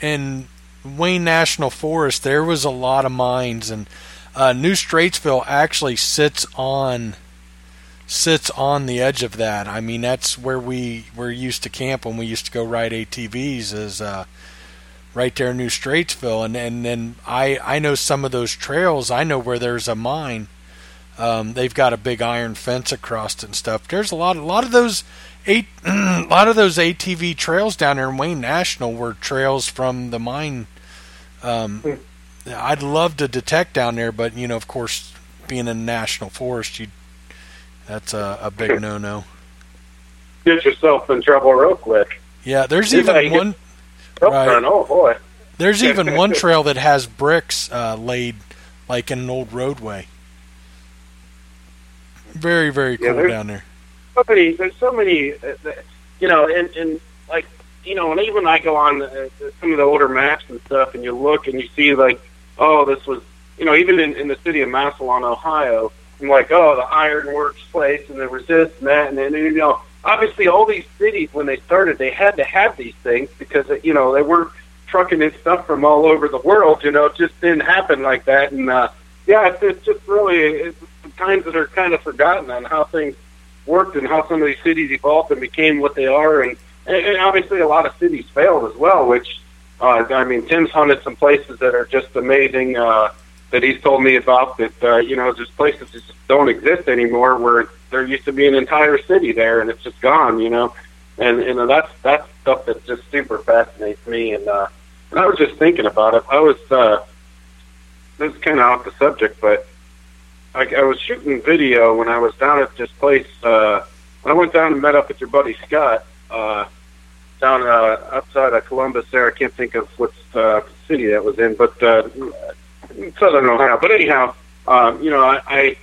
[0.00, 0.46] in
[0.86, 3.88] Wayne National Forest there was a lot of mines and
[4.34, 7.16] uh, New Straitsville actually sits on
[8.06, 9.66] sits on the edge of that.
[9.66, 12.92] I mean that's where we were used to camp when we used to go ride
[12.92, 14.24] ATVs is uh
[15.14, 19.10] right there in New Straitsville and and then I I know some of those trails.
[19.10, 20.48] I know where there's a mine.
[21.18, 23.88] Um, they've got a big iron fence across it and stuff.
[23.88, 25.02] There's a lot, a lot of those,
[25.46, 30.10] eight, a lot of those ATV trails down there in Wayne National were trails from
[30.10, 30.66] the mine.
[31.42, 31.82] Um,
[32.46, 35.12] I'd love to detect down there, but you know, of course,
[35.48, 36.88] being in a national forest, you
[37.86, 39.24] that's a, a big no-no.
[40.44, 42.20] get yourself in trouble real quick.
[42.44, 43.54] Yeah, there's Yeah, even you get- one.
[44.22, 44.64] Oh, Right.
[44.64, 45.16] oh boy.
[45.58, 48.36] There's even one trail that has bricks uh, laid
[48.88, 50.06] like in an old roadway.
[52.32, 53.64] Very, very cool there's- down there.
[54.14, 54.52] so many.
[54.52, 55.32] There's so many.
[55.32, 55.72] Uh,
[56.20, 57.46] you know, and and like
[57.86, 59.28] you know, and even I go on uh,
[59.60, 62.20] some of the older maps and stuff, and you look and you see like
[62.58, 63.22] oh, this was,
[63.58, 67.62] you know, even in, in the city of Massillon, Ohio, I'm like, oh, the ironworks
[67.70, 71.28] place, and there was this and that, and then, you know, obviously all these cities,
[71.32, 74.50] when they started, they had to have these things because, you know, they were
[74.86, 78.24] trucking in stuff from all over the world, you know, it just didn't happen like
[78.24, 78.52] that.
[78.52, 78.88] And, uh,
[79.26, 82.84] yeah, it's, it's just really it's the times that are kind of forgotten on how
[82.84, 83.16] things
[83.66, 86.42] worked and how some of these cities evolved and became what they are.
[86.42, 86.56] And,
[86.86, 89.40] and, and obviously a lot of cities failed as well, which,
[89.80, 93.12] uh, I mean, Tim's hunted some places that are just amazing, uh,
[93.50, 96.88] that he's told me about that, uh, you know, just places that just don't exist
[96.88, 100.50] anymore where there used to be an entire city there and it's just gone, you
[100.50, 100.74] know.
[101.18, 104.34] And, and that's, that's stuff that just super fascinates me.
[104.34, 104.68] And, uh,
[105.10, 106.24] and I was just thinking about it.
[106.28, 107.04] I was, uh,
[108.18, 109.66] this is kind of off the subject, but
[110.54, 113.26] I, I was shooting video when I was down at this place.
[113.42, 113.84] Uh,
[114.24, 116.66] I went down and met up with your buddy Scott uh,
[117.40, 119.04] down uh, outside of Columbus.
[119.10, 122.08] There, I can't think of what uh, city that was in, but uh,
[123.18, 123.78] Southern Ohio.
[123.80, 124.34] But anyhow,
[124.66, 125.76] um, you know, I, I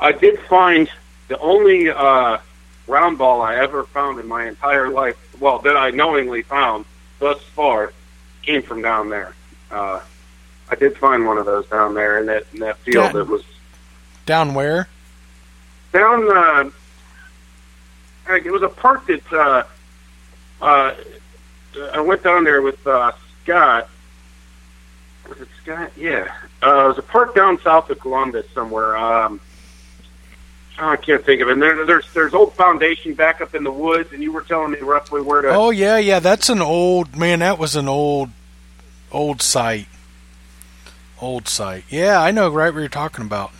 [0.00, 0.90] I did find
[1.28, 2.38] the only uh,
[2.86, 5.16] round ball I ever found in my entire life.
[5.40, 6.84] Well, that I knowingly found
[7.18, 7.92] thus far
[8.42, 9.34] came from down there.
[9.70, 10.00] Uh,
[10.70, 13.12] I did find one of those down there in that in that field.
[13.12, 13.42] Down- It was
[14.26, 14.88] Down where?
[15.92, 16.28] down.
[16.36, 16.70] Uh,
[18.28, 19.62] it was a park that uh,
[20.64, 20.94] uh,
[21.92, 23.12] I went down there with uh,
[23.42, 23.88] Scott.
[25.28, 25.92] Was it Scott?
[25.96, 26.32] Yeah,
[26.62, 28.96] uh, it was a park down south of Columbus somewhere.
[28.96, 29.40] Um,
[30.78, 31.52] oh, I can't think of it.
[31.52, 34.72] And there, there's there's old foundation back up in the woods, and you were telling
[34.72, 35.48] me roughly where to.
[35.48, 36.20] Oh yeah, yeah.
[36.20, 37.40] That's an old man.
[37.40, 38.30] That was an old,
[39.12, 39.88] old site.
[41.20, 41.84] Old site.
[41.88, 43.50] Yeah, I know right what you're talking about.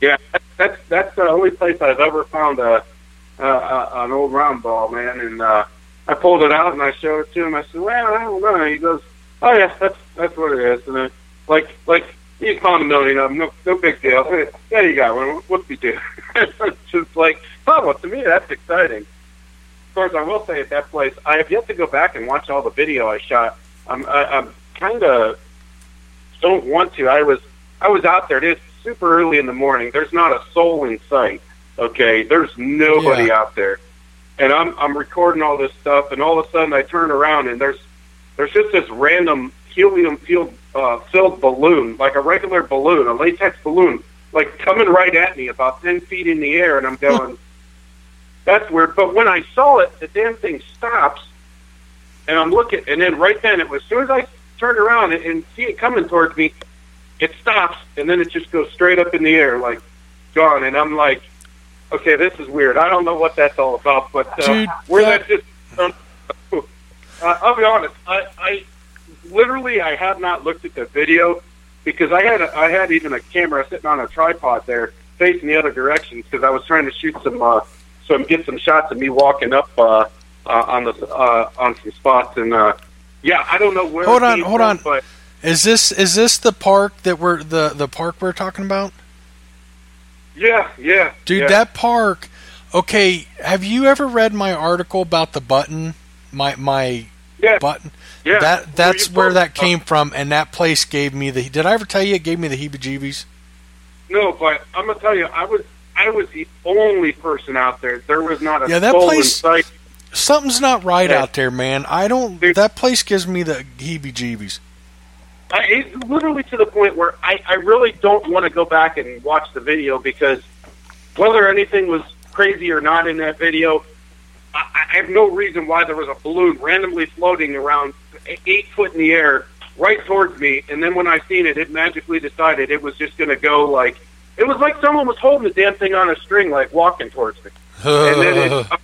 [0.00, 2.84] Yeah, that's that's, that's the only place I've ever found a,
[3.38, 5.20] a, a an old round ball, man.
[5.20, 5.64] And uh,
[6.06, 7.54] I pulled it out and I showed it to him.
[7.54, 9.02] I said, "Well, I don't know." He goes,
[9.42, 11.10] "Oh yeah, that's that's what it is." And then,
[11.48, 12.04] like like
[12.38, 13.38] he's found a million of them.
[13.38, 14.46] No no big deal.
[14.70, 15.36] Yeah, you got one.
[15.48, 15.98] What's deal?
[16.36, 19.02] it's just like, oh, well, to me that's exciting.
[19.02, 22.26] Of course, I will say at that place, I have yet to go back and
[22.26, 23.56] watch all the video I shot.
[23.86, 25.38] I'm I, I'm kind of
[26.40, 27.08] don't want to.
[27.08, 27.40] I was
[27.80, 28.38] I was out there.
[28.38, 29.90] It is super early in the morning.
[29.92, 31.40] There's not a soul in sight.
[31.78, 33.38] Okay, there's nobody Yeah.
[33.40, 33.80] out there,
[34.38, 37.48] and I'm I'm recording all this stuff, and all of a sudden I turn around
[37.48, 37.78] and there's
[38.36, 43.56] there's just this random helium filled uh, filled balloon, like a regular balloon, a latex
[43.62, 44.02] balloon,
[44.32, 47.38] like coming right at me about ten feet in the air, and I'm going,
[48.44, 48.96] that's weird.
[48.96, 51.22] But when I saw it, the damn thing stops,
[52.26, 54.26] and I'm looking, and then right then it was as soon as I
[54.58, 56.52] turned around and, and see it coming towards me,
[57.20, 59.80] it stops, and then it just goes straight up in the air, like
[60.34, 61.22] gone, and I'm like,
[61.94, 62.76] okay, this is weird.
[62.76, 65.44] I don't know what that's all about, but uh, Dude, where that- that just,
[67.22, 68.64] uh, I'll be honest, I, I
[69.30, 71.42] literally I have not looked at the video
[71.84, 75.48] because I had a, I had even a camera sitting on a tripod there facing
[75.48, 77.60] the other direction because I was trying to shoot some uh,
[78.06, 80.08] some get some shots of me walking up uh, uh,
[80.46, 82.74] on the uh, on some spots and uh,
[83.22, 84.80] yeah I don't know where Hold on, hold from, on.
[84.84, 85.04] but
[85.42, 88.92] Is this is this the park that we're the the park we're talking about?
[90.36, 91.46] Yeah yeah Dude, yeah.
[91.48, 92.28] that park.
[92.74, 95.94] Okay, have you ever read my article about the button?
[96.32, 97.06] My my
[97.40, 97.58] Yeah.
[97.58, 97.92] button.
[98.24, 98.38] Yeah.
[98.40, 101.48] That that's Where where that came from, and that place gave me the.
[101.48, 103.24] Did I ever tell you it gave me the heebie-jeebies?
[104.10, 105.62] no but I'm gonna tell you I was
[105.96, 109.70] I was the only person out there there was not a Yeah, that place- sight
[110.12, 111.22] Something's not right Yeah.
[111.22, 111.84] out there, man.
[111.88, 112.38] I don't.
[112.54, 114.60] That place gives me the heebie-jeebies.
[115.54, 118.98] I, it's literally to the point where I, I really don't want to go back
[118.98, 120.42] and watch the video because
[121.16, 122.02] whether anything was
[122.32, 123.84] crazy or not in that video,
[124.52, 127.94] I, I have no reason why there was a balloon randomly floating around
[128.46, 129.46] eight foot in the air
[129.78, 133.16] right towards me, and then when I seen it, it magically decided it was just
[133.16, 133.96] going to go like
[134.36, 137.42] it was like someone was holding the damn thing on a string, like walking towards
[137.44, 137.52] me,
[137.84, 138.66] and then it,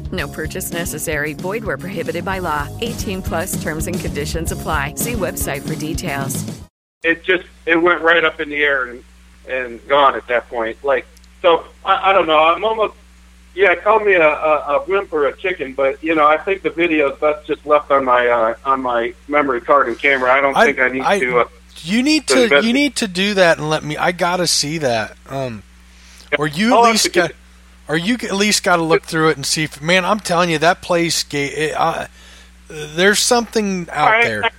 [0.11, 1.33] No purchase necessary.
[1.33, 2.67] Void where prohibited by law.
[2.81, 4.95] 18 plus terms and conditions apply.
[4.95, 6.43] See website for details.
[7.03, 9.03] It just it went right up in the air and
[9.49, 10.83] and gone at that point.
[10.83, 11.05] Like
[11.41, 12.37] so, I, I don't know.
[12.37, 12.93] I'm almost
[13.55, 13.73] yeah.
[13.75, 16.69] Call me a, a, a wimp or a chicken, but you know, I think the
[16.69, 20.31] videos that's just left on my uh, on my memory card and camera.
[20.31, 21.39] I don't think I need I- to.
[21.39, 21.45] Uh,
[21.83, 23.97] You need to to you need to do that and let me.
[23.97, 25.17] I gotta see that.
[25.27, 25.63] Um,
[26.37, 27.31] or you I'll at have least got,
[27.91, 29.65] or you at least got to look through it and see.
[29.65, 31.73] If, man, I'm telling you, that place gave.
[31.75, 32.07] Uh,
[32.69, 34.45] there's something out I- there.
[34.45, 34.51] I-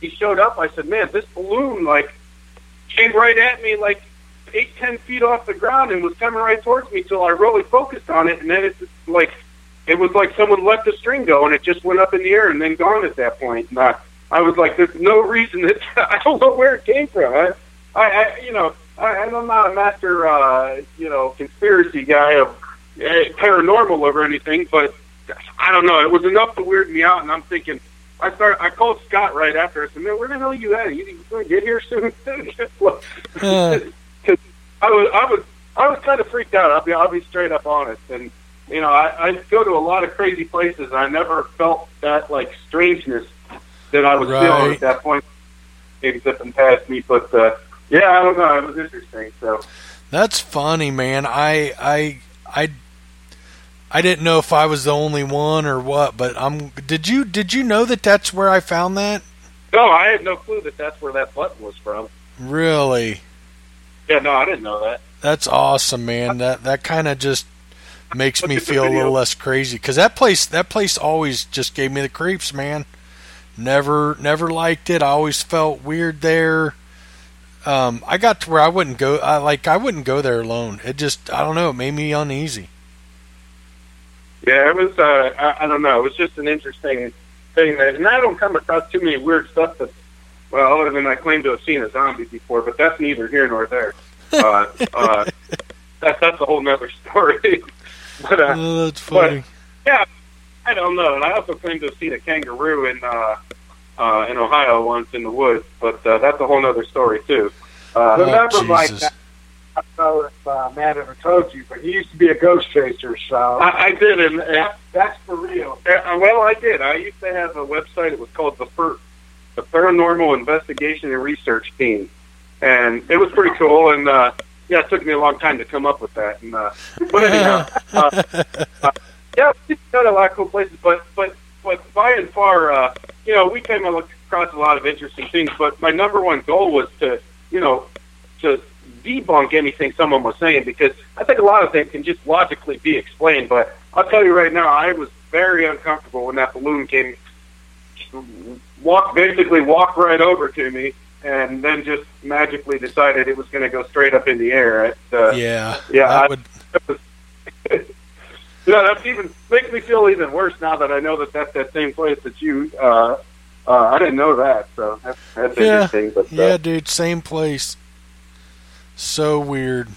[0.00, 0.56] he showed up.
[0.60, 2.12] I said, "Man, this balloon like
[2.88, 4.00] came right at me, like
[4.54, 7.64] eight, ten feet off the ground, and was coming right towards me." Till I really
[7.64, 9.32] focused on it, and then it's like
[9.88, 12.30] it was like someone let the string go, and it just went up in the
[12.30, 13.70] air and then gone at that point.
[13.70, 13.96] And I,
[14.30, 17.50] I was like, "There's no reason that I don't know where it came from." I,
[17.96, 22.48] I, I you know, I, I'm not a master, uh, you know, conspiracy guy of
[22.48, 24.94] uh, paranormal or anything, but
[25.58, 26.00] I don't know.
[26.00, 27.80] It was enough to weird me out, and I'm thinking.
[28.20, 28.56] I start.
[28.60, 29.84] I called Scott right after.
[29.84, 30.92] I said, "Man, where the hell are you at?
[30.92, 32.12] You, you gonna get here soon?"
[33.40, 33.78] Uh,
[34.82, 35.44] I was, I was,
[35.76, 36.72] I was kind of freaked out.
[36.72, 38.00] I'll be, I'll be straight up honest.
[38.10, 38.32] And
[38.68, 40.90] you know, I, I go to a lot of crazy places.
[40.90, 43.26] And I never felt that like strangeness
[43.92, 45.24] that I was feeling at that point.
[46.02, 47.56] Maybe zipping past me, but uh,
[47.90, 48.58] yeah, I don't know.
[48.58, 49.32] It was interesting.
[49.40, 49.60] So
[50.10, 51.26] That's funny, man.
[51.26, 52.70] I I I
[53.90, 56.68] I didn't know if I was the only one or what, but I'm.
[56.86, 59.22] Did you did you know that that's where I found that?
[59.72, 62.08] no, I had no clue that that's where that button was from.
[62.38, 63.20] Really,
[64.08, 65.00] Yeah, no, I didn't know that.
[65.20, 66.38] that's awesome, man.
[66.38, 67.46] That that kind of just
[68.14, 70.96] makes me Look at the feel a little less crazy because that place that place
[70.96, 72.84] always just gave me the creeps, man.
[73.56, 75.02] Never never liked it.
[75.02, 76.74] I always felt weird there.
[77.68, 79.16] Um, I got to where I wouldn't go.
[79.18, 80.80] I like I wouldn't go there alone.
[80.84, 81.68] It just I don't know.
[81.70, 82.68] It made me uneasy.
[84.46, 84.98] Yeah, it was.
[84.98, 85.98] Uh, I, I don't know.
[85.98, 87.12] It was just an interesting
[87.54, 89.90] thing that, and I don't come across too many weird stuff that.
[90.50, 93.46] Well, other than I claim to have seen a zombie before, but that's neither here
[93.48, 93.94] nor there.
[94.32, 95.24] Uh, uh,
[96.00, 97.62] that's that's a whole nother story.
[98.22, 99.42] but uh, Oh, that's funny.
[99.86, 100.04] yeah,
[100.66, 101.14] I don't know.
[101.16, 103.36] And I also claim to have seen a kangaroo in uh,
[103.98, 107.52] uh, in Ohio once in the woods, but uh, that's a whole nother story too.
[107.96, 109.12] Uh, Remember, Mike, that,
[109.76, 112.34] I don't know if uh, Matt ever told you, but he used to be a
[112.34, 113.36] ghost chaser, so.
[113.36, 115.78] I, I did, and, and That- that's for real.
[115.86, 116.80] Uh, well, I did.
[116.80, 118.12] I used to have a website.
[118.12, 118.98] It was called the Fir-
[119.54, 122.08] the Paranormal Investigation and Research Team,
[122.62, 123.90] and it was pretty cool.
[123.92, 124.32] And uh,
[124.68, 126.40] yeah, it took me a long time to come up with that.
[126.42, 126.70] And uh,
[127.10, 128.22] but anyhow, uh,
[128.84, 128.90] uh,
[129.36, 130.76] yeah, we've got a lot of cool places.
[130.82, 131.34] But but
[131.68, 132.94] but by and far, uh,
[133.26, 135.50] you know, we came across a lot of interesting things.
[135.58, 137.20] But my number one goal was to
[137.50, 137.84] you know
[138.40, 138.62] to
[139.04, 142.78] debunk anything someone was saying because I think a lot of things can just logically
[142.78, 143.50] be explained.
[143.50, 147.16] But I'll tell you right now, I was very uncomfortable when that balloon came,
[148.82, 153.62] walk basically walked right over to me, and then just magically decided it was going
[153.62, 154.86] to go straight up in the air.
[154.86, 156.04] It, uh, Yeah, yeah.
[156.08, 156.98] I, would-
[158.68, 161.72] yeah, that even makes me feel even worse now that I know that that's that
[161.72, 162.70] same place that you.
[162.80, 163.16] Uh,
[163.66, 166.10] uh, I didn't know that, so that's, that's Yeah, interesting.
[166.10, 167.76] But uh, yeah, dude, same place.
[168.96, 169.88] So weird.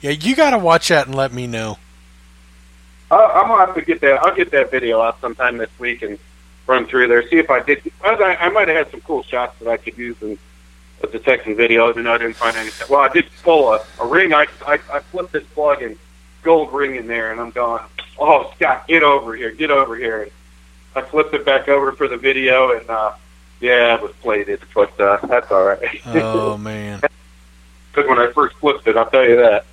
[0.00, 1.78] Yeah, you got to watch that and let me know.
[3.10, 4.22] I, I'm gonna have to get that.
[4.24, 6.18] I'll get that video out sometime this week and
[6.66, 7.28] run through there.
[7.28, 7.82] See if I did.
[8.02, 10.38] I, I might have had some cool shots that I could use in
[11.02, 12.86] a detection video, even though I didn't find anything.
[12.88, 14.32] Well, I did pull a, a ring.
[14.32, 15.98] I, I I flipped this plug and
[16.42, 17.82] gold ring in there, and I'm going.
[18.18, 20.22] Oh, Scott, get over here, get over here.
[20.22, 20.30] And
[20.94, 23.12] I flipped it back over for the video, and uh,
[23.60, 26.00] yeah, it was plated, but uh, that's all right.
[26.06, 27.00] Oh man.
[27.92, 29.64] Because when I first flipped it, I'll tell you that.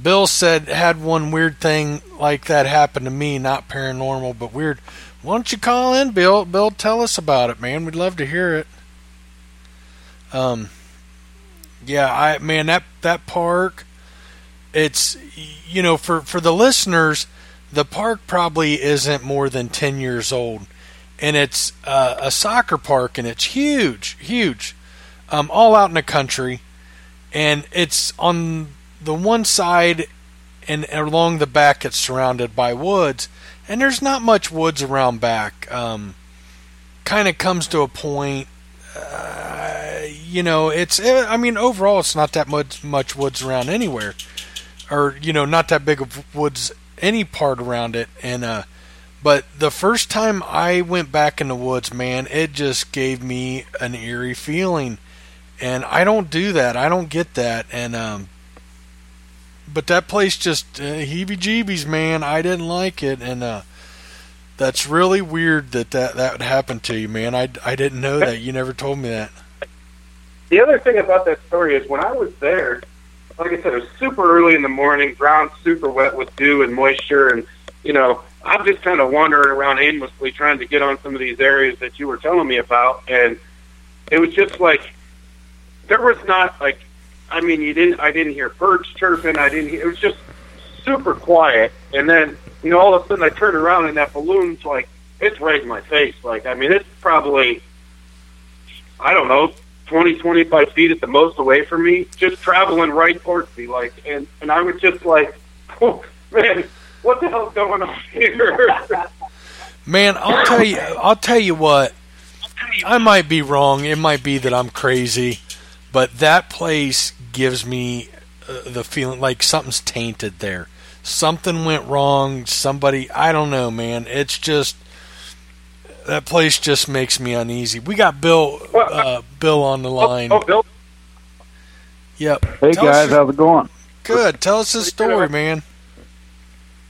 [0.00, 4.78] Bill said had one weird thing like that happen to me, not paranormal, but weird.
[5.20, 6.44] Why don't you call in, Bill?
[6.44, 7.84] Bill, tell us about it, man.
[7.84, 8.66] We'd love to hear it.
[10.32, 10.70] Um,
[11.84, 13.84] yeah, I man, that that park,
[14.72, 15.16] it's
[15.68, 17.26] you know for for the listeners,
[17.72, 20.66] the park probably isn't more than ten years old,
[21.18, 24.74] and it's uh, a soccer park, and it's huge, huge,
[25.30, 26.60] um, all out in the country,
[27.32, 28.68] and it's on
[29.00, 30.06] the one side
[30.68, 33.28] and along the back it's surrounded by woods.
[33.68, 35.70] And there's not much woods around back.
[35.72, 36.14] Um,
[37.04, 38.46] kind of comes to a point
[38.96, 44.14] uh, you know it's i mean overall it's not that much much woods around anywhere
[44.92, 48.62] or you know not that big of woods any part around it and uh
[49.22, 53.64] but the first time i went back in the woods man it just gave me
[53.80, 54.98] an eerie feeling
[55.62, 56.76] and I don't do that.
[56.76, 58.28] I don't get that, and um,
[59.72, 62.24] but that place just uh, heebie-jeebies, man.
[62.24, 63.62] I didn't like it, and uh,
[64.56, 67.34] that's really weird that that that would happen to you, man.
[67.34, 68.40] I I didn't know that.
[68.40, 69.30] You never told me that.
[70.48, 72.82] The other thing about that story is when I was there,
[73.38, 76.62] like I said, it was super early in the morning, ground super wet with dew
[76.62, 77.46] and moisture, and
[77.82, 81.20] you know, I'm just kind of wandering around aimlessly trying to get on some of
[81.20, 83.38] these areas that you were telling me about, and
[84.10, 84.92] it was just like
[85.88, 86.78] there was not like,
[87.30, 90.18] I mean, you didn't, I didn't hear birds chirping, I didn't, it was just
[90.84, 94.12] super quiet, and then you know, all of a sudden I turn around and that
[94.12, 94.88] balloon's like,
[95.20, 97.62] it's right in my face, like, I mean, it's probably,
[98.98, 99.52] I don't know,
[99.86, 103.92] 20, 25 feet at the most away from me, just traveling right towards me, like,
[104.06, 105.34] and and I was just like,
[105.80, 106.64] oh man,
[107.02, 108.58] what the hell's going on here?
[109.84, 110.78] Man, I'll tell you.
[110.78, 111.92] I'll tell you what.
[112.86, 113.84] I might be wrong.
[113.84, 115.40] It might be that I'm crazy,
[115.92, 118.08] but that place gives me
[118.48, 120.68] uh, the feeling like something's tainted there.
[121.02, 122.46] Something went wrong.
[122.46, 124.06] Somebody, I don't know, man.
[124.08, 124.76] It's just
[126.06, 127.78] that place just makes me uneasy.
[127.80, 130.30] We got Bill, uh, Bill on the line.
[130.32, 130.64] Oh, Bill.
[132.18, 132.44] Yep.
[132.60, 133.68] Hey Tell guys, your- how's it going?
[134.04, 134.40] Good.
[134.40, 135.62] Tell us the story, man.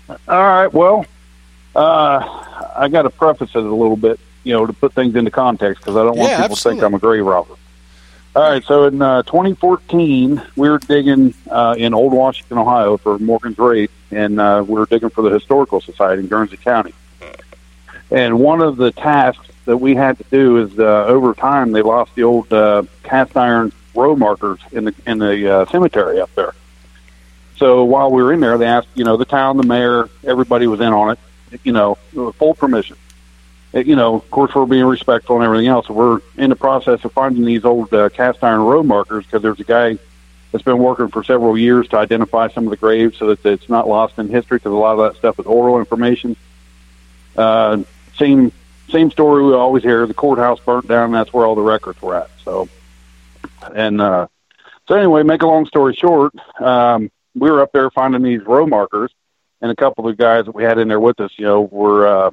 [0.08, 0.72] All right.
[0.72, 1.06] Well,
[1.76, 5.30] uh, I got to preface it a little bit, you know, to put things into
[5.30, 6.82] context because I don't want Yeah, people to think.
[6.82, 7.54] I'm a grave robber.
[8.34, 8.64] All right.
[8.64, 13.90] So in uh, 2014, we were digging uh, in Old Washington, Ohio, for Morgan's Raid,
[14.10, 16.94] and uh, we were digging for the Historical Society in Guernsey County.
[18.12, 21.82] And one of the tasks that we had to do is, uh, over time, they
[21.82, 26.34] lost the old uh, cast iron row markers in the in the uh, cemetery up
[26.34, 26.54] there.
[27.56, 30.66] So while we were in there, they asked, you know, the town, the mayor, everybody
[30.66, 31.94] was in on it, you know,
[32.38, 32.96] full permission.
[33.74, 35.88] Uh, You know, of course, we're being respectful and everything else.
[35.88, 39.60] We're in the process of finding these old uh, cast iron road markers because there's
[39.60, 39.96] a guy
[40.50, 43.68] that's been working for several years to identify some of the graves so that it's
[43.70, 46.36] not lost in history because a lot of that stuff is oral information.
[47.36, 47.82] Uh,
[48.22, 48.52] same
[48.88, 51.06] same story we always hear: the courthouse burnt down.
[51.06, 52.30] And that's where all the records were at.
[52.44, 52.68] So,
[53.74, 54.28] and uh,
[54.86, 58.66] so anyway, make a long story short, um, we were up there finding these row
[58.66, 59.10] markers,
[59.60, 62.06] and a couple of guys that we had in there with us, you know, were
[62.06, 62.30] uh,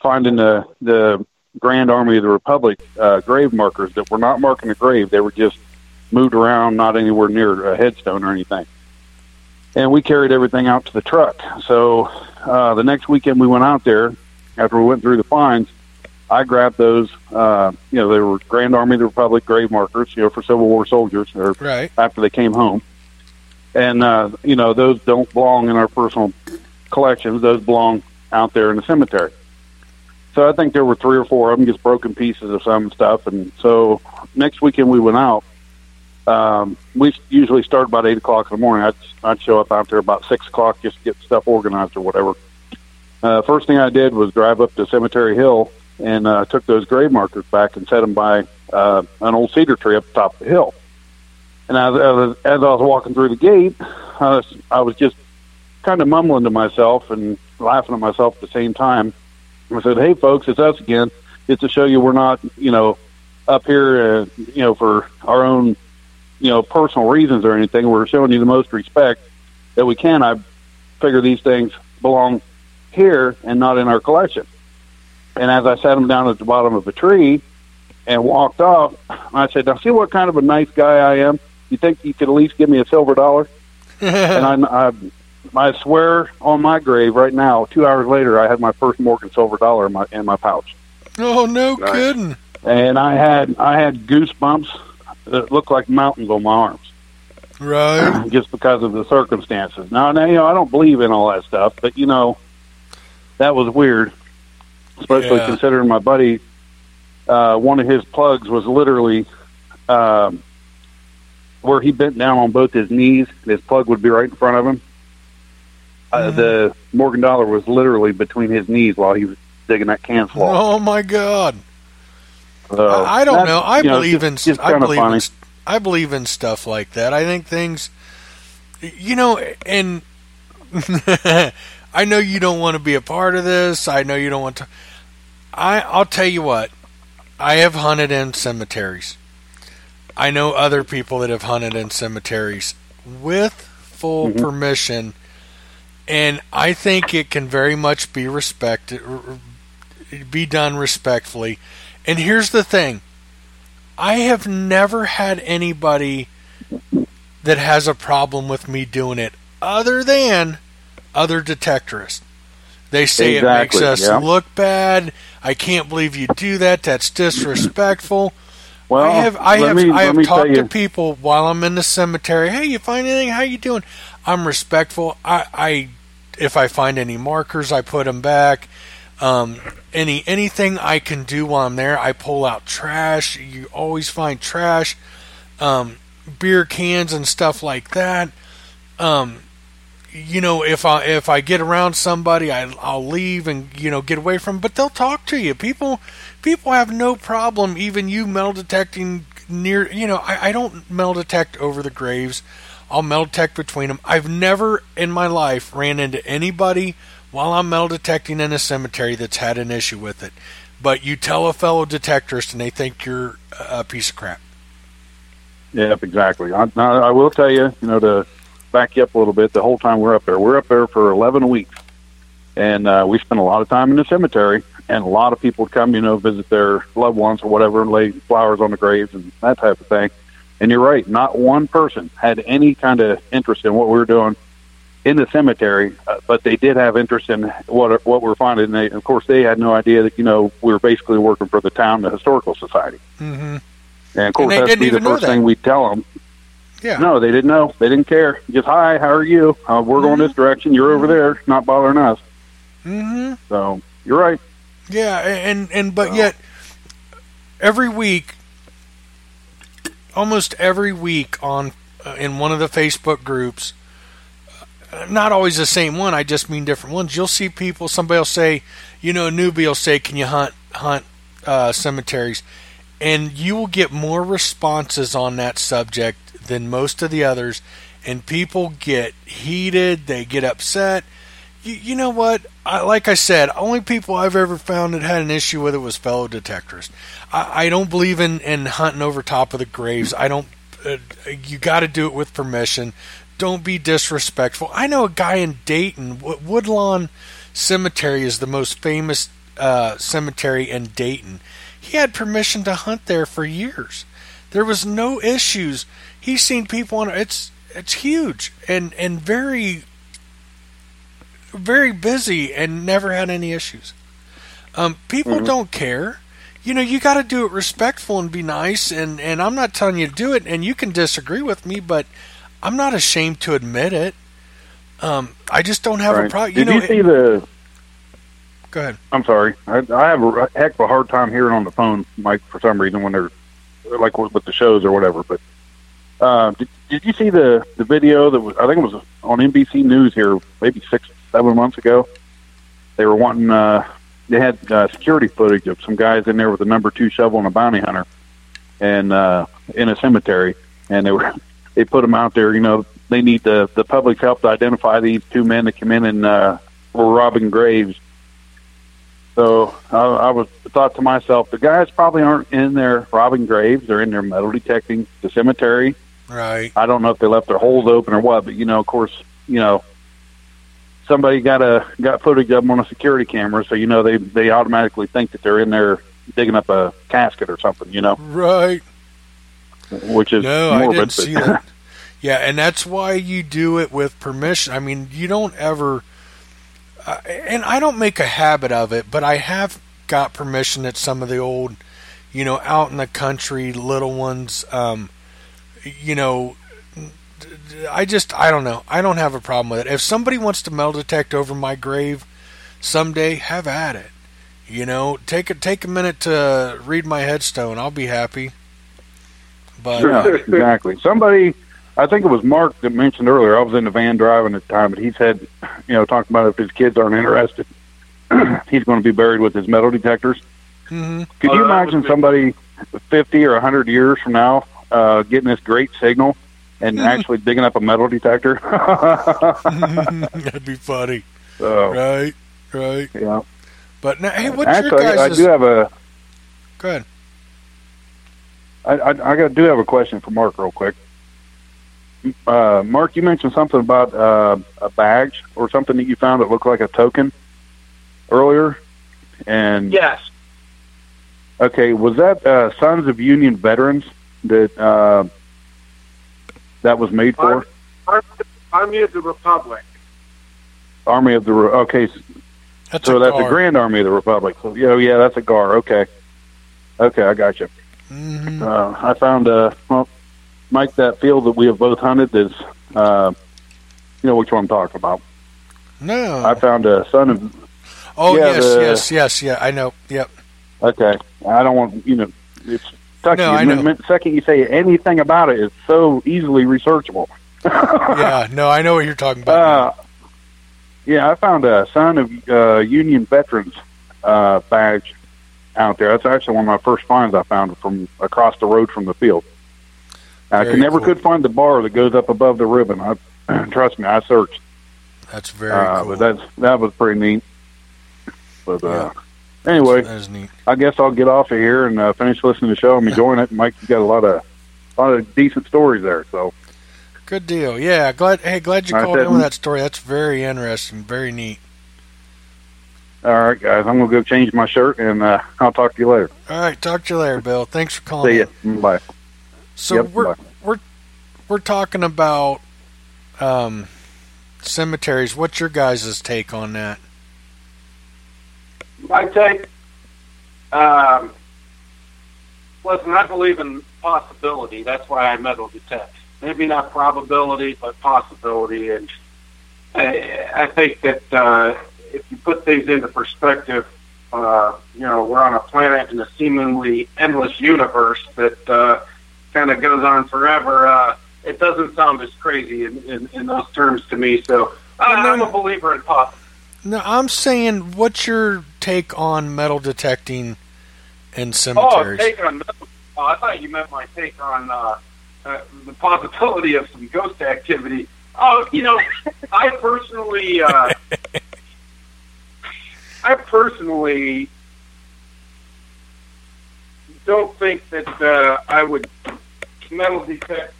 [0.00, 1.24] finding the the
[1.58, 5.20] Grand Army of the Republic uh, grave markers that were not marking a grave; they
[5.20, 5.58] were just
[6.12, 8.66] moved around, not anywhere near a headstone or anything.
[9.74, 11.42] And we carried everything out to the truck.
[11.64, 12.06] So
[12.40, 14.14] uh, the next weekend we went out there,
[14.58, 15.70] after we went through the finds,
[16.30, 17.10] I grabbed those.
[17.32, 20.42] Uh, you know, they were Grand Army of the Republic grave markers, you know, for
[20.42, 21.90] Civil War soldiers, or Right.
[21.96, 22.82] after they came home.
[23.74, 26.32] And uh, you know, those don't belong in our personal
[26.90, 28.02] collections; those belong
[28.32, 29.30] out there in the cemetery.
[30.34, 32.90] So I think there were three or four of them, just broken pieces of some
[32.90, 33.26] stuff.
[33.26, 34.00] And so
[34.34, 35.44] next weekend we went out.
[36.26, 38.84] Um, we usually start about eight o'clock in the morning.
[38.86, 42.00] I'd, I'd show up out there about six o'clock just to get stuff organized or
[42.00, 42.34] whatever.
[43.26, 46.84] Uh, first thing I did was drive up to Cemetery Hill and uh, took those
[46.84, 50.34] grave markers back and set them by uh, an old cedar tree up the top
[50.34, 50.74] of the hill.
[51.68, 55.16] And as, as, as I was walking through the gate, I was, I was just
[55.82, 59.12] kind of mumbling to myself and laughing at myself at the same time.
[59.72, 61.10] I said, "Hey, folks, it's us again.
[61.48, 62.96] It's to show you we're not, you know,
[63.48, 65.76] up here, uh, you know, for our own,
[66.38, 67.90] you know, personal reasons or anything.
[67.90, 69.20] We're showing you the most respect
[69.74, 70.22] that we can.
[70.22, 70.36] I
[71.00, 72.40] figure these things belong
[72.96, 74.46] here and not in our collection."
[75.36, 77.42] And as I sat him down at the bottom of a tree
[78.06, 78.94] and walked off,
[79.34, 81.38] I said, "Now see what kind of a nice guy I am.
[81.70, 83.48] You think you could at least give me a silver dollar?"
[84.00, 84.92] and I, I,
[85.54, 89.30] I swear on my grave right now, two hours later, I had my first Morgan
[89.30, 90.74] silver dollar in my in my pouch,
[91.18, 92.36] Oh, no kidding.
[92.64, 94.68] and I had I had goosebumps
[95.26, 96.92] that looked like mountains on my arms,
[97.58, 98.28] Right.
[98.30, 99.90] just because of the circumstances.
[99.90, 102.36] Now, now, you know, I don't believe in all that stuff, but you know,
[103.38, 104.12] that was weird,
[104.98, 105.46] especially Yeah.
[105.46, 106.40] considering my buddy.
[107.28, 109.26] Uh, one of his plugs was literally
[109.88, 110.42] um,
[111.62, 113.26] where he bent down on both his knees.
[113.42, 114.80] and His plug would be right in front of him.
[116.12, 119.36] Uh, the Morgan Dollar was literally between his knees while he was
[119.66, 120.54] digging that can slot.
[120.56, 121.56] Oh my God.
[122.70, 123.60] So I don't know.
[123.64, 124.52] I know, believe just- in.
[124.54, 125.16] just I believe funny.
[125.16, 125.20] in.
[125.66, 127.12] I believe in stuff like that.
[127.12, 127.90] I think things.
[128.80, 130.02] You know, and
[131.96, 133.88] I know you don't want to be a part of this.
[133.88, 134.68] I know you don't want to.
[135.54, 136.70] I I'll tell you what.
[137.40, 139.16] I have hunted in cemeteries.
[140.14, 142.74] I know other people that have hunted in cemeteries
[143.06, 144.38] with full Mm-hmm.
[144.40, 145.14] permission,
[146.06, 149.00] and I think it can very much be respected,
[150.30, 151.58] be done respectfully.
[152.06, 153.00] And here's the thing:
[153.96, 156.28] I have never had anybody
[157.42, 159.32] that has a problem with me doing it,
[159.62, 160.58] other than
[161.16, 162.20] other detectorists.
[162.90, 164.18] They say Exactly, it makes us yeah.
[164.18, 165.12] look bad.
[165.42, 166.82] I can't believe you do that.
[166.82, 168.32] That's disrespectful.
[168.88, 171.82] Well, I have I have me- I have talked to people while I'm in the
[171.82, 172.50] cemetery.
[172.50, 173.30] Hey, you find anything?
[173.30, 173.82] How you doing?
[174.24, 175.16] I'm respectful.
[175.24, 175.88] I, I
[176.38, 178.68] if I find any markers, I put them back.
[179.20, 179.60] Um,
[179.92, 183.38] any anything I can do while I'm there, I pull out trash.
[183.38, 184.96] You always find trash,
[185.58, 185.96] um,
[186.38, 188.30] beer cans and stuff like that.
[188.98, 189.38] Um,
[190.16, 194.02] you know, if I if I get around somebody, I, I'll leave and you know
[194.02, 194.56] get away from.
[194.56, 194.60] 'em.
[194.60, 195.54] But they'll talk to you.
[195.54, 196.00] People
[196.42, 199.90] people have no problem even you metal detecting near.
[199.90, 202.42] You know, I, I don't metal detect over the graves.
[202.90, 204.00] I'll metal detect between them.
[204.04, 206.94] I've never in my life ran into anybody
[207.30, 210.32] while I'm metal detecting in a cemetery that's had an issue with it.
[210.80, 214.40] But you tell a fellow detectorist and they think you're a piece of crap.
[215.72, 216.52] Yep, exactly.
[216.52, 218.26] I, I will tell you, you know, to
[218.76, 220.86] back you up a little bit, the whole time we're up there, we're up there
[220.86, 221.80] for 11 weeks.
[222.56, 225.40] And uh, we spend a lot of time in the cemetery, and a lot of
[225.40, 228.72] people would come, you know, visit their loved ones or whatever, and lay flowers on
[228.72, 230.10] the graves and that type of thing.
[230.60, 234.04] And you're right, not one person had any kind of interest in what we were
[234.04, 234.36] doing
[235.06, 238.66] in the cemetery, uh, but they did have interest in what what we're finding.
[238.66, 241.46] And they, of course, they had no idea that you know we were basically working
[241.46, 242.98] for the town, the historical society.
[243.18, 243.56] Mm-hmm.
[244.18, 246.04] And of course, they that's be the first thing we tell them.
[246.82, 246.98] Yeah.
[246.98, 247.74] No, they didn't know.
[247.78, 248.40] They didn't care.
[248.50, 249.56] Just hi, how are you?
[249.66, 250.74] Uh, we're going this direction.
[250.74, 251.40] You're over there.
[251.46, 252.18] Not bothering us.
[252.84, 253.34] Mm-hmm.
[253.48, 254.40] So you're right.
[254.88, 256.36] Yeah, and and but yet
[257.60, 258.34] every week,
[260.14, 261.72] almost every week on
[262.04, 263.72] uh, in one of the Facebook groups,
[264.92, 266.14] uh, not always the same one.
[266.14, 267.16] I just mean different ones.
[267.16, 267.88] You'll see people.
[267.88, 268.62] Somebody will say,
[269.00, 271.04] you know, a newbie will say, "Can you hunt hunt
[271.44, 272.42] uh, cemeteries?"
[273.00, 277.62] And you will get more responses on that subject than most of the others.
[278.04, 280.06] And people get heated.
[280.06, 281.04] They get upset
[281.66, 282.42] you, you know what?
[282.64, 285.78] I, like I said, only people I've ever found that had an issue with it
[285.78, 286.90] was fellow detectors.
[287.32, 290.14] I, I don't believe in, in hunting over top of the graves.
[290.14, 290.46] I don't.
[290.84, 290.98] Uh,
[291.44, 292.92] you got to do it with permission.
[293.38, 294.70] Don't be disrespectful.
[294.72, 297.10] I know a guy in Dayton, Woodlawn
[297.52, 299.28] Cemetery is the most famous
[299.58, 301.40] uh, cemetery in Dayton.
[301.78, 304.04] He had permission to hunt there for years.
[304.50, 305.86] There was no issues.
[306.26, 309.84] He's seen people on it's it's huge and and very
[311.52, 313.92] very busy and never had any issues.
[314.74, 315.44] Um, people Mm-hmm.
[315.44, 316.18] don't care.
[316.64, 318.90] You know, you got to do it respectful and be nice.
[318.90, 321.78] And, and I'm not telling you to do it, and you can disagree with me,
[321.78, 322.06] but
[322.60, 324.16] I'm not ashamed to admit it.
[325.00, 326.58] Um, I just don't have a problem.
[326.58, 327.48] You Did know, you see the?
[328.72, 328.96] go ahead.
[329.12, 329.54] I'm sorry.
[329.68, 332.58] I, I have a heck of a hard time hearing on the phone, Mike, for
[332.58, 333.30] some reason when they're
[334.00, 335.22] like with with the shows or whatever.
[335.22, 335.40] But
[336.20, 338.56] uh, did, did you see the the video that was?
[338.56, 342.08] I think it was on NBC News here, maybe six, seven months ago.
[342.96, 343.50] They were wanting.
[343.50, 343.86] Uh,
[344.28, 347.38] they had uh, security footage of some guys in there with a number two shovel
[347.38, 348.06] and a bounty hunter,
[348.80, 350.54] and uh, in a cemetery,
[350.88, 351.34] and they were
[351.74, 352.54] they put them out there.
[352.54, 355.92] You know, they need the the public's help to identify these two men that came
[355.92, 356.58] in and uh,
[356.92, 357.98] were robbing graves.
[359.34, 363.86] So I, I was thought to myself, the guys probably aren't in there robbing graves;
[363.86, 365.94] they're in there metal detecting the cemetery.
[366.28, 366.72] Right.
[366.76, 368.86] I don't know if they left their holes open or what, but you know, of
[368.86, 369.84] course, you know,
[371.06, 374.16] somebody got a got footage of them on a security camera, so you know they
[374.16, 376.00] they automatically think that they're in there
[376.34, 378.82] digging up a casket or something, you know, Right.
[380.02, 380.96] which is No, I morbid.
[380.98, 381.64] didn't see that.
[382.22, 384.72] Yeah, and that's why you do it with permission.
[384.72, 386.02] I mean, you don't ever,
[387.06, 389.78] uh, and I don't make a habit of it, but I have
[390.08, 391.76] got permission at some of the old,
[392.32, 394.64] you know, out in the country little ones.
[394.72, 395.10] Um,
[396.00, 396.56] you know,
[397.90, 398.82] I just I don't know.
[398.88, 399.86] I don't have a problem with it.
[399.92, 402.24] If somebody wants to metal detect over my grave
[402.80, 404.06] someday, have at it.
[404.66, 407.78] You know, take a take a minute to read my headstone.
[407.78, 408.50] I'll be happy.
[409.82, 410.98] But yeah, uh, exactly.
[411.00, 411.54] Somebody,
[411.96, 413.56] I think it was Mark that mentioned earlier.
[413.56, 415.46] I was in the van driving at the time, but he said,
[415.86, 417.66] you know, talking about if his kids aren't interested,
[418.70, 420.40] he's going to be buried with his metal detectors.
[420.88, 421.28] mhm.
[421.38, 422.54] Could Oh, you that imagine somebody
[423.08, 426.36] fifty or a hundred years from now uh, getting this great signal
[426.80, 428.54] and actually digging up a metal detector?
[430.34, 431.24] That'd be funny.
[431.58, 432.34] so, Right,
[432.72, 433.08] right.
[433.14, 433.40] yeah.
[434.00, 435.90] But now, hey, what's Actually, your I guys' do have a.
[436.78, 437.04] Go ahead.
[438.84, 440.94] I, I, I got, do have a question for Mark, real quick.
[442.46, 446.50] Uh, Mark, you mentioned something about uh, a badge or something that you found that
[446.50, 447.32] looked like a token
[448.30, 448.78] earlier,
[449.46, 450.20] and Yes.
[451.58, 454.04] Okay, was that uh, Sons of Union Veterans
[454.48, 455.24] that uh,
[456.82, 457.66] that was made for?
[458.06, 458.26] Army,
[458.72, 459.82] Army of the Republic.
[461.06, 462.08] Army of the Re- okay,
[462.90, 463.46] That's so a that's GAR.
[463.46, 464.56] a Grand Army of the Republic.
[464.62, 465.76] So, yeah, yeah, that's a GAR.
[465.76, 466.06] Okay,
[466.98, 467.68] okay, I got you.
[468.10, 468.62] Mhm.
[468.62, 470.08] Uh, I found uh, well,
[470.70, 472.52] Mike, that field that we have both hunted is,
[472.94, 473.32] uh,
[474.22, 475.20] you know which one I'm talking about.
[476.00, 476.44] No.
[476.44, 477.68] I found a son of.
[478.16, 479.58] oh yeah, yes, the- yes, yes, yeah.
[479.60, 479.92] I know.
[480.08, 480.30] Yep.
[480.82, 481.16] Okay,
[481.48, 482.32] I don't want you know.
[482.66, 482.84] It's
[483.26, 483.42] Tucky.
[483.42, 483.82] No, I the know.
[483.82, 487.28] min- second you say anything about it, it's so easily researchable.
[487.64, 488.46] yeah.
[488.52, 489.98] No, I know what you're talking about.
[489.98, 490.02] Uh,
[491.06, 493.74] yeah, I found a sign of uh, Union Veterans
[494.24, 495.14] uh, badge
[495.76, 496.08] out there.
[496.10, 499.14] That's actually one of my first finds I found from across the road from the
[499.14, 499.44] field.
[500.50, 501.06] I Very never cool.
[501.06, 503.00] could find the bar that goes up above the ribbon.
[503.00, 504.60] I, trust me, I searched.
[505.32, 506.16] That's very uh, cool.
[506.16, 507.42] But that's that was pretty neat.
[508.64, 509.20] But uh, Yeah.
[509.66, 510.50] Anyway, That is neat.
[510.66, 512.96] I guess I'll get off of here and uh, finish listening to the show.
[512.96, 513.50] I'm enjoying it.
[513.52, 514.44] Mike, you got a lot of
[514.96, 516.24] a lot of decent stories there.
[516.30, 516.52] So
[517.26, 517.78] Good deal.
[517.78, 518.12] Yeah.
[518.12, 518.40] Glad.
[518.40, 519.80] Hey, glad you I called in with that story.
[519.80, 521.02] That's very interesting.
[521.02, 521.58] Very neat.
[523.24, 526.08] all right, guys, I'm gonna go change my shirt and uh, I'll talk to you
[526.08, 526.30] later.
[526.48, 526.80] All right.
[526.80, 527.64] Talk to you later, Bill.
[527.64, 528.32] Thanks for calling.
[528.46, 528.74] See you.
[528.80, 529.00] Bye.
[529.74, 530.42] So Yep, we're bye.
[530.62, 530.78] we're
[531.48, 532.60] we're talking about
[533.40, 533.88] um,
[534.62, 535.36] cemeteries.
[535.36, 536.98] What's your guys' take on that?
[539.00, 539.66] My take,
[540.72, 541.32] um,
[542.84, 544.82] listen, I believe in possibility.
[544.82, 546.14] That's why I metal detect.
[546.42, 548.90] Maybe not probability, but possibility.
[548.90, 549.10] And
[549.94, 551.76] I, I think that uh,
[552.12, 553.86] if you put things into perspective,
[554.32, 559.00] uh, you know, we're on a planet in a seemingly endless universe that uh,
[559.52, 560.86] kind of goes on forever.
[560.86, 564.42] Uh, it doesn't sound as crazy in, in, in those terms to me.
[564.42, 566.42] So I, I'm a believer in possibility.
[566.84, 570.56] No, I'm saying, what's your take on metal detecting
[571.36, 572.20] in Oh, cemeteries?
[572.20, 572.62] take on.
[573.16, 574.98] Oh, I thought you meant my take on uh,
[575.44, 578.06] uh, the possibility of some ghost activity.
[578.38, 579.00] Oh, you know,
[579.50, 580.90] I personally, uh,
[583.24, 584.48] I personally
[587.24, 589.10] don't think that uh, I would
[589.90, 590.74] metal detect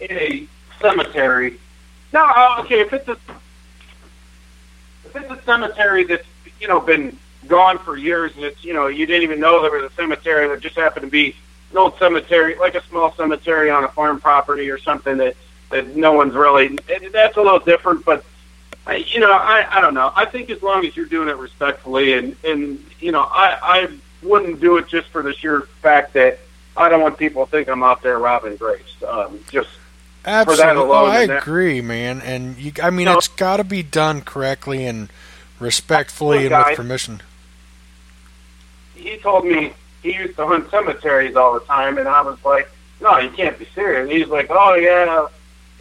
[0.00, 0.46] in a
[0.82, 1.58] cemetery.
[2.12, 3.16] No, uh, okay, if it's a
[5.06, 6.26] if it's a cemetery that's
[6.60, 7.16] you know been
[7.48, 10.46] gone for years and it's you know you didn't even know there was a cemetery
[10.48, 11.34] that just happened to be
[11.72, 15.34] an old cemetery like a small cemetery on a farm property or something that
[15.70, 16.78] that no one's really
[17.12, 18.24] that's a little different but
[18.86, 21.36] I, you know I I don't know I think as long as you're doing it
[21.36, 23.88] respectfully and and you know I I
[24.22, 26.38] wouldn't do it just for the sheer fact that
[26.76, 30.46] I don't want people to think I'm out there robbing graves um, just for that
[30.48, 30.80] Absolutely.
[30.84, 32.20] alone Oh, I agree, man.
[32.22, 33.18] And you, I mean, No.
[33.18, 35.10] it's got to be done correctly and
[35.58, 37.20] respectfully and with permission.
[39.02, 39.72] He told me
[40.02, 42.68] he used to hunt cemeteries all the time, and I was like,
[43.00, 45.28] "No, you can't be serious." And he's like, "Oh yeah,"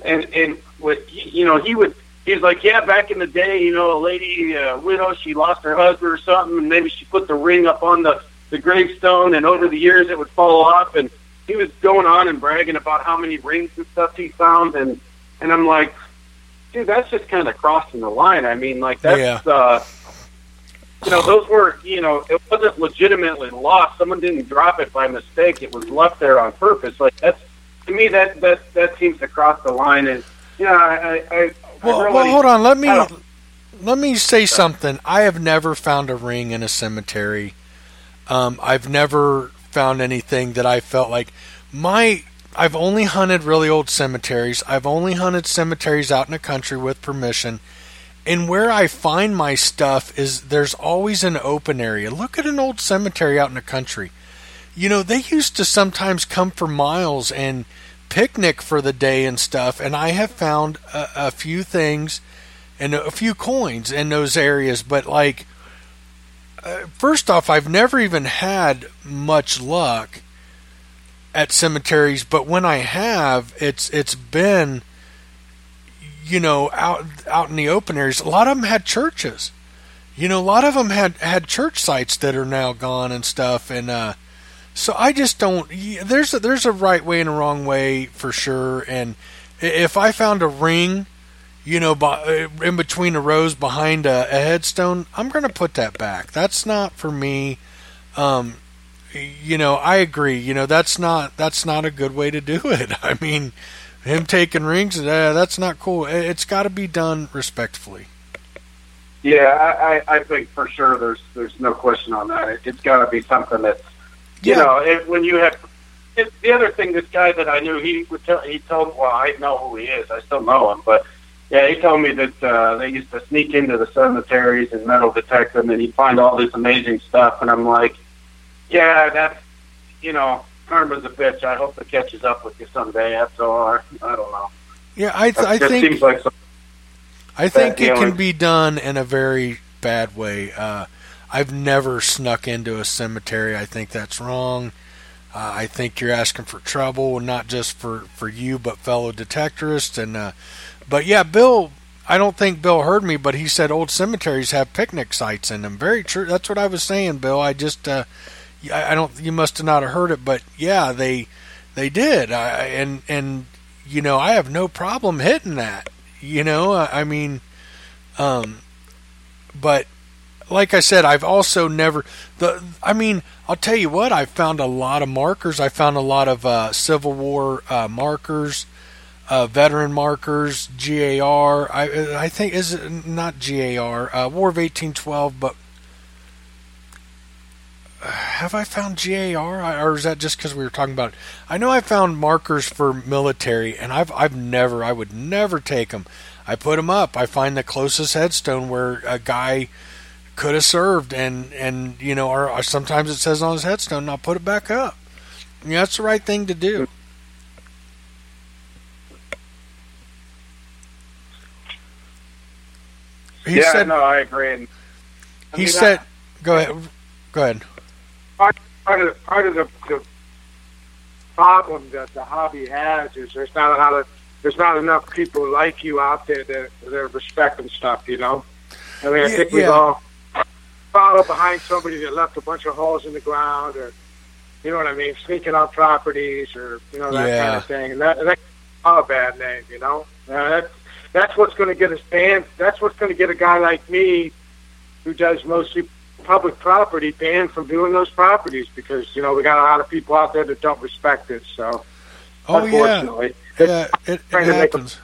[0.03, 1.95] and and with you know he would
[2.25, 5.63] he's like, "Yeah, back in the day, you know, a lady uh, widow, she lost
[5.63, 9.33] her husband or something, and maybe she put the ring up on the the gravestone,
[9.33, 11.09] and over the years it would fall off." And
[11.47, 14.99] he was going on and bragging about how many rings and stuff he found, and
[15.39, 15.93] and I'm like,
[16.71, 18.45] dude, that's just kind of crossing the line.
[18.45, 19.45] I mean, like that's.
[19.45, 19.51] Yeah.
[19.51, 19.83] uh
[21.05, 23.97] you know, those were, you know, it wasn't legitimately lost.
[23.97, 25.63] Someone didn't drop it by mistake.
[25.63, 26.99] It was left there on purpose.
[26.99, 27.41] Like that's,
[27.87, 30.07] to me, that that that seems to cross the line.
[30.07, 30.23] And
[30.59, 31.51] yeah, I, I, I
[31.83, 32.61] Well, really, well, hold on.
[32.61, 32.89] Let me
[33.81, 34.99] let me say something.
[35.03, 37.55] I have never found a ring in a cemetery.
[38.27, 41.33] Um, I've never found anything that I felt like
[41.71, 42.23] my.
[42.55, 44.61] I've only hunted really old cemeteries.
[44.67, 47.61] I've only hunted cemeteries out in the country with permission.
[48.25, 52.11] And where I find my stuff is there's always an open area.
[52.11, 54.11] Look at an old cemetery out in the country.
[54.75, 57.65] You know, they used to sometimes come for miles and
[58.09, 59.79] picnic for the day and stuff.
[59.79, 62.21] And I have found a, a few things
[62.79, 64.83] and a few coins in those areas.
[64.83, 65.47] But, like,
[66.63, 70.21] uh, first off, I've never even had much luck
[71.33, 72.23] at cemeteries.
[72.23, 74.83] But when I have, it's it's been
[76.31, 79.51] you know, out out in the open areas, a lot of them had churches.
[80.15, 83.25] You know, a lot of them had had church sites that are now gone and
[83.25, 83.69] stuff.
[83.69, 84.13] And uh,
[84.73, 85.69] so I just don't.
[86.03, 88.85] There's a, there's a right way and a wrong way for sure.
[88.87, 89.15] And
[89.59, 91.05] if I found a ring,
[91.63, 95.73] you know, by, in between the rows behind a, a headstone, I'm going to put
[95.75, 96.31] that back.
[96.31, 97.57] That's not for me.
[98.17, 98.55] Um,
[99.13, 100.37] you know, I agree.
[100.37, 102.91] You know, that's not that's not a good way to do it.
[103.03, 103.53] I mean,
[104.03, 106.05] him taking rings, uh, that's not cool.
[106.05, 108.07] It- It's got to be done respectfully.
[109.23, 112.49] yeah, I, I, I think for sure there's there's no question on that.
[112.49, 113.83] It, it's got to be something that's
[114.43, 114.63] You Yeah.
[114.63, 115.55] know, it, when you have
[116.17, 118.39] it, the other thing, this guy that I knew, he would tell.
[118.41, 118.89] He told.
[118.89, 120.09] me, Well, I know who he is.
[120.11, 121.05] I still know him, but
[121.49, 125.11] yeah, he told me that uh, they used to sneak into the cemeteries and metal
[125.11, 127.41] detect them, and he'd find all this amazing stuff.
[127.41, 127.95] And I'm like,
[128.69, 129.41] yeah, that's
[130.01, 131.43] you know, karma's a bitch.
[131.43, 133.11] I hope it catches up with you someday.
[133.11, 133.67] That's all.
[133.67, 134.49] I, I don't know.
[134.95, 136.23] Yeah, I th- I think like
[137.37, 140.53] I think it can be done in a very bad way.
[140.53, 140.85] Uh,
[141.31, 143.55] I've never snuck into a cemetery.
[143.55, 144.71] I think that's wrong.
[145.33, 150.01] Uh, I think you're asking for trouble, not just for, for you, but fellow detectorists.
[150.01, 150.31] And uh,
[150.87, 151.71] but yeah, Bill.
[152.09, 155.61] I don't think Bill heard me, but he said old cemeteries have picnic sites in
[155.61, 155.77] them.
[155.77, 156.25] Very true.
[156.25, 157.39] That's what I was saying, Bill.
[157.39, 158.03] I just uh,
[158.69, 159.11] I don't.
[159.19, 161.27] You must have not have heard it, but yeah, they
[161.73, 162.31] they did.
[162.31, 163.45] I, and and
[163.87, 165.89] you know, I have no problem hitting that.
[166.19, 167.41] You know, I, I mean,
[168.19, 168.59] um,
[169.59, 169.87] but
[170.49, 172.05] like I said, I've also never
[172.37, 172.63] the.
[172.83, 174.11] I mean, I'll tell you what.
[174.11, 175.59] I found a lot of markers.
[175.59, 178.65] I found a lot of uh, Civil War uh, markers,
[179.29, 181.71] uh, veteran markers, GAR.
[181.73, 185.55] I I think is not GAR, uh, War of eighteen twelve, but.
[188.01, 191.19] Have I found GAR, or is that just because we were talking about it?
[191.47, 195.89] I know I found markers for military, and I've I've never, I would never take
[195.89, 196.07] them.
[196.47, 197.15] I put them up.
[197.15, 199.69] I find the closest headstone where a guy
[200.35, 203.99] could have served, and and you know, or, or sometimes it says on his headstone,
[203.99, 204.97] and I'll put it back up.
[205.63, 206.87] Yeah, that's the right thing to do.
[213.45, 213.87] He yeah, said.
[213.87, 214.53] no, I agree.
[214.53, 214.57] I
[215.55, 215.99] he mean, said.
[215.99, 216.03] I-
[216.43, 216.89] go ahead.
[217.31, 217.61] Go ahead.
[218.41, 220.03] Part, part of part of the, the
[221.35, 224.07] problem that the hobby has is there's not a lot of
[224.41, 228.07] there's not enough people like you out there that that are respecting stuff.
[228.07, 228.43] You know,
[229.03, 229.69] I mean, I Yeah, think we've yeah.
[229.69, 230.01] all
[230.91, 233.93] followed behind somebody that left a bunch of holes in the ground, or
[234.63, 237.37] you know what I mean, sneaking on properties, or you know that Yeah.
[237.37, 238.41] kind of thing, and that and that's
[238.83, 239.63] all a bad name.
[239.69, 240.73] You know, uh, that's
[241.13, 242.45] that's what's going to get us banned.
[242.57, 244.31] That's what's going to get a guy like me,
[245.03, 245.87] who does mostly
[246.21, 249.89] public property, banned from doing those properties because you know we got a lot of
[249.89, 251.43] people out there that don't respect it.
[251.55, 251.83] So,
[252.47, 254.97] Oh yeah, unfortunately, yeah, it, it make happens.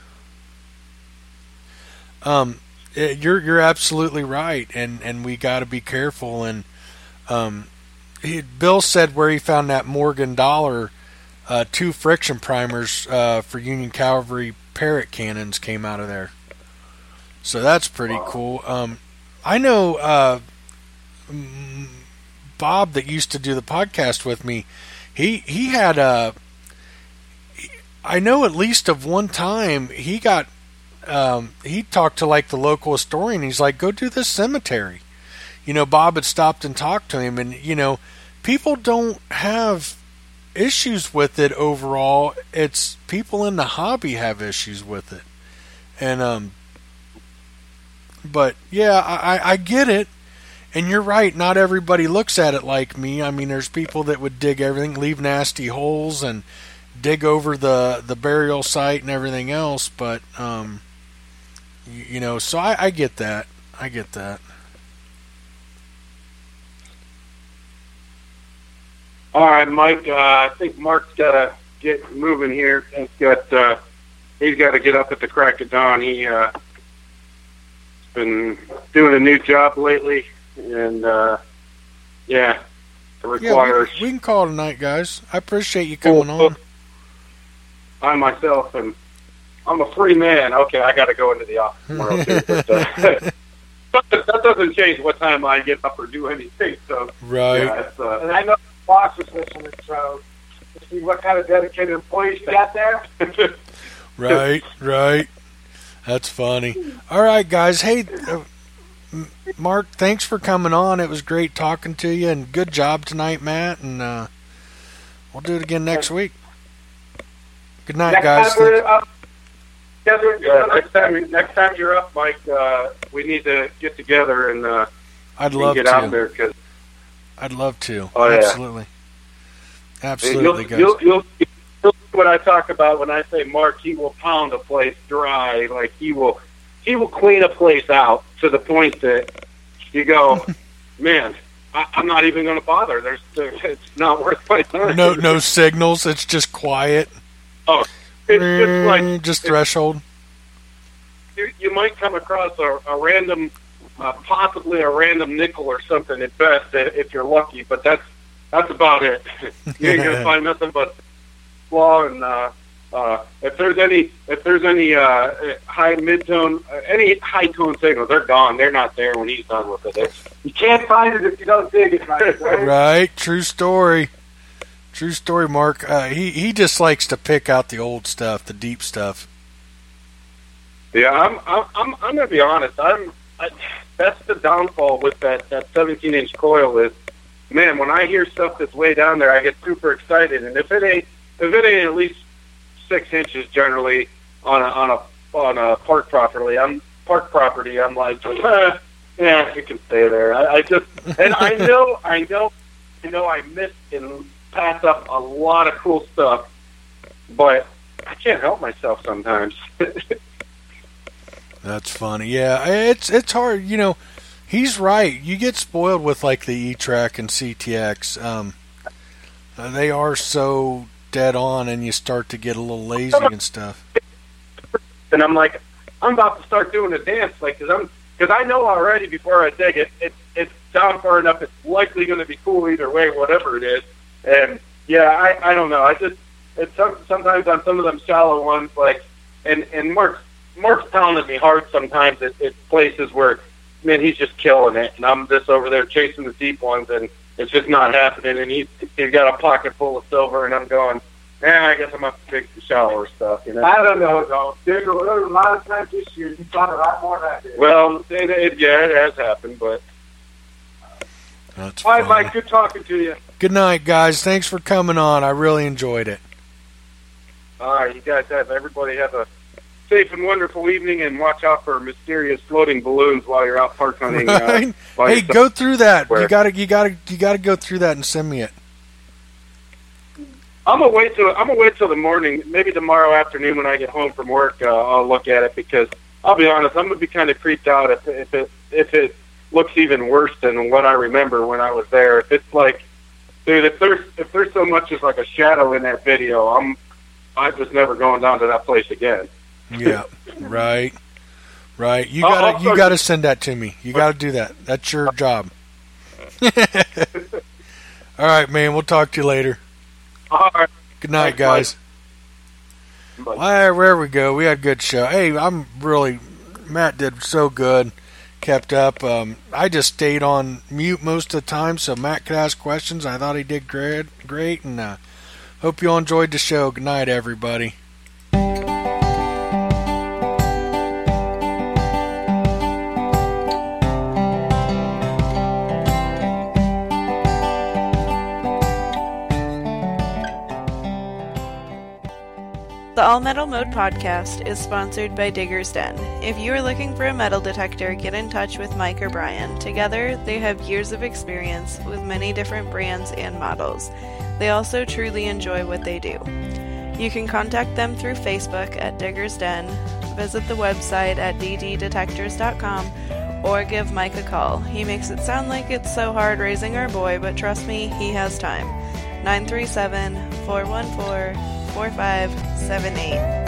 [2.22, 2.60] Um,
[2.94, 6.44] it, you're you're absolutely right, and and we got to be careful.
[6.44, 6.64] And
[7.28, 7.68] um,
[8.22, 10.90] he, Bill said where he found that Morgan Dollar,
[11.48, 16.30] uh, two friction primers uh, for Union Cavalry Parrott cannons came out of there.
[17.42, 18.62] So that's pretty cool.
[18.66, 18.98] Um,
[19.44, 20.40] I know uh,
[22.58, 24.66] Bob that used to do the podcast with me.
[25.14, 26.34] He he had a.
[28.04, 30.46] I know at least of one time he got.
[31.06, 33.42] Um, he talked to like the local historian.
[33.42, 35.00] He's like, "Go do this cemetery."
[35.64, 37.98] You know, Bob had stopped and talked to him, and you know,
[38.42, 39.96] people don't have
[40.54, 42.34] issues with it overall.
[42.52, 45.22] It's people in the hobby have issues with it,
[46.00, 46.52] and um,
[48.24, 50.08] but yeah, I, I- I get it.
[50.74, 53.22] And you're right, not everybody looks at it like me.
[53.22, 56.42] I mean, there's people that would dig everything, leave nasty holes, and
[57.00, 59.88] dig over the, the burial site and everything else.
[59.88, 60.82] But, um,
[61.86, 63.46] you, you know, so I, I get that.
[63.80, 64.40] I get that.
[69.34, 70.08] All right, Mike.
[70.08, 72.84] Uh, I think Mark's got to get moving here.
[72.94, 73.76] He's got uh,
[74.38, 76.00] he's got to get up at the crack of dawn.
[76.00, 76.50] He uh,
[78.14, 78.58] been
[78.92, 80.26] doing a new job lately,
[80.58, 81.38] and uh,
[82.26, 82.60] yeah, it
[83.22, 85.22] Yeah, requires we, we can call it a night, guys.
[85.32, 86.56] I appreciate you coming on.
[88.02, 88.94] I myself am
[89.66, 90.54] I'm a free man.
[90.54, 92.40] Okay, I got to go into the office tomorrow too.
[93.90, 96.76] But, uh, that doesn't change what time I get up or do anything.
[96.86, 97.64] So Right.
[97.64, 100.20] yeah, uh, and I know the boss is listening, so
[100.90, 103.02] see what kind of dedicated employees you got there.
[104.18, 105.28] Right, right.
[106.04, 106.76] That's funny.
[107.08, 107.82] All right, guys.
[107.82, 108.44] Hey, uh, M-
[109.56, 111.00] Mark, thanks for coming on.
[111.00, 113.80] It was great talking to you, and good job tonight, Matt.
[113.80, 114.26] And uh,
[115.32, 116.32] we'll do it again next week.
[117.86, 118.54] Good night, Next guys.
[118.54, 119.08] time we're up
[120.04, 124.50] together, yeah, next time, next time you're up, Mike, uh, we need to get together
[124.50, 124.86] and uh,
[125.38, 125.94] I'd and love get to.
[125.94, 126.52] out there because
[127.38, 128.10] I'd love to.
[128.14, 128.36] Oh, yeah.
[128.36, 128.86] Absolutely.
[130.02, 130.78] Absolutely, you'll, guys.
[130.78, 131.24] you'll, you'll,
[131.82, 133.80] you'll see what I talk about when I say Mark.
[133.80, 136.40] He will pound a place dry, like he will,
[136.84, 139.46] he will clean a place out to the point that
[139.92, 140.44] you go,
[140.98, 141.34] man,
[141.74, 143.00] I, I'm not even going to bother.
[143.00, 144.96] There's, there, it's not worth my time.
[144.96, 146.06] no, no signals.
[146.06, 147.08] It's just quiet.
[147.66, 147.84] Oh,
[148.28, 150.00] it's just like just threshold.
[151.36, 153.50] you, you might come across a, a random,
[153.98, 157.64] uh, possibly a random nickel or something at best, if you're lucky.
[157.64, 158.02] But that's
[158.50, 159.22] that's about it.
[159.78, 160.94] you ain't gonna find nothing but
[161.68, 162.50] flaw and uh,
[162.92, 165.34] uh, if there's any if there's any uh,
[165.66, 168.56] high mid tone uh, any high tone signals, they're gone.
[168.56, 169.96] They're not there when he's done with it.
[169.96, 172.08] It's, you can't find it if you don't dig it.
[172.08, 172.40] Right?
[172.40, 173.10] right.
[173.16, 174.08] True story.
[174.92, 175.88] True story, Mark.
[175.88, 179.28] Uh, he he just likes to pick out the old stuff, the deep stuff.
[180.94, 182.80] Yeah, I'm I'm I'm, I'm gonna be honest.
[182.80, 183.50] I'm I,
[183.98, 186.92] that's the downfall with that that 17 inch coil is,
[187.50, 187.76] man.
[187.76, 190.82] When I hear stuff that's way down there, I get super excited, and if it
[190.82, 191.04] ain't
[191.38, 192.18] if it ain't at least
[192.88, 194.08] six inches generally
[194.44, 195.00] on a on a
[195.36, 197.80] on a park property, I'm park property.
[197.80, 198.78] I'm like, eh,
[199.18, 200.34] yeah, it can stay there.
[200.34, 200.86] I, I just
[201.18, 202.52] and I know I know
[203.04, 206.50] I know I missed and passed up a lot of cool stuff,
[207.36, 207.66] but
[208.06, 209.54] I can't help myself sometimes.
[211.62, 212.28] That's funny.
[212.28, 213.64] Yeah, it's it's hard.
[213.64, 213.96] You know,
[214.46, 215.20] he's right.
[215.20, 218.22] You get spoiled with like the E Track and CTX.
[218.22, 218.54] Um,
[219.56, 223.42] uh, they are so dead on, and you start to get a little lazy and
[223.42, 223.84] stuff.
[225.12, 225.60] And I'm like,
[226.02, 229.44] I'm about to start doing a dance, like, cause I'm, cause I know already before
[229.44, 231.42] I dig it, it it's down far enough.
[231.42, 233.82] It's likely going to be cool either way, whatever it is.
[234.24, 235.82] And yeah, I I don't know.
[235.82, 236.16] I just
[236.56, 239.04] it's some, sometimes on some of them shallow ones, like,
[239.44, 240.20] and and Mark's
[240.56, 243.38] Mark's pounding me hard sometimes at, at places where,
[243.84, 247.08] man, he's just killing it, and I'm just over there chasing the deep ones, and
[247.38, 248.38] it's just not happening.
[248.38, 248.66] And he's
[248.96, 251.00] he's got a pocket full of silver, and I'm going,
[251.40, 253.64] yeah, I guess I'm up to fix the shallower stuff, you know.
[253.64, 254.56] I don't know, though.
[254.64, 257.28] There's a, there's a lot of times this year you thought a lot more than
[257.28, 257.58] I did.
[257.58, 259.82] Well, it, it, yeah, it has happened, but.
[261.56, 262.24] That's All right, funny.
[262.24, 262.32] Mike.
[262.32, 263.16] Good talking to you.
[263.40, 264.22] Good night, guys.
[264.22, 265.24] Thanks for coming on.
[265.24, 266.20] I really enjoyed it.
[267.60, 269.26] All right, you guys have everybody have a
[269.88, 273.98] safe and wonderful evening, and watch out for mysterious floating balloons while you're out park
[273.98, 274.26] hunting.
[274.26, 274.74] Right?
[274.98, 276.10] Uh, hey, go through that.
[276.10, 276.22] Where?
[276.22, 278.50] You gotta, you gotta, you gotta go through that and send me it.
[280.66, 283.78] I'm gonna wait till I'm gonna wait till the morning, maybe tomorrow afternoon when I
[283.78, 284.60] get home from work.
[284.60, 285.88] Uh, I'll look at it because
[286.22, 289.16] I'll be honest, I'm gonna be kind of creeped out if if it if it
[289.50, 292.18] looks even worse than what I remember when I was there.
[292.18, 292.82] If it's like,
[293.46, 296.76] dude, if there's if there's so much as like a shadow in that video, I'm
[297.34, 299.26] I'm just never going down to that place again.
[299.70, 300.04] Yeah,
[300.40, 300.92] right,
[301.76, 302.08] right.
[302.08, 303.76] You gotta, I'll you gotta send that to me.
[303.82, 304.52] You gotta do that.
[304.64, 305.50] That's your job.
[306.42, 306.50] All
[308.26, 308.72] right, man.
[308.72, 309.58] We'll talk to you later.
[310.30, 310.68] All right.
[311.00, 311.76] Good night, Thanks, guys.
[313.24, 313.38] Well,
[313.74, 314.34] there we go.
[314.34, 315.06] We had a good show.
[315.06, 316.20] Hey, I'm really
[316.68, 317.92] Matt did so good,
[318.40, 319.02] kept up.
[319.02, 323.06] Um, I just stayed on mute most of the time, so Matt could ask questions.
[323.06, 324.96] I thought he did great, great, and uh,
[325.60, 326.70] hope you all enjoyed the show.
[326.70, 327.74] Good night, everybody.
[342.98, 345.96] The All Metal Mode podcast is sponsored by Digger's Den.
[346.20, 349.56] If you are looking for a metal detector, get in touch with Mike or Brian.
[349.60, 353.92] Together, they have years of experience with many different brands and models.
[354.40, 356.18] They also truly enjoy what they do.
[356.98, 359.68] You can contact them through Facebook at Digger's Den,
[360.16, 364.58] visit the website at dddetectors.com, or give Mike a call.
[364.58, 368.10] He makes it sound like it's so hard raising our boy, but trust me, he
[368.10, 368.66] has time.
[369.22, 373.47] 937 414 4578.